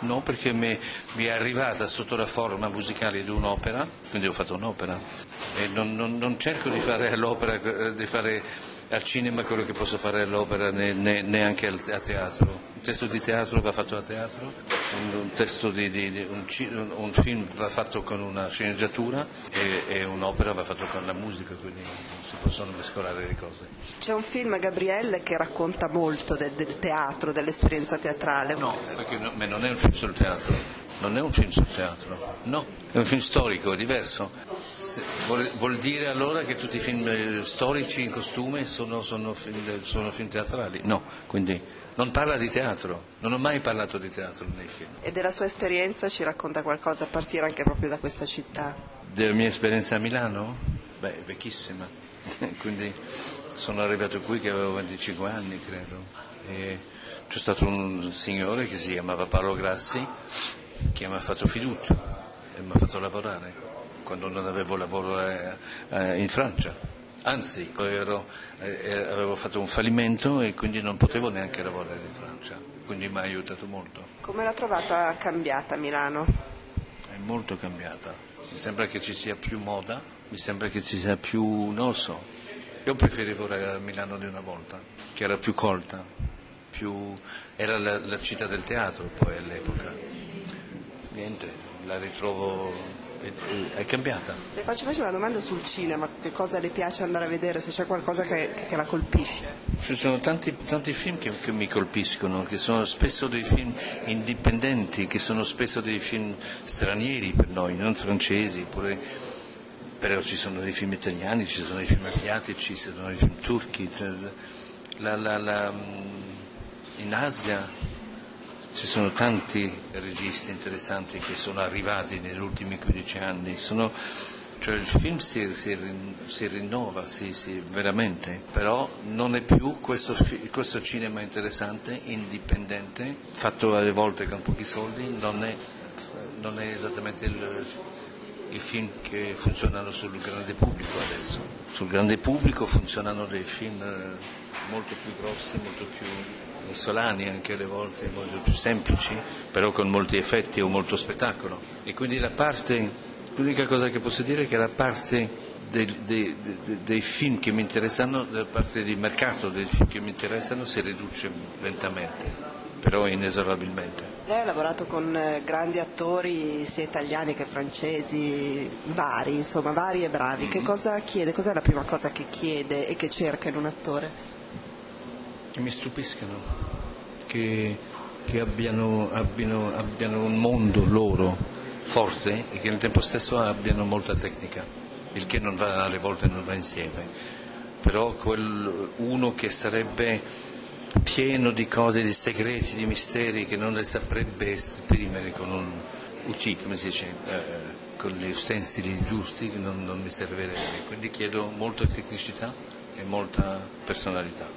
no 0.00 0.20
perché 0.20 0.52
mi, 0.52 0.78
è 1.16 1.28
arrivata 1.30 1.86
sotto 1.86 2.16
la 2.16 2.26
forma 2.26 2.68
musicale 2.68 3.24
di 3.24 3.30
un'opera, 3.30 3.86
quindi 4.10 4.28
ho 4.28 4.32
fatto 4.32 4.54
un'opera. 4.54 4.98
E 5.56 5.68
non, 5.68 5.94
non, 5.94 6.18
non 6.18 6.38
cerco 6.38 6.68
di 6.68 6.78
fare 6.78 7.10
all'opera, 7.10 7.90
di 7.90 8.06
fare 8.06 8.42
al 8.90 9.02
cinema 9.02 9.42
quello 9.42 9.64
che 9.64 9.72
posso 9.72 9.98
fare 9.98 10.22
all'opera 10.22 10.70
né, 10.70 10.92
né, 10.92 11.22
neanche 11.22 11.66
al, 11.66 11.80
a 11.92 11.98
teatro. 11.98 12.46
Un 12.74 12.80
testo 12.82 13.06
di 13.06 13.20
teatro 13.20 13.60
va 13.60 13.72
fatto 13.72 13.96
a 13.96 14.02
teatro, 14.02 14.52
un, 14.96 15.30
un, 15.32 15.72
di, 15.72 15.90
di, 15.90 16.26
un, 16.30 16.92
un 16.94 17.12
film 17.12 17.44
va 17.56 17.68
fatto 17.68 18.02
con 18.02 18.20
una 18.20 18.48
sceneggiatura 18.48 19.26
e, 19.50 19.82
e, 19.88 20.04
un'opera 20.04 20.52
va 20.52 20.62
fatto 20.62 20.86
con 20.86 21.04
la 21.04 21.12
musica, 21.12 21.54
quindi 21.54 21.80
non 21.80 22.22
si 22.22 22.36
possono 22.40 22.70
mescolare 22.76 23.26
le 23.26 23.34
cose. 23.34 23.66
C'è 23.98 24.12
un 24.12 24.22
film, 24.22 24.56
Gabrielle, 24.60 25.22
che 25.24 25.36
racconta 25.36 25.88
molto 25.88 26.36
del, 26.36 26.52
del 26.52 26.78
teatro, 26.78 27.32
dell'esperienza 27.32 27.98
teatrale. 27.98 28.54
No, 28.54 28.76
perché 28.94 29.18
no, 29.18 29.32
non 29.34 29.64
è 29.64 29.68
un 29.70 29.76
film 29.76 29.92
sul 29.92 30.12
teatro 30.12 30.84
non 31.00 31.16
è 31.16 31.20
un 31.20 31.32
film 31.32 31.50
sul 31.50 31.66
teatro, 31.66 32.38
no, 32.44 32.64
è 32.92 32.98
un 32.98 33.04
film 33.04 33.20
storico, 33.20 33.72
è 33.72 33.76
diverso. 33.76 34.30
Vuol, 35.26 35.48
vuol, 35.56 35.78
dire 35.78 36.08
allora 36.08 36.42
che 36.42 36.54
tutti 36.54 36.76
i 36.76 36.80
film 36.80 37.06
eh, 37.06 37.44
storici 37.44 38.02
in 38.02 38.10
costume 38.10 38.64
sono, 38.64 39.02
sono, 39.02 39.34
film, 39.34 39.80
sono, 39.82 40.10
film, 40.10 40.28
teatrali? 40.28 40.80
No, 40.84 41.02
quindi 41.26 41.60
non 41.96 42.10
parla 42.10 42.38
di 42.38 42.48
teatro, 42.48 43.02
non 43.20 43.32
ho 43.32 43.38
mai 43.38 43.60
parlato 43.60 43.98
di 43.98 44.08
teatro 44.08 44.46
nei 44.56 44.66
film. 44.66 44.88
E 45.02 45.12
della 45.12 45.30
sua 45.30 45.44
esperienza 45.44 46.08
ci 46.08 46.22
racconta 46.22 46.62
qualcosa 46.62 47.04
a 47.04 47.08
partire 47.08 47.44
anche 47.44 47.62
proprio 47.62 47.90
da 47.90 47.98
questa 47.98 48.24
città? 48.24 48.74
Della 49.12 49.34
mia 49.34 49.48
esperienza 49.48 49.96
a 49.96 49.98
Milano? 49.98 50.56
Beh, 50.98 51.24
vecchissima, 51.26 51.86
quindi 52.58 52.92
sono 53.54 53.82
arrivato 53.82 54.20
qui 54.20 54.40
che 54.40 54.48
avevo 54.48 54.74
25 54.74 55.30
anni 55.30 55.60
credo. 55.60 56.24
E 56.48 56.78
c'è 57.28 57.38
stato 57.38 57.66
un 57.66 58.12
signore 58.12 58.66
che 58.66 58.78
si 58.78 58.92
chiamava 58.92 59.26
Paolo 59.26 59.54
Grassi 59.54 60.06
che 60.92 61.08
mi 61.08 61.14
ha 61.14 61.20
fatto 61.20 61.46
fiducia 61.46 61.94
e 62.56 62.60
mi 62.62 62.72
ha 62.72 62.78
fatto 62.78 62.98
lavorare 62.98 63.52
quando 64.02 64.28
non 64.28 64.46
avevo 64.46 64.76
lavoro 64.76 65.20
eh, 65.20 65.56
eh, 65.90 66.20
in 66.20 66.28
Francia. 66.28 66.74
Anzi, 67.24 67.72
ero, 67.76 68.26
eh, 68.60 68.92
avevo 69.10 69.34
fatto 69.34 69.58
un 69.58 69.66
fallimento 69.66 70.40
e 70.40 70.54
quindi 70.54 70.80
non 70.80 70.96
potevo 70.96 71.28
neanche 71.28 71.62
lavorare 71.64 71.98
in 72.06 72.12
Francia, 72.12 72.56
quindi 72.84 73.08
mi 73.08 73.18
ha 73.18 73.22
aiutato 73.22 73.66
molto. 73.66 74.00
Come 74.20 74.44
l'ha 74.44 74.52
trovata 74.52 75.16
cambiata 75.18 75.74
Milano? 75.76 76.24
È 77.10 77.16
molto 77.18 77.56
cambiata, 77.56 78.14
mi 78.52 78.58
sembra 78.58 78.86
che 78.86 79.00
ci 79.00 79.12
sia 79.12 79.34
più 79.34 79.58
moda, 79.58 80.00
mi 80.28 80.38
sembra 80.38 80.68
che 80.68 80.80
ci 80.82 80.98
sia 81.00 81.16
più, 81.16 81.70
non 81.70 81.92
so, 81.96 82.16
io 82.84 82.94
preferivo 82.94 83.48
la 83.48 83.78
Milano 83.78 84.18
di 84.18 84.26
una 84.26 84.40
volta, 84.40 84.80
che 85.12 85.24
era 85.24 85.36
più 85.36 85.52
colta, 85.52 86.04
più... 86.70 87.12
era 87.56 87.76
la, 87.76 87.98
la 87.98 88.18
città 88.18 88.46
del 88.46 88.62
teatro 88.62 89.04
poi 89.18 89.36
all'epoca 89.36 89.92
niente, 91.16 91.50
la 91.86 91.98
ritrovo, 91.98 92.70
è, 93.22 93.32
è, 93.76 93.84
cambiata. 93.86 94.34
Le 94.54 94.60
faccio 94.60 94.82
invece 94.82 95.00
una 95.00 95.10
domanda 95.10 95.40
sul 95.40 95.64
cinema, 95.64 96.06
che 96.20 96.30
cosa 96.30 96.58
le 96.58 96.68
piace 96.68 97.02
andare 97.02 97.24
a 97.24 97.28
vedere, 97.28 97.58
se 97.58 97.70
c'è 97.70 97.86
qualcosa 97.86 98.22
che, 98.22 98.50
che 98.68 98.76
la 98.76 98.84
colpisce? 98.84 99.46
Ci 99.80 99.96
sono 99.96 100.18
tanti, 100.18 100.54
tanti 100.66 100.92
film 100.92 101.18
che, 101.18 101.30
che, 101.30 101.52
mi 101.52 101.68
colpiscono, 101.68 102.42
che 102.44 102.58
sono 102.58 102.84
spesso 102.84 103.26
dei 103.28 103.42
film 103.42 103.72
indipendenti, 104.04 105.06
che 105.06 105.18
sono 105.18 105.42
spesso 105.42 105.80
dei 105.80 105.98
film 105.98 106.34
stranieri 106.64 107.32
per 107.32 107.48
noi, 107.48 107.74
non 107.76 107.94
francesi, 107.94 108.66
pure, 108.68 108.98
però 109.98 110.20
ci 110.20 110.36
sono 110.36 110.60
dei 110.60 110.72
film 110.72 110.92
italiani, 110.92 111.46
ci 111.46 111.62
sono 111.62 111.76
dei 111.76 111.86
film 111.86 112.04
asiatici, 112.04 112.76
ci 112.76 112.90
sono 112.90 113.06
dei 113.06 113.16
film 113.16 113.40
turchi. 113.40 113.90
Cioè, 113.96 114.10
la, 114.98 115.16
la, 115.16 115.38
la, 115.38 115.72
in 116.98 117.14
Asia 117.14 117.85
ci 118.76 118.86
sono 118.86 119.10
tanti 119.10 119.72
registi 119.92 120.50
interessanti 120.50 121.18
che 121.18 121.34
sono 121.34 121.60
arrivati 121.60 122.20
negli 122.20 122.38
ultimi 122.38 122.78
15 122.78 123.18
anni, 123.18 123.56
sono, 123.56 123.90
cioè 124.58 124.74
il 124.74 124.84
film 124.84 125.16
si, 125.16 125.50
si, 125.54 125.74
si 126.26 126.46
rinnova, 126.46 127.06
si, 127.06 127.32
veramente, 127.70 128.38
però 128.52 128.86
non 129.04 129.34
è 129.34 129.40
più 129.40 129.80
questo, 129.80 130.14
questo, 130.50 130.82
cinema 130.82 131.22
interessante, 131.22 131.98
indipendente, 132.04 133.16
fatto 133.30 133.74
alle 133.74 133.92
volte 133.92 134.28
con 134.28 134.42
pochi 134.42 134.62
soldi, 134.64 135.08
non 135.08 135.42
è, 135.42 135.56
non 136.42 136.60
è 136.60 136.66
esattamente 136.66 137.24
il, 137.24 137.66
i 138.50 138.58
film 138.58 138.90
che 139.00 139.32
funzionano 139.34 139.90
sul 139.90 140.18
grande 140.18 140.52
pubblico 140.52 140.98
adesso. 140.98 141.40
Sul 141.72 141.88
grande 141.88 142.18
pubblico 142.18 142.66
funzionano 142.66 143.24
dei 143.24 143.42
film 143.42 143.80
eh, 143.82 144.70
molto 144.70 144.94
più 145.02 145.12
grossi, 145.18 145.56
molto 145.64 145.86
più 145.86 146.06
solani 146.72 147.28
anche 147.28 147.54
alle 147.54 147.64
volte, 147.64 148.10
molto 148.12 148.38
più 148.38 148.52
semplici, 148.52 149.16
però 149.50 149.72
con 149.72 149.88
molti 149.88 150.16
effetti 150.16 150.60
o 150.60 150.68
molto 150.68 150.96
spettacolo. 150.96 151.58
E 151.84 151.94
quindi 151.94 152.18
la 152.18 152.30
parte, 152.30 152.90
l'unica 153.34 153.66
cosa 153.66 153.88
che 153.88 154.00
posso 154.00 154.22
dire 154.22 154.42
è 154.42 154.48
che 154.48 154.56
la 154.56 154.68
parte 154.68 155.44
dei, 155.70 155.86
dei, 156.04 156.36
dei, 156.84 157.00
film 157.00 157.38
che 157.38 157.52
mi 157.52 157.62
interessano, 157.62 158.26
la 158.30 158.44
parte 158.44 158.82
di 158.82 158.94
mercato 158.94 159.48
dei 159.48 159.66
film 159.66 159.88
che 159.88 160.00
mi 160.00 160.10
interessano 160.10 160.64
si 160.64 160.80
riduce 160.80 161.30
lentamente 161.60 162.54
però 162.78 163.08
inesorabilmente. 163.08 164.04
Lei 164.26 164.42
ha 164.42 164.44
lavorato 164.44 164.84
con 164.84 165.16
eh, 165.16 165.42
grandi 165.44 165.80
attori 165.80 166.64
sia 166.64 166.84
italiani 166.84 167.34
che 167.34 167.44
francesi, 167.44 168.70
vari, 168.84 169.34
insomma, 169.34 169.72
vari 169.72 170.04
e 170.04 170.08
bravi. 170.08 170.42
Mm-hmm. 170.42 170.50
Che 170.52 170.62
cosa 170.62 171.00
chiede? 171.00 171.32
Cos'è 171.32 171.52
la 171.52 171.62
prima 171.62 171.82
cosa 171.82 172.10
che 172.10 172.26
chiede 172.30 172.86
e 172.86 172.94
che 172.94 173.10
cerca 173.10 173.48
in 173.48 173.56
un 173.56 173.66
attore? 173.66 174.34
che 175.56 175.62
mi 175.62 175.70
stupiscano, 175.70 176.34
che, 177.36 177.78
che 178.24 178.40
abbiano, 178.40 179.10
abbiano, 179.10 179.74
abbiano 179.74 180.24
un 180.24 180.38
mondo 180.38 180.84
loro 180.84 181.36
forte 181.82 182.44
e 182.52 182.58
che 182.58 182.70
nel 182.70 182.78
tempo 182.78 183.00
stesso 183.00 183.38
abbiano 183.38 183.84
molta 183.84 184.14
tecnica, 184.14 184.64
il 185.12 185.26
che 185.26 185.38
non 185.38 185.54
va 185.54 185.84
alle 185.84 185.98
volte 185.98 186.26
non 186.26 186.44
va 186.44 186.54
insieme, 186.54 187.06
però 187.82 188.12
quel, 188.14 188.88
uno 188.96 189.34
che 189.34 189.50
sarebbe 189.50 190.20
pieno 191.02 191.52
di 191.52 191.68
cose, 191.68 192.02
di 192.02 192.12
segreti, 192.12 192.74
di 192.76 192.86
misteri 192.86 193.44
che 193.44 193.56
non 193.56 193.74
le 193.74 193.84
saprebbe 193.84 194.52
esprimere 194.52 195.30
con 195.30 195.50
un 195.50 195.70
UC, 196.26 196.62
come 196.62 196.76
si 196.76 196.86
dice, 196.86 197.14
eh, 197.26 197.40
con 197.96 198.10
gli 198.12 198.28
ustensili 198.28 199.02
giusti 199.04 199.52
non, 199.58 199.84
non 199.84 200.00
mi 200.00 200.10
servirebbe. 200.10 200.82
Quindi 200.86 201.10
chiedo 201.10 201.50
molta 201.56 201.86
tecnicità 201.86 202.52
e 202.96 203.04
molta 203.04 203.66
personalità. 203.84 204.55